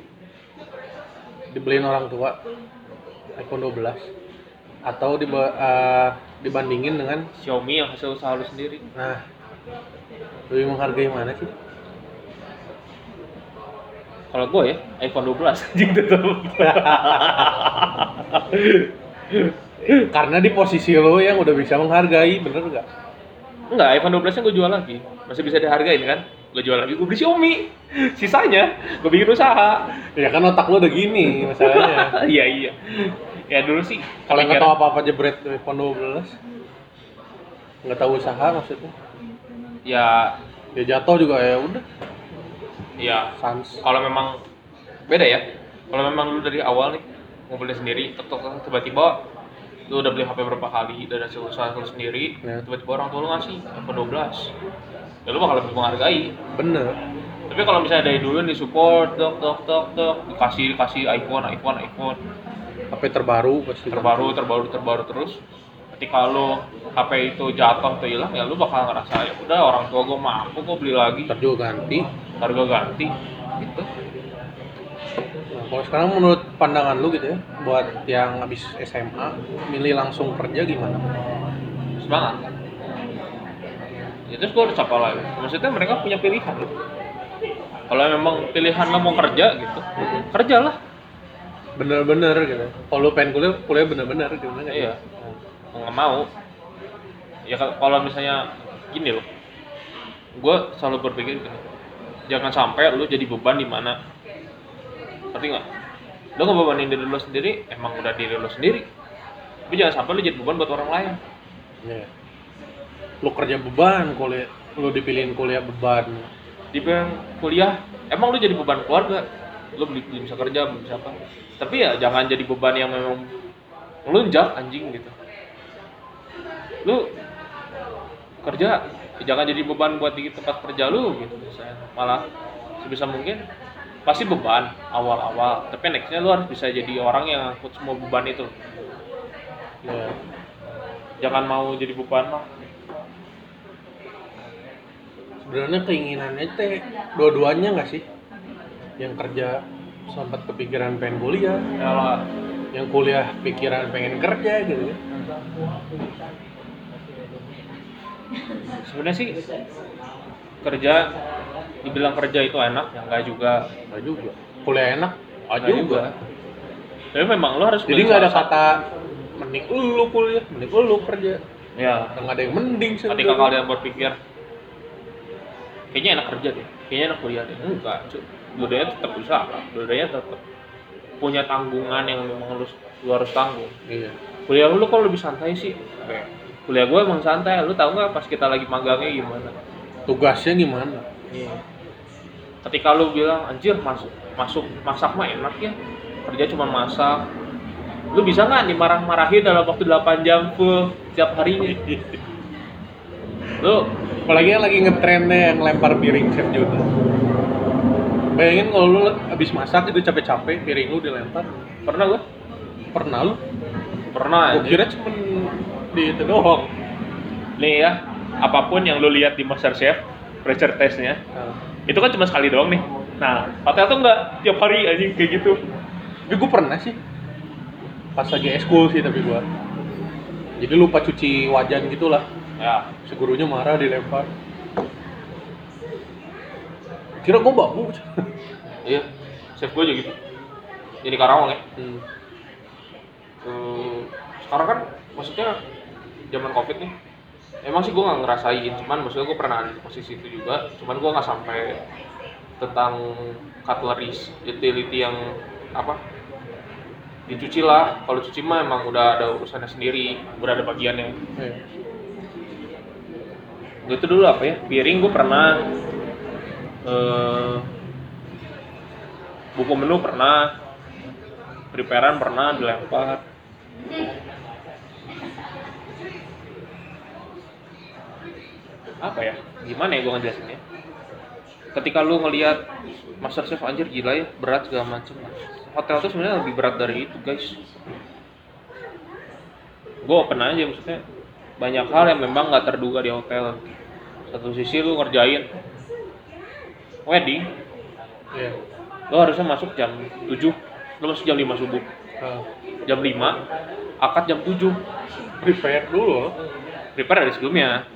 Dibeliin 1.51 1.85
orang 1.85 2.07
tua 2.07 2.41
iPhone 3.39 3.63
12 3.69 3.97
atau 4.81 5.21
diba- 5.21 5.55
eh, 5.55 6.09
dibandingin 6.41 6.97
dengan 6.97 7.29
Xiaomi 7.45 7.85
yang 7.85 7.93
hasil 7.93 8.17
usaha 8.17 8.33
lu 8.33 8.45
sendiri 8.49 8.81
nah 8.97 9.21
lebih 10.49 10.73
menghargai 10.73 11.09
mana 11.13 11.37
sih? 11.37 11.51
kalau 14.31 14.47
gue 14.47 14.63
ya 14.73 14.77
iPhone 15.05 15.27
12 15.27 15.43
anjing 15.75 15.91
Karena 20.15 20.37
di 20.43 20.51
posisi 20.53 20.93
lo 20.93 21.17
yang 21.23 21.41
udah 21.41 21.55
bisa 21.57 21.81
menghargai, 21.81 22.37
bener 22.43 22.63
nggak? 22.69 22.87
Enggak, 23.71 23.89
iPhone 23.97 24.15
12 24.19 24.35
nya 24.37 24.43
gue 24.45 24.55
jual 24.55 24.71
lagi. 24.71 24.97
Masih 25.31 25.43
bisa 25.47 25.57
dihargain 25.63 26.03
kan? 26.05 26.21
Gue 26.51 26.63
jual 26.67 26.79
lagi, 26.83 26.99
gue 26.99 27.07
beli 27.07 27.19
Xiaomi. 27.19 27.53
Sisanya, 28.19 28.75
gue 29.03 29.11
bikin 29.11 29.31
usaha. 29.31 29.87
Ya 30.19 30.29
kan 30.35 30.43
otak 30.47 30.67
lo 30.67 30.83
udah 30.83 30.91
gini 30.91 31.47
masalahnya. 31.47 32.11
Iya, 32.33 32.45
iya. 32.47 32.73
Ya 33.47 33.63
dulu 33.67 33.83
sih. 33.83 33.99
Kalau 34.27 34.43
nggak 34.47 34.59
tahu 34.63 34.73
apa-apa 34.75 34.99
jebret 35.07 35.43
iPhone 35.47 35.79
12, 35.95 37.87
nggak 37.87 37.99
tahu 37.99 38.11
usaha 38.19 38.47
maksudnya. 38.55 38.91
Ya, 39.87 40.39
Ya 40.71 40.87
jatuh 40.87 41.19
juga 41.19 41.43
ya 41.43 41.59
udah. 41.59 41.83
ya. 42.95 43.35
Sans. 43.43 43.83
Kalau 43.83 44.01
memang 44.07 44.39
beda 45.11 45.27
ya. 45.27 45.41
Kalau 45.91 46.07
memang 46.07 46.39
lu 46.39 46.41
dari 46.47 46.63
awal 46.63 46.95
nih 46.95 47.03
sendiri, 47.75 48.15
tek 48.15 48.31
tek 48.31 48.39
tek, 48.39 48.71
tiba-tiba 48.71 49.27
lu 49.91 49.99
udah 49.99 50.11
beli 50.11 50.23
HP 50.23 50.39
berapa 50.39 50.69
kali 50.71 51.05
dari 51.05 51.19
hasil 51.21 51.43
usaha 51.43 51.75
lu 51.75 51.83
sendiri, 51.85 52.39
Ya. 52.41 52.63
tiba-tiba 52.63 52.91
orang 52.95 53.11
tua 53.11 53.21
lu 53.21 53.29
ngasih 53.29 53.57
iPhone 53.59 53.99
12. 54.01 54.39
Ya 55.21 55.31
lu 55.31 55.39
bakal 55.39 55.57
lebih 55.59 55.75
menghargai. 55.75 56.21
Bener. 56.55 56.87
Tapi 57.51 57.61
kalau 57.61 57.83
misalnya 57.83 58.07
dari 58.07 58.19
dulu 58.19 58.39
di 58.41 58.55
support, 58.55 59.19
dok, 59.19 59.43
dok, 59.43 59.59
dok, 59.67 59.85
dok, 59.93 60.17
dikasih 60.31 60.79
kasih 60.79 61.03
iPhone, 61.11 61.43
iPhone, 61.45 61.77
iPhone, 61.77 62.17
HP 62.89 63.03
terbaru 63.11 63.67
pasti. 63.67 63.91
terbaru, 63.91 64.31
terbaru, 64.31 64.65
terbaru 64.71 65.03
terus. 65.05 65.35
Ketika 65.93 66.25
lo 66.25 66.63
HP 66.95 67.35
itu 67.35 67.51
jatuh 67.53 67.99
atau 67.99 68.07
hilang, 68.07 68.31
ya 68.31 68.47
lu 68.47 68.55
bakal 68.55 68.89
ngerasa 68.89 69.15
ya 69.21 69.33
udah 69.37 69.59
orang 69.61 69.85
tua 69.91 70.01
gue 70.01 70.17
mampu 70.17 70.59
gue 70.63 70.77
beli 70.79 70.95
lagi, 70.95 71.27
Ntar 71.27 71.37
juga 71.37 71.69
ganti. 71.69 71.99
harga 72.41 72.63
ganti, 72.65 73.05
gitu. 73.61 73.83
Kalau 75.71 75.83
sekarang 75.87 76.09
menurut 76.19 76.43
pandangan 76.59 76.99
lu 76.99 77.15
gitu 77.15 77.31
ya, 77.31 77.39
buat 77.63 77.87
yang 78.11 78.43
habis 78.43 78.67
SMA, 78.83 79.29
milih 79.71 79.95
langsung 79.95 80.35
kerja 80.35 80.67
gimana? 80.67 80.99
Semangat. 82.03 82.43
Ya 84.31 84.37
terus 84.39 84.51
gue 84.51 84.63
harus 84.67 84.79
apa 84.79 84.97
lagi? 84.99 85.23
Maksudnya 85.39 85.71
mereka 85.71 86.03
punya 86.03 86.19
pilihan 86.19 86.55
loh. 86.59 86.71
Kalau 87.87 88.03
memang 88.07 88.35
pilihan 88.51 88.87
lo 88.91 88.99
mau 88.99 89.15
kerja 89.15 89.47
gitu, 89.59 89.81
kerjalah. 90.35 90.75
Bener-bener 91.79 92.35
gitu. 92.47 92.67
Kalau 92.91 93.11
pengen 93.15 93.31
kuliah, 93.35 93.55
kuliah 93.67 93.87
bener-bener 93.87 94.31
gitu. 94.39 94.51
bener 94.51 94.67
nggak 94.67 94.75
Iya. 94.75 94.93
nggak 95.71 95.95
mau 95.95 96.27
ya 97.47 97.55
kal- 97.59 97.79
kalau 97.79 97.99
misalnya 98.03 98.55
gini 98.91 99.11
loh 99.15 99.23
gue 100.39 100.57
selalu 100.79 100.99
berpikir 101.03 101.39
gini 101.39 101.59
jangan 102.27 102.51
sampai 102.51 102.95
lu 102.95 103.07
jadi 103.07 103.23
beban 103.27 103.59
di 103.59 103.67
mana 103.67 104.03
ngerti 105.33 105.47
nggak? 105.51 105.67
Lu 106.39 106.43
ngebebanin 106.47 106.89
diri 106.89 107.05
lu 107.05 107.19
sendiri 107.19 107.51
emang 107.71 107.99
udah 107.99 108.13
diri 108.15 108.35
lu 108.39 108.51
sendiri. 108.53 108.81
Tapi 109.67 109.75
jangan 109.79 110.03
sampai 110.03 110.13
lu 110.19 110.21
jadi 110.23 110.37
beban 110.39 110.59
buat 110.59 110.71
orang 110.71 110.91
lain. 110.91 111.13
Iya. 111.87 112.07
Lu 113.21 113.31
kerja 113.37 113.57
beban, 113.61 114.17
kuliah, 114.17 114.49
lu 114.79 114.89
dipilihin 114.91 115.37
kuliah 115.37 115.63
beban. 115.63 116.09
di 116.71 116.79
bidang 116.79 117.43
kuliah 117.43 117.83
emang 118.15 118.31
lu 118.31 118.39
jadi 118.39 118.55
beban 118.55 118.87
keluarga? 118.87 119.27
Lu 119.75 119.87
belum 119.91 120.07
belum 120.07 120.23
bisa 120.27 120.39
kerja 120.39 120.71
belum 120.71 120.83
bisa 120.87 120.97
apa? 120.99 121.11
Tapi 121.59 121.77
ya 121.83 121.99
jangan 121.99 122.31
jadi 122.31 122.47
beban 122.47 122.75
yang 122.79 122.91
memang 122.95 123.27
melunjak 124.07 124.55
anjing 124.55 124.95
gitu. 124.95 125.11
Lu 126.87 127.11
kerja 128.47 128.87
jangan 129.27 129.45
jadi 129.45 129.63
beban 129.67 130.01
buat 130.01 130.17
di 130.17 130.31
tempat 130.33 130.63
kerja 130.65 130.89
lu 130.89 131.19
gitu 131.21 131.35
misalnya. 131.37 131.75
Malah 131.93 132.25
sebisa 132.87 133.05
mungkin 133.05 133.45
pasti 134.01 134.25
beban 134.25 134.73
awal-awal 134.91 135.69
tapi 135.69 135.93
nextnya 135.93 136.25
lu 136.25 136.33
harus 136.33 136.49
bisa 136.49 136.73
jadi 136.73 136.89
orang 137.01 137.25
yang 137.29 137.43
angkut 137.55 137.73
semua 137.77 137.97
beban 137.97 138.27
itu 138.29 138.47
Ya. 139.81 140.13
jangan 141.25 141.49
mau 141.49 141.73
jadi 141.73 141.97
beban 141.97 142.29
mah 142.29 142.45
Sebenarnya 145.41 145.83
keinginannya 145.83 146.47
teh 146.55 146.79
dua-duanya 147.19 147.75
nggak 147.75 147.91
sih? 147.91 148.07
Yang 149.03 149.19
kerja 149.19 149.67
sempat 150.15 150.47
kepikiran 150.47 151.03
pengen 151.03 151.19
kuliah, 151.19 151.59
ya 151.75 151.91
lah 151.91 152.23
yang 152.71 152.87
kuliah 152.95 153.35
pikiran 153.43 153.91
pengen 153.91 154.23
kerja 154.23 154.63
gitu 154.63 154.95
ya. 154.95 154.97
sebenarnya 158.87 159.17
sih 159.19 159.29
kerja 160.63 160.95
dibilang 161.81 162.15
kerja 162.17 162.41
itu 162.45 162.57
enak 162.57 162.87
ya 162.93 163.01
enggak 163.05 163.23
juga. 163.25 163.53
Nggak 163.91 164.03
juga. 164.05 164.31
Kuliah 164.61 164.89
enak, 165.01 165.13
aja 165.49 165.65
Nggak 165.65 165.81
juga. 165.81 166.03
tapi 167.11 167.27
memang 167.27 167.59
lo 167.59 167.65
harus 167.67 167.83
jadi 167.83 168.07
nggak 168.07 168.21
ada 168.23 168.31
kata 168.31 168.65
mending 169.43 169.65
lu 169.73 170.05
kuliah 170.15 170.45
mending 170.53 170.71
lu 170.71 170.97
kerja. 171.03 171.43
Ya. 171.75 171.95
Nggak 172.15 172.35
ada 172.39 172.43
yang 172.45 172.55
mending 172.55 172.93
ketika 172.95 173.11
sebenarnya. 173.17 173.41
kalian 173.41 173.65
berpikir 173.67 174.11
kayaknya 175.91 176.11
enak 176.21 176.27
kerja 176.37 176.49
deh 176.55 176.67
kayaknya 176.87 177.07
enak 177.11 177.19
kuliah 177.25 177.43
deh. 177.49 177.57
Enggak 177.59 177.99
cuy 178.13 178.23
dua-duanya 178.51 178.87
tetap 178.95 179.11
usaha 179.15 179.47
dua-duanya 179.75 180.07
tetap 180.11 180.39
punya 181.21 181.45
tanggungan 181.45 182.05
yang 182.09 182.25
memang 182.25 182.57
lu, 182.57 182.67
lu 183.05 183.11
harus 183.13 183.31
tanggung. 183.37 183.69
Iya. 183.91 184.09
Kuliah 184.49 184.73
lu 184.73 184.89
kok 184.89 185.05
lebih 185.05 185.21
santai 185.21 185.53
sih? 185.53 185.77
Kuliah 186.65 186.89
gue 186.89 186.97
emang 186.97 187.21
santai. 187.21 187.61
Lu 187.61 187.77
tahu 187.77 187.93
nggak 187.93 188.17
pas 188.17 188.25
kita 188.25 188.49
lagi 188.49 188.65
magangnya 188.65 189.13
gimana? 189.13 189.53
Tugasnya 190.09 190.57
gimana 190.57 191.20
ketika 192.69 192.93
lu 192.93 193.15
bilang 193.17 193.49
anjir 193.49 193.79
masuk 193.81 194.11
masuk 194.37 194.65
masak 194.85 195.15
mah 195.17 195.27
enak 195.31 195.55
ya 195.63 195.73
kerja 196.29 196.45
cuma 196.53 196.69
masak. 196.69 197.27
Lu 198.11 198.27
bisa 198.27 198.43
nggak 198.43 198.67
dimarah-marahin 198.67 199.47
dalam 199.47 199.63
waktu 199.63 199.87
8 199.87 200.27
jam 200.27 200.51
full 200.59 200.91
setiap 201.15 201.39
harinya? 201.39 201.71
Lu 203.63 203.87
apalagi 204.27 204.49
yang 204.51 204.63
lagi 204.63 204.77
ngetrennya 204.83 205.39
yang 205.55 205.59
lempar 205.63 205.95
piring 205.99 206.35
chef 206.35 206.49
Juta 206.51 206.81
bayangin 208.41 208.73
kalau 208.73 208.89
lu 208.89 209.03
habis 209.29 209.53
masak 209.53 209.93
itu 209.93 210.01
capek-capek 210.01 210.65
piring 210.65 210.89
lu 210.97 210.99
dilempar. 211.05 211.45
Pernah 211.85 212.05
gue 212.09 212.21
pernah 212.97 213.21
lu? 213.21 213.35
Pernah 214.17 214.57
anjir. 214.57 214.81
kira 214.81 214.85
cuma 214.97 215.13
di 215.93 216.03
itu 216.09 216.23
doang. 216.25 216.65
Nih 217.61 217.85
ya 217.85 218.01
apa 218.41 218.73
pun 218.73 218.81
yang 218.89 218.97
lu 219.05 219.13
lihat 219.13 219.37
di 219.37 219.45
Master 219.45 219.77
Chef 219.77 220.01
pressure 220.43 220.75
testnya. 220.77 221.21
Nah, 221.33 221.55
itu 221.87 221.99
kan 221.99 222.11
cuma 222.13 222.27
sekali 222.29 222.49
doang 222.53 222.69
nih. 222.73 222.83
Nah 223.21 223.53
hotel 223.69 223.85
tuh 223.89 223.99
nggak 224.01 224.19
tiap 224.47 224.57
hari 224.61 224.89
anjing 224.89 225.13
kayak 225.17 225.31
gitu. 225.41 225.61
Tapi 226.29 226.35
gue 226.39 226.51
pernah 226.51 226.79
sih. 226.81 226.95
Pas 228.17 228.27
lagi 228.27 228.49
eskul 228.53 228.91
sih 228.91 229.05
tapi 229.05 229.21
gua. 229.23 229.45
Jadi 230.61 230.75
lupa 230.77 231.01
cuci 231.05 231.49
wajan 231.49 231.89
gitulah. 231.93 232.25
Ya. 232.61 232.89
Si 233.09 233.17
gurunya 233.17 233.45
marah 233.45 233.77
dilempar. 233.77 234.25
Kira 237.21 237.39
gua 237.45 237.53
babu 237.53 237.93
iya. 238.89 239.05
Chef 239.61 239.73
gue 239.77 239.85
juga 239.85 239.97
gitu. 240.01 240.13
Jadi 241.05 241.17
Karawang 241.21 241.53
ya. 241.53 241.59
Hmm. 241.77 241.99
Eh, 243.41 243.99
sekarang 244.49 244.67
kan 244.69 244.79
maksudnya 245.17 245.49
zaman 246.33 246.53
covid 246.53 246.77
nih 246.81 246.93
emang 247.65 247.83
sih 247.85 247.93
gue 247.93 248.01
nggak 248.01 248.21
ngerasain 248.25 248.73
cuman 248.85 248.99
maksudnya 249.05 249.27
gue 249.29 249.39
pernah 249.39 249.57
ada 249.65 249.71
di 249.73 249.81
posisi 249.85 250.17
itu 250.17 250.41
juga 250.41 250.73
cuman 250.81 250.97
gue 250.97 251.11
nggak 251.13 251.29
sampai 251.29 251.59
tentang 252.61 252.93
cutleries 253.65 254.33
utility 254.45 255.05
yang 255.05 255.17
apa 255.77 255.97
dicuci 257.31 257.63
lah 257.63 258.03
kalau 258.05 258.21
cuci 258.25 258.41
mah 258.43 258.65
emang 258.67 258.91
udah 258.91 259.21
ada 259.21 259.27
urusannya 259.39 259.71
sendiri 259.71 260.19
udah 260.43 260.53
ada 260.59 260.67
bagiannya. 260.67 261.15
Gua 263.87 263.95
itu 263.95 264.07
dulu 264.11 264.27
apa 264.27 264.43
ya 264.43 264.55
piring 264.67 264.99
gue 264.99 265.13
pernah 265.15 265.47
eh 266.91 267.55
buku 269.55 269.73
menu 269.79 270.01
pernah 270.03 270.59
preparean 271.71 272.19
pernah 272.19 272.57
dilempar 272.59 273.23
apa 279.01 279.21
ya? 279.25 279.35
Gimana 279.65 279.97
ya 279.97 280.01
gue 280.05 280.13
ngejelasinnya? 280.13 280.59
Ketika 281.71 282.05
lu 282.05 282.21
ngelihat 282.21 282.69
master 283.25 283.49
chef 283.49 283.65
anjir 283.65 283.89
gila 283.89 284.13
ya 284.13 284.25
berat 284.39 284.69
segala 284.69 285.01
macem. 285.01 285.17
Hotel 285.73 285.97
tuh 286.03 286.11
sebenarnya 286.13 286.45
lebih 286.45 286.55
berat 286.55 286.77
dari 286.77 287.09
itu 287.09 287.17
guys. 287.25 287.57
Gue 290.05 290.17
open 290.17 290.41
aja 290.41 290.63
maksudnya. 290.69 291.01
Banyak 291.61 291.87
hal 291.93 292.05
yang 292.17 292.21
memang 292.25 292.53
nggak 292.53 292.67
terduga 292.69 293.01
di 293.05 293.13
hotel. 293.13 293.57
Satu 294.33 294.53
sisi 294.53 294.85
lu 294.85 295.01
ngerjain 295.01 295.49
wedding. 297.09 297.43
Iya. 298.31 298.53
lu 299.11 299.19
harusnya 299.19 299.43
masuk 299.43 299.75
jam 299.75 299.91
7 300.31 300.39
lu 301.03 301.05
masuk 301.11 301.27
jam 301.27 301.35
5 301.35 301.61
subuh. 301.67 301.83
Ah, 302.23 302.47
jam 302.87 303.03
5 303.03 303.11
akad 303.99 304.25
jam 304.31 304.39
7 304.47 304.71
prepare 305.43 305.91
dulu. 305.91 306.31
Prepare 306.95 307.27
dari 307.27 307.33
sebelumnya 307.35 307.91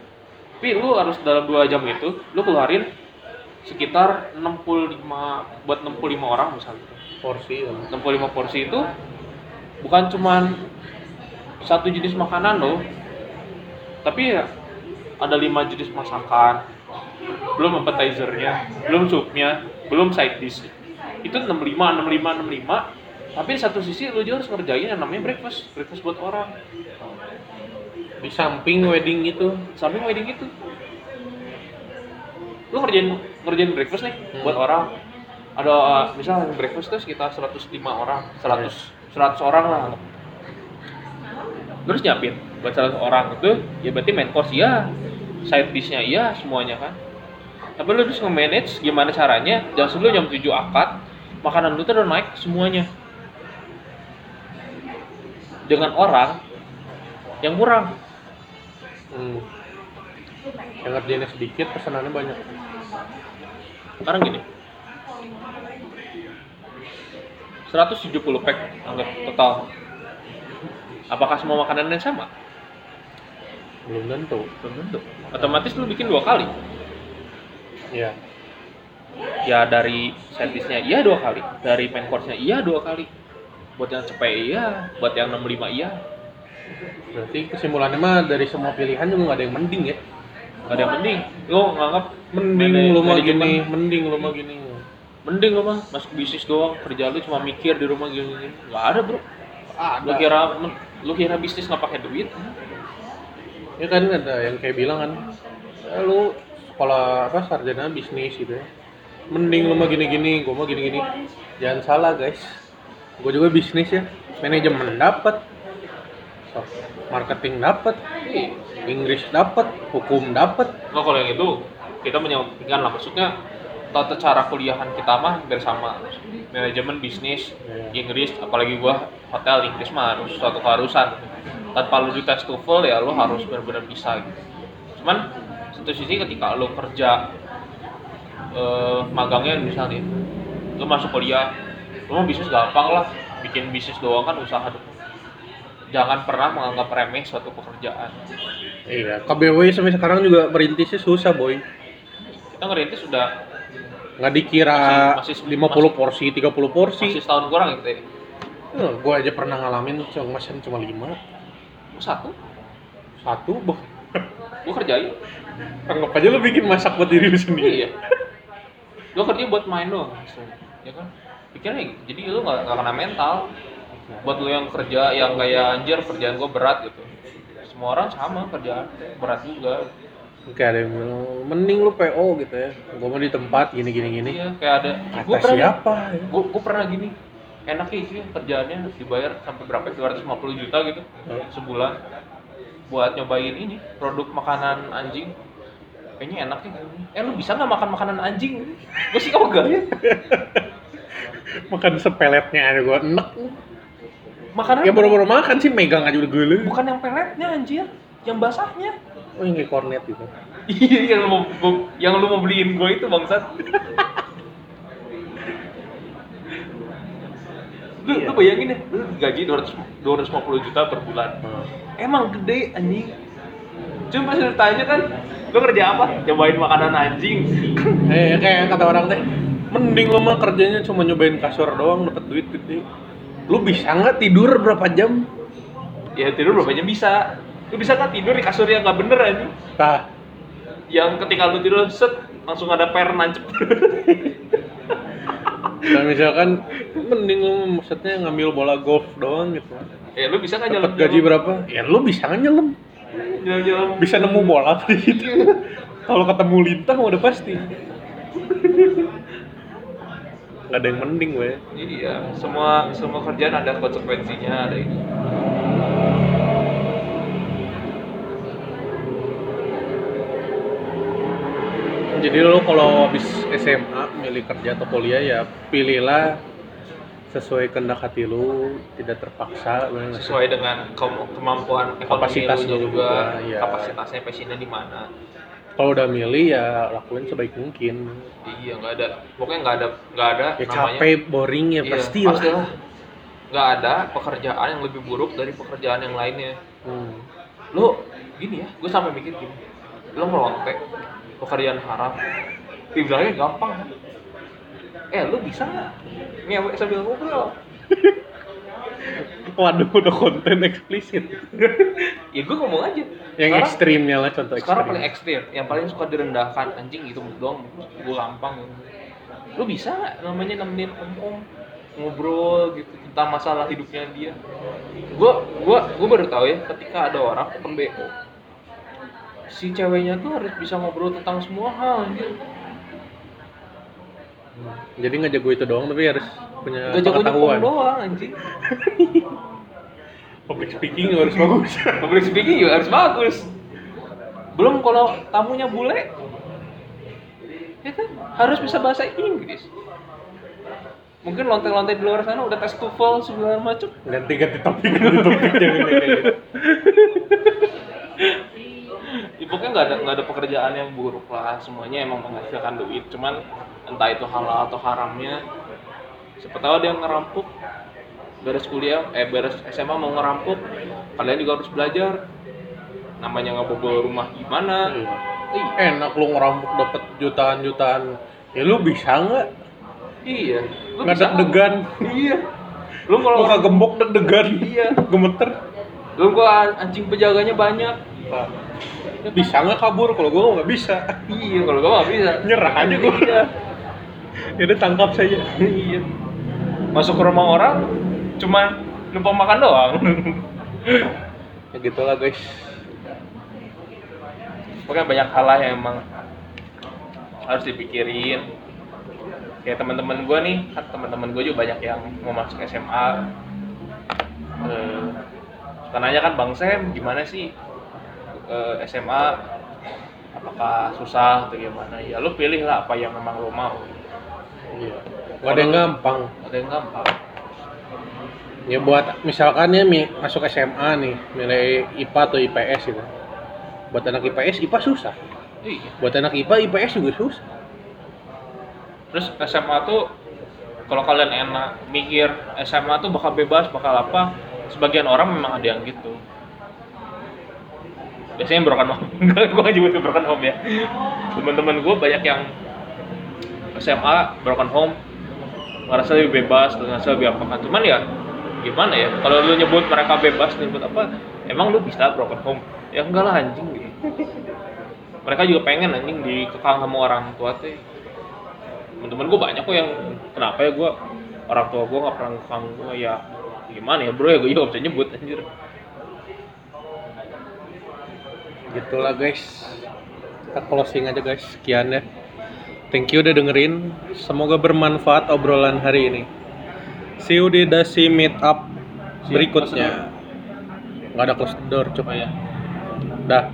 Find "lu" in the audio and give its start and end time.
0.80-0.96, 2.32-2.40, 24.08-24.24, 32.70-32.82, 47.90-48.06, 51.76-51.84, 75.76-75.84, 91.52-91.62, 92.90-93.00, 94.08-94.16, 95.56-95.62, 97.12-97.20, 100.04-100.12, 101.04-101.12, 106.00-106.32, 109.68-109.74, 132.06-132.14, 133.02-133.10, 136.56-136.72, 140.80-140.84, 142.08-142.20, 166.26-166.42, 167.30-167.38, 172.34-172.42, 174.36-174.48, 181.80-181.92, 197.24-197.32, 211.28-211.28, 212.16-212.24, 218.04-218.12, 218.28-218.32, 218.92-219.04, 225.52-225.58, 230.14-230.20, 233.48-233.60, 237.72-237.76, 241.50-241.58, 247.44-247.54, 250.32-250.40, 251.84-252.00, 278.26-278.74, 282.66-282.66, 282.66-282.90, 297.74-297.90, 300.14-300.24, 305.26-305.42, 319.54-319.62, 376.12-376.36, 378.60-378.76, 380.92-381.00, 383.08-383.16, 386.20-386.36, 422.22-422.38, 459.44-459.60, 461.68-461.84